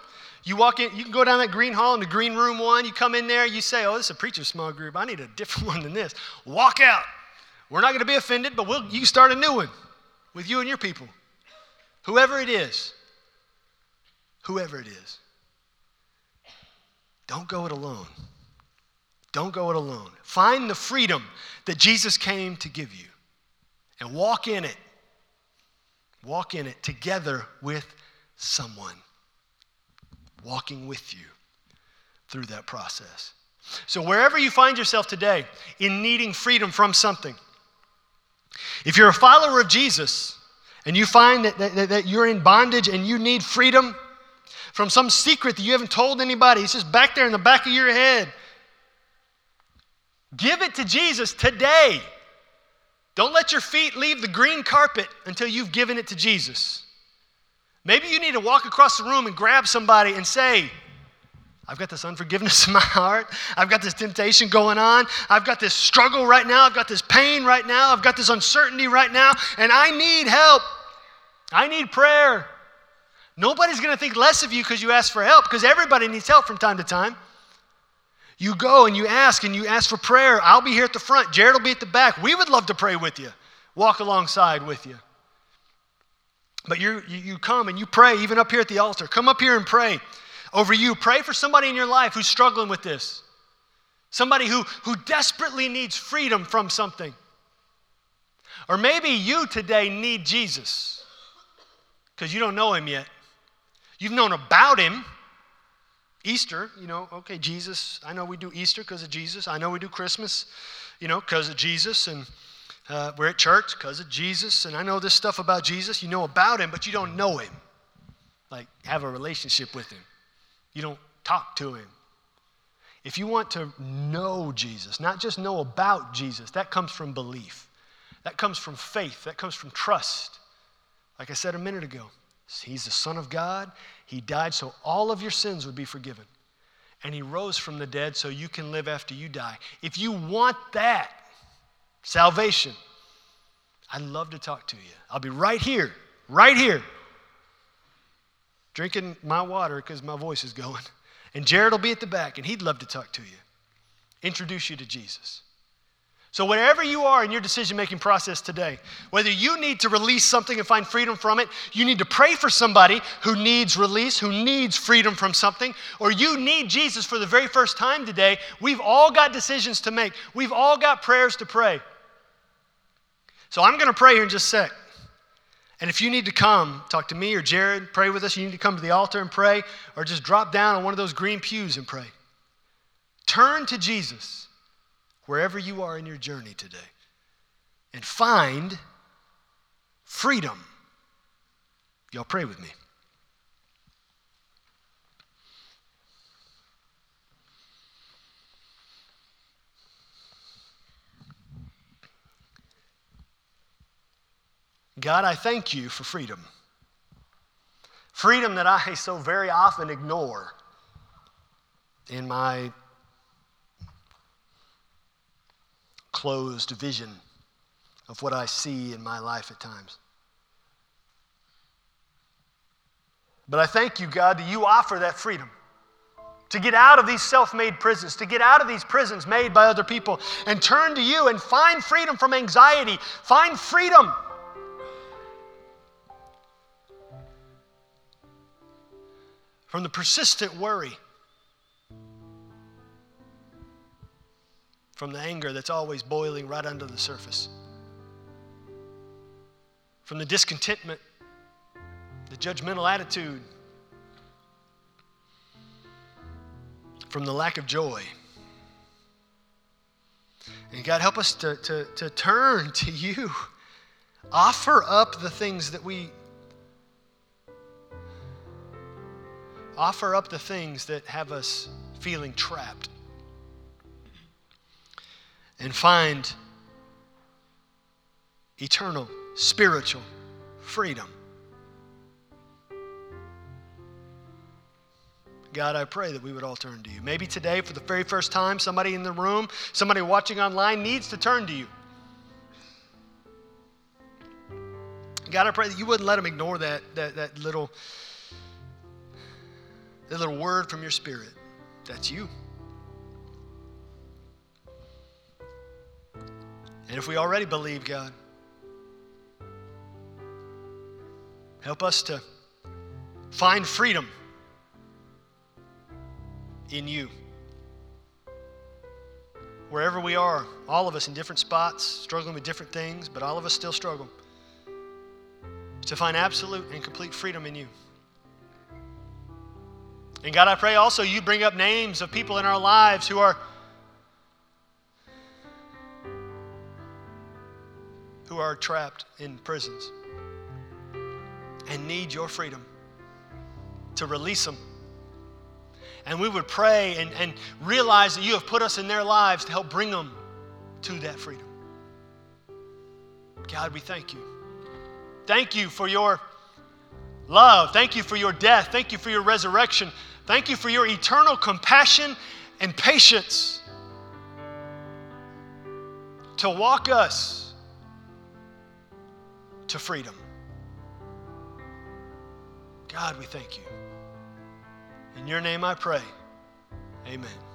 You 0.44 0.56
walk 0.56 0.80
in, 0.80 0.94
you 0.96 1.04
can 1.04 1.12
go 1.12 1.24
down 1.24 1.38
that 1.38 1.50
green 1.50 1.72
hall 1.72 1.94
in 1.94 2.00
the 2.00 2.06
green 2.06 2.34
room 2.34 2.58
one. 2.58 2.84
You 2.84 2.92
come 2.92 3.14
in 3.14 3.26
there, 3.26 3.46
you 3.46 3.60
say, 3.60 3.86
Oh, 3.86 3.96
this 3.96 4.06
is 4.06 4.10
a 4.10 4.14
preacher's 4.14 4.48
small 4.48 4.72
group. 4.72 4.96
I 4.96 5.04
need 5.04 5.20
a 5.20 5.28
different 5.28 5.68
one 5.74 5.82
than 5.82 5.94
this. 5.94 6.14
Walk 6.44 6.80
out. 6.80 7.04
We're 7.73 7.81
not 7.81 7.93
going 7.93 8.01
to 8.01 8.05
be 8.05 8.16
offended, 8.16 8.55
but 8.55 8.68
we'll, 8.68 8.85
you 8.85 8.99
can 8.99 9.07
start 9.07 9.33
a 9.33 9.35
new 9.35 9.55
one 9.55 9.70
with 10.35 10.47
you 10.47 10.61
and 10.61 10.68
your 10.68 10.77
people. 10.77 11.09
Whoever 12.03 12.39
it 12.39 12.51
is. 12.51 12.93
Whoever 14.43 14.79
it 14.79 14.87
is. 14.87 15.18
Don't 17.27 17.49
go 17.49 17.64
it 17.64 17.73
alone. 17.73 18.05
Don't 19.33 19.55
go 19.55 19.70
it 19.70 19.77
alone. 19.77 20.11
Find 20.23 20.68
the 20.68 20.75
freedom 20.75 21.25
that 21.64 21.79
Jesus 21.79 22.18
came 22.18 22.57
to 22.57 22.68
give 22.68 22.95
you 22.95 23.07
and 24.01 24.14
walk 24.14 24.49
in 24.49 24.66
it. 24.66 24.77
Walk 26.27 26.55
in 26.55 26.66
it 26.66 26.83
together 26.83 27.47
with 27.62 27.87
someone, 28.37 28.97
walking 30.45 30.87
with 30.87 31.14
you 31.14 31.25
through 32.29 32.45
that 32.47 32.66
process. 32.66 33.33
So, 33.87 34.03
wherever 34.03 34.39
you 34.39 34.51
find 34.51 34.77
yourself 34.77 35.07
today 35.07 35.47
in 35.79 36.03
needing 36.03 36.35
freedom 36.35 36.70
from 36.70 36.93
something, 36.93 37.35
if 38.84 38.96
you're 38.96 39.09
a 39.09 39.14
follower 39.14 39.61
of 39.61 39.68
Jesus 39.68 40.36
and 40.86 40.96
you 40.96 41.07
find 41.07 41.44
that, 41.44 41.59
that, 41.59 41.88
that 41.88 42.07
you're 42.07 42.26
in 42.26 42.40
bondage 42.42 42.88
and 42.88 43.07
you 43.07 43.18
need 43.18 43.42
freedom 43.42 43.94
from 44.72 44.88
some 44.88 45.11
secret 45.11 45.57
that 45.57 45.62
you 45.62 45.72
haven't 45.72 45.90
told 45.90 46.20
anybody, 46.20 46.62
it's 46.62 46.72
just 46.72 46.90
back 46.90 47.14
there 47.14 47.26
in 47.26 47.32
the 47.32 47.38
back 47.38 47.66
of 47.66 47.72
your 47.72 47.92
head. 47.92 48.32
Give 50.36 50.62
it 50.62 50.74
to 50.76 50.84
Jesus 50.84 51.34
today. 51.34 52.00
Don't 53.14 53.34
let 53.34 53.53
your 53.53 53.61
feet 53.61 53.96
leave 53.96 54.22
the 54.22 54.28
green 54.28 54.62
carpet 54.62 55.07
until 55.26 55.46
you've 55.46 55.72
given 55.72 55.98
it 55.98 56.07
to 56.09 56.16
Jesus. 56.16 56.84
Maybe 57.84 58.09
you 58.09 58.20
need 58.20 58.32
to 58.32 58.40
walk 58.40 58.64
across 58.64 58.96
the 58.96 59.05
room 59.05 59.26
and 59.26 59.36
grab 59.36 59.66
somebody 59.66 60.14
and 60.14 60.26
say, 60.26 60.70
I've 61.68 61.78
got 61.78 61.90
this 61.90 62.04
unforgiveness 62.04 62.66
in 62.66 62.72
my 62.72 62.80
heart. 62.80 63.28
I've 63.56 63.70
got 63.70 63.82
this 63.82 63.94
temptation 63.94 64.48
going 64.48 64.78
on. 64.78 65.06
I've 65.30 65.44
got 65.44 65.60
this 65.60 65.74
struggle 65.74 66.26
right 66.26 66.46
now. 66.46 66.64
I've 66.64 66.74
got 66.74 66.88
this 66.88 67.02
pain 67.02 67.44
right 67.44 67.66
now. 67.66 67.92
I've 67.92 68.02
got 68.02 68.16
this 68.16 68.28
uncertainty 68.28 68.88
right 68.88 69.12
now, 69.12 69.32
and 69.58 69.70
I 69.70 69.90
need 69.90 70.26
help. 70.26 70.62
I 71.52 71.68
need 71.68 71.92
prayer. 71.92 72.46
Nobody's 73.36 73.80
going 73.80 73.94
to 73.94 73.98
think 73.98 74.16
less 74.16 74.42
of 74.42 74.52
you 74.52 74.62
because 74.62 74.82
you 74.82 74.90
ask 74.90 75.12
for 75.12 75.22
help, 75.22 75.44
because 75.44 75.64
everybody 75.64 76.08
needs 76.08 76.26
help 76.26 76.46
from 76.46 76.58
time 76.58 76.78
to 76.78 76.84
time. 76.84 77.14
You 78.38 78.56
go 78.56 78.86
and 78.86 78.96
you 78.96 79.06
ask 79.06 79.44
and 79.44 79.54
you 79.54 79.66
ask 79.66 79.88
for 79.88 79.96
prayer. 79.96 80.40
I'll 80.42 80.62
be 80.62 80.72
here 80.72 80.84
at 80.84 80.92
the 80.92 80.98
front. 80.98 81.32
Jared 81.32 81.54
will 81.54 81.60
be 81.60 81.70
at 81.70 81.80
the 81.80 81.86
back. 81.86 82.20
We 82.20 82.34
would 82.34 82.48
love 82.48 82.66
to 82.66 82.74
pray 82.74 82.96
with 82.96 83.20
you, 83.20 83.28
walk 83.76 84.00
alongside 84.00 84.66
with 84.66 84.84
you. 84.84 84.96
But 86.66 86.80
you, 86.80 87.02
you 87.08 87.38
come 87.38 87.68
and 87.68 87.78
you 87.78 87.86
pray, 87.86 88.18
even 88.18 88.38
up 88.38 88.50
here 88.50 88.60
at 88.60 88.68
the 88.68 88.80
altar. 88.80 89.06
Come 89.06 89.28
up 89.28 89.40
here 89.40 89.56
and 89.56 89.64
pray 89.64 90.00
over 90.53 90.72
you. 90.72 90.94
Pray 90.94 91.22
for 91.22 91.32
somebody 91.32 91.68
in 91.68 91.76
your 91.76 91.86
life 91.86 92.14
who's 92.14 92.26
struggling 92.26 92.68
with 92.68 92.82
this. 92.82 93.22
Somebody 94.11 94.46
who, 94.46 94.62
who 94.84 94.94
desperately 95.07 95.68
needs 95.68 95.96
freedom 95.96 96.44
from 96.44 96.68
something. 96.68 97.14
Or 98.68 98.76
maybe 98.76 99.09
you 99.09 99.46
today 99.46 99.88
need 99.88 100.24
Jesus 100.26 101.05
because 102.14 102.32
you 102.32 102.40
don't 102.40 102.55
know 102.55 102.74
him 102.74 102.86
yet. 102.86 103.07
You've 103.98 104.12
known 104.12 104.32
about 104.32 104.78
him. 104.78 105.05
Easter, 106.24 106.70
you 106.80 106.86
know, 106.86 107.09
okay, 107.12 107.38
Jesus. 107.38 107.98
I 108.07 108.12
know 108.12 108.24
we 108.24 108.36
do 108.36 108.53
Easter 108.55 108.82
because 108.82 109.03
of 109.03 109.11
Jesus. 109.11 109.48
I 109.48 109.59
know 109.59 109.70
we 109.70 109.80
do 109.80 109.88
Christmas, 109.88 110.46
you 111.00 111.09
know, 111.09 111.20
because 111.20 111.48
of 111.48 111.57
Jesus. 111.57 112.07
And 112.07 112.26
uh, 112.88 113.12
we're 113.18 113.28
at 113.28 113.38
church 113.38 113.76
because 113.76 113.98
of 113.98 114.09
Jesus. 114.09 114.66
And 114.66 114.76
I 114.76 114.82
know 114.82 115.00
this 115.00 115.14
stuff 115.14 115.38
about 115.38 115.64
Jesus. 115.64 116.03
You 116.03 116.09
know 116.09 116.22
about 116.22 116.61
him, 116.61 116.70
but 116.70 116.86
you 116.86 116.92
don't 116.92 117.16
know 117.16 117.38
him. 117.38 117.50
Like, 118.50 118.66
have 118.84 119.03
a 119.03 119.11
relationship 119.11 119.74
with 119.74 119.90
him. 119.90 119.98
You 120.75 120.83
don't 120.83 120.99
talk 121.25 121.57
to 121.57 121.75
him. 121.75 121.89
If 123.05 123.18
you 123.18 123.27
want 123.27 123.51
to 123.53 123.73
know 123.81 124.53
Jesus, 124.55 125.01
not 125.01 125.20
just 125.20 125.39
know 125.39 125.61
about 125.61 126.14
Jesus, 126.14 126.51
that 126.53 126.70
comes 126.70 126.93
from 126.93 127.12
belief. 127.12 127.68
That 128.23 128.37
comes 128.37 128.59
from 128.59 128.77
faith. 128.77 129.25
That 129.25 129.37
comes 129.37 129.55
from 129.55 129.70
trust. 129.73 130.39
Like 131.18 131.31
I 131.31 131.35
said 131.35 131.55
a 131.55 131.59
minute 131.59 131.85
ago, 131.85 132.07
He's 132.62 132.85
the 132.85 132.91
Son 132.91 133.16
of 133.16 133.31
God. 133.31 133.73
He 134.07 134.20
died 134.20 134.53
so 134.53 134.75
all 134.85 135.11
of 135.11 135.23
your 135.23 135.31
sins 135.31 135.64
would 135.64 135.75
be 135.75 135.85
forgiven. 135.85 136.25
And 137.03 137.14
He 137.14 137.23
rose 137.23 137.57
from 137.57 137.79
the 137.79 137.87
dead 137.87 138.14
so 138.14 138.29
you 138.29 138.49
can 138.49 138.70
live 138.70 138.89
after 138.89 139.14
you 139.14 139.29
die. 139.29 139.59
If 139.83 139.99
you 139.99 140.12
want 140.12 140.57
that, 140.73 141.11
salvation, 142.03 142.73
I'd 143.93 144.03
love 144.03 144.31
to 144.31 144.39
talk 144.39 144.66
to 144.68 144.77
you. 144.77 144.93
I'll 145.11 145.20
be 145.20 145.31
right 145.31 145.61
here, 145.61 145.93
right 146.29 146.57
here, 146.57 146.83
drinking 148.75 149.16
my 149.23 149.43
water 149.43 149.77
because 149.77 150.03
my 150.03 150.16
voice 150.16 150.45
is 150.45 150.53
going. 150.53 150.83
And 151.35 151.47
Jared 151.47 151.73
will 151.73 151.79
be 151.79 151.93
at 151.93 152.01
the 152.01 152.07
back, 152.07 152.39
and 152.39 152.47
he'd 152.47 152.62
love 152.62 152.79
to 152.81 152.87
talk 152.87 153.12
to 153.12 153.23
you, 153.23 153.39
introduce 154.23 154.68
you 154.68 154.77
to 154.77 154.87
Jesus. 154.87 155.41
So, 156.31 156.47
wherever 156.47 156.83
you 156.83 157.03
are 157.03 157.23
in 157.23 157.31
your 157.31 157.43
decision 157.43 157.77
making 157.77 157.99
process 157.99 158.41
today, 158.41 158.79
whether 159.11 159.31
you 159.31 159.61
need 159.61 159.81
to 159.81 159.91
release 159.91 160.25
something 160.25 160.59
and 160.59 160.66
find 160.66 160.87
freedom 160.87 161.14
from 161.14 161.39
it, 161.39 161.49
you 161.73 161.85
need 161.85 161.99
to 161.99 162.07
pray 162.07 162.35
for 162.35 162.49
somebody 162.49 163.03
who 163.20 163.37
needs 163.37 163.77
release, 163.77 164.18
who 164.18 164.31
needs 164.31 164.75
freedom 164.75 165.14
from 165.14 165.35
something, 165.35 165.75
or 166.01 166.11
you 166.11 166.41
need 166.41 166.70
Jesus 166.70 167.05
for 167.05 167.18
the 167.18 167.27
very 167.27 167.49
first 167.49 167.77
time 167.77 168.07
today, 168.07 168.39
we've 168.62 168.81
all 168.81 169.11
got 169.11 169.35
decisions 169.35 169.83
to 169.83 169.91
make. 169.91 170.14
We've 170.33 170.53
all 170.53 170.79
got 170.79 171.03
prayers 171.03 171.37
to 171.37 171.47
pray. 171.47 171.81
So, 173.51 173.62
I'm 173.62 173.75
going 173.75 173.89
to 173.89 173.93
pray 173.93 174.14
here 174.14 174.23
in 174.23 174.31
just 174.31 174.47
a 174.47 174.49
sec. 174.49 174.73
And 175.83 175.91
if 175.91 176.01
you 176.01 176.11
need 176.11 176.26
to 176.26 176.33
come, 176.33 176.85
talk 176.89 177.09
to 177.09 177.16
me 177.16 177.35
or 177.35 177.43
Jared, 177.43 177.93
pray 177.93 178.09
with 178.09 178.22
us. 178.22 178.37
You 178.37 178.45
need 178.45 178.53
to 178.53 178.59
come 178.59 178.76
to 178.76 178.80
the 178.80 178.93
altar 178.93 179.20
and 179.20 179.28
pray, 179.28 179.64
or 179.97 180.05
just 180.05 180.22
drop 180.22 180.53
down 180.53 180.76
on 180.76 180.85
one 180.85 180.93
of 180.93 180.97
those 180.97 181.12
green 181.12 181.41
pews 181.41 181.76
and 181.76 181.85
pray. 181.85 182.07
Turn 183.26 183.66
to 183.66 183.76
Jesus 183.76 184.47
wherever 185.26 185.59
you 185.59 185.83
are 185.83 185.99
in 185.99 186.07
your 186.07 186.18
journey 186.18 186.55
today 186.55 186.78
and 187.93 188.05
find 188.05 188.78
freedom. 190.05 190.64
Y'all 192.12 192.22
pray 192.22 192.45
with 192.45 192.61
me. 192.61 192.68
God, 205.03 205.24
I 205.24 205.34
thank 205.34 205.74
you 205.74 205.88
for 205.88 206.05
freedom. 206.05 206.40
Freedom 208.12 208.55
that 208.55 208.68
I 208.68 208.94
so 208.94 209.16
very 209.16 209.50
often 209.50 209.90
ignore 209.90 210.55
in 212.09 212.28
my 212.28 212.70
closed 216.12 216.70
vision 216.70 217.11
of 218.09 218.22
what 218.22 218.32
I 218.32 218.46
see 218.46 218.92
in 218.92 219.03
my 219.03 219.18
life 219.18 219.50
at 219.50 219.59
times. 219.59 219.98
But 223.48 223.59
I 223.59 223.66
thank 223.66 223.98
you, 223.98 224.07
God, 224.07 224.38
that 224.38 224.48
you 224.48 224.64
offer 224.64 225.00
that 225.00 225.18
freedom 225.18 225.50
to 226.50 226.61
get 226.61 226.74
out 226.74 226.98
of 227.00 227.07
these 227.07 227.22
self 227.22 227.55
made 227.55 227.80
prisons, 227.80 228.14
to 228.16 228.26
get 228.26 228.40
out 228.40 228.61
of 228.61 228.68
these 228.68 228.84
prisons 228.84 229.26
made 229.26 229.53
by 229.53 229.66
other 229.66 229.82
people, 229.82 230.20
and 230.46 230.62
turn 230.62 230.94
to 230.94 231.03
you 231.03 231.26
and 231.28 231.42
find 231.42 231.82
freedom 231.82 232.16
from 232.16 232.34
anxiety, 232.34 232.98
find 233.24 233.59
freedom. 233.59 234.12
From 239.73 239.83
the 239.83 239.89
persistent 239.89 240.55
worry 240.59 240.99
from 244.95 245.12
the 245.12 245.18
anger 245.18 245.51
that's 245.55 245.70
always 245.70 246.03
boiling 246.03 246.47
right 246.47 246.66
under 246.66 246.85
the 246.85 246.99
surface, 246.99 247.49
from 250.05 250.18
the 250.18 250.27
discontentment, 250.27 251.01
the 252.29 252.37
judgmental 252.37 252.87
attitude, 252.87 253.41
from 257.09 257.25
the 257.25 257.33
lack 257.33 257.57
of 257.57 257.64
joy. 257.64 258.03
And 260.75 260.85
God, 260.85 261.01
help 261.01 261.16
us 261.16 261.33
to, 261.37 261.57
to, 261.62 261.87
to 261.97 262.11
turn 262.11 262.73
to 262.73 262.91
you. 262.91 263.31
Offer 264.33 264.85
up 264.87 265.23
the 265.23 265.31
things 265.31 265.70
that 265.70 265.83
we 265.83 266.11
offer 269.77 270.14
up 270.14 270.29
the 270.29 270.39
things 270.39 270.87
that 270.87 271.05
have 271.07 271.33
us 271.33 271.68
feeling 272.01 272.33
trapped 272.35 272.89
and 275.59 275.75
find 275.75 276.33
eternal 278.59 279.09
spiritual 279.35 280.03
freedom. 280.61 281.09
God, 285.53 285.77
I 285.77 285.85
pray 285.85 286.12
that 286.12 286.23
we 286.23 286.33
would 286.33 286.43
all 286.43 286.57
turn 286.57 286.83
to 286.83 286.91
you. 286.91 287.03
Maybe 287.03 287.27
today, 287.27 287.61
for 287.61 287.75
the 287.75 287.81
very 287.81 288.05
first 288.05 288.33
time, 288.33 288.59
somebody 288.59 288.95
in 288.95 289.03
the 289.03 289.12
room, 289.12 289.49
somebody 289.73 290.01
watching 290.01 290.41
online 290.41 290.83
needs 290.83 291.09
to 291.11 291.18
turn 291.18 291.47
to 291.47 291.53
you. 291.53 291.66
God, 295.31 295.47
I 295.47 295.51
pray 295.51 295.68
that 295.68 295.79
you 295.79 295.85
wouldn't 295.85 296.07
let 296.07 296.16
them 296.16 296.27
ignore 296.27 296.59
that, 296.59 296.83
that, 296.95 297.16
that 297.16 297.39
little 297.39 297.70
that 300.12 300.18
little 300.18 300.36
word 300.36 300.68
from 300.68 300.82
your 300.82 300.90
spirit. 300.90 301.30
That's 301.86 302.10
you. 302.10 302.28
And 306.14 306.98
if 306.98 307.08
we 307.08 307.16
already 307.16 307.46
believe, 307.46 307.82
God, 307.82 308.12
help 311.62 311.82
us 311.82 312.02
to 312.02 312.20
find 313.30 313.66
freedom 313.66 314.06
in 316.70 316.86
you. 316.86 317.08
Wherever 319.70 319.98
we 319.98 320.14
are, 320.14 320.44
all 320.68 320.88
of 320.88 320.94
us 320.94 321.08
in 321.08 321.14
different 321.14 321.38
spots, 321.38 321.82
struggling 321.82 322.34
with 322.34 322.44
different 322.44 322.70
things, 322.70 323.08
but 323.08 323.22
all 323.22 323.38
of 323.38 323.46
us 323.46 323.54
still 323.54 323.72
struggle. 323.72 324.10
To 325.86 325.96
find 325.96 326.18
absolute 326.18 326.66
and 326.70 326.84
complete 326.84 327.14
freedom 327.14 327.46
in 327.46 327.54
you. 327.54 327.66
And 330.25 330.33
God, 330.33 330.49
I 330.49 330.55
pray 330.55 330.77
also 330.77 331.03
you 331.03 331.20
bring 331.20 331.43
up 331.43 331.57
names 331.57 332.01
of 332.01 332.12
people 332.12 332.39
in 332.39 332.47
our 332.47 332.59
lives 332.59 333.09
who 333.09 333.18
are 333.18 333.37
who 338.29 338.39
are 338.39 338.57
trapped 338.57 339.05
in 339.18 339.37
prisons 339.39 339.91
and 341.68 341.87
need 341.87 342.14
your 342.14 342.29
freedom 342.29 342.64
to 343.97 344.07
release 344.07 344.45
them. 344.45 344.57
And 346.07 346.18
we 346.18 346.29
would 346.29 346.49
pray 346.49 346.97
and, 346.97 347.11
and 347.12 347.35
realize 347.62 348.16
that 348.16 348.25
you 348.25 348.33
have 348.33 348.47
put 348.47 348.62
us 348.62 348.79
in 348.79 348.89
their 348.89 349.05
lives 349.05 349.45
to 349.45 349.53
help 349.53 349.68
bring 349.68 349.91
them 349.91 350.12
to 350.83 350.93
that 351.01 351.18
freedom. 351.18 351.47
God, 353.53 353.73
we 353.75 353.81
thank 353.81 354.14
you. 354.14 354.20
Thank 355.27 355.55
you 355.55 355.68
for 355.68 355.87
your 355.87 356.20
love. 357.29 357.73
Thank 357.73 357.95
you 357.97 358.03
for 358.03 358.16
your 358.16 358.33
death. 358.33 358.68
Thank 358.73 358.93
you 358.93 358.99
for 358.99 359.11
your 359.11 359.23
resurrection. 359.23 359.91
Thank 360.27 360.49
you 360.49 360.57
for 360.57 360.68
your 360.68 360.87
eternal 360.87 361.37
compassion 361.37 362.16
and 362.61 362.77
patience 362.77 363.61
to 366.37 366.49
walk 366.49 366.89
us 366.89 367.55
to 369.68 369.79
freedom. 369.79 370.14
God, 372.93 373.18
we 373.18 373.25
thank 373.25 373.57
you. 373.57 373.64
In 375.16 375.27
your 375.27 375.41
name 375.41 375.64
I 375.64 375.75
pray. 375.75 376.03
Amen. 377.07 377.51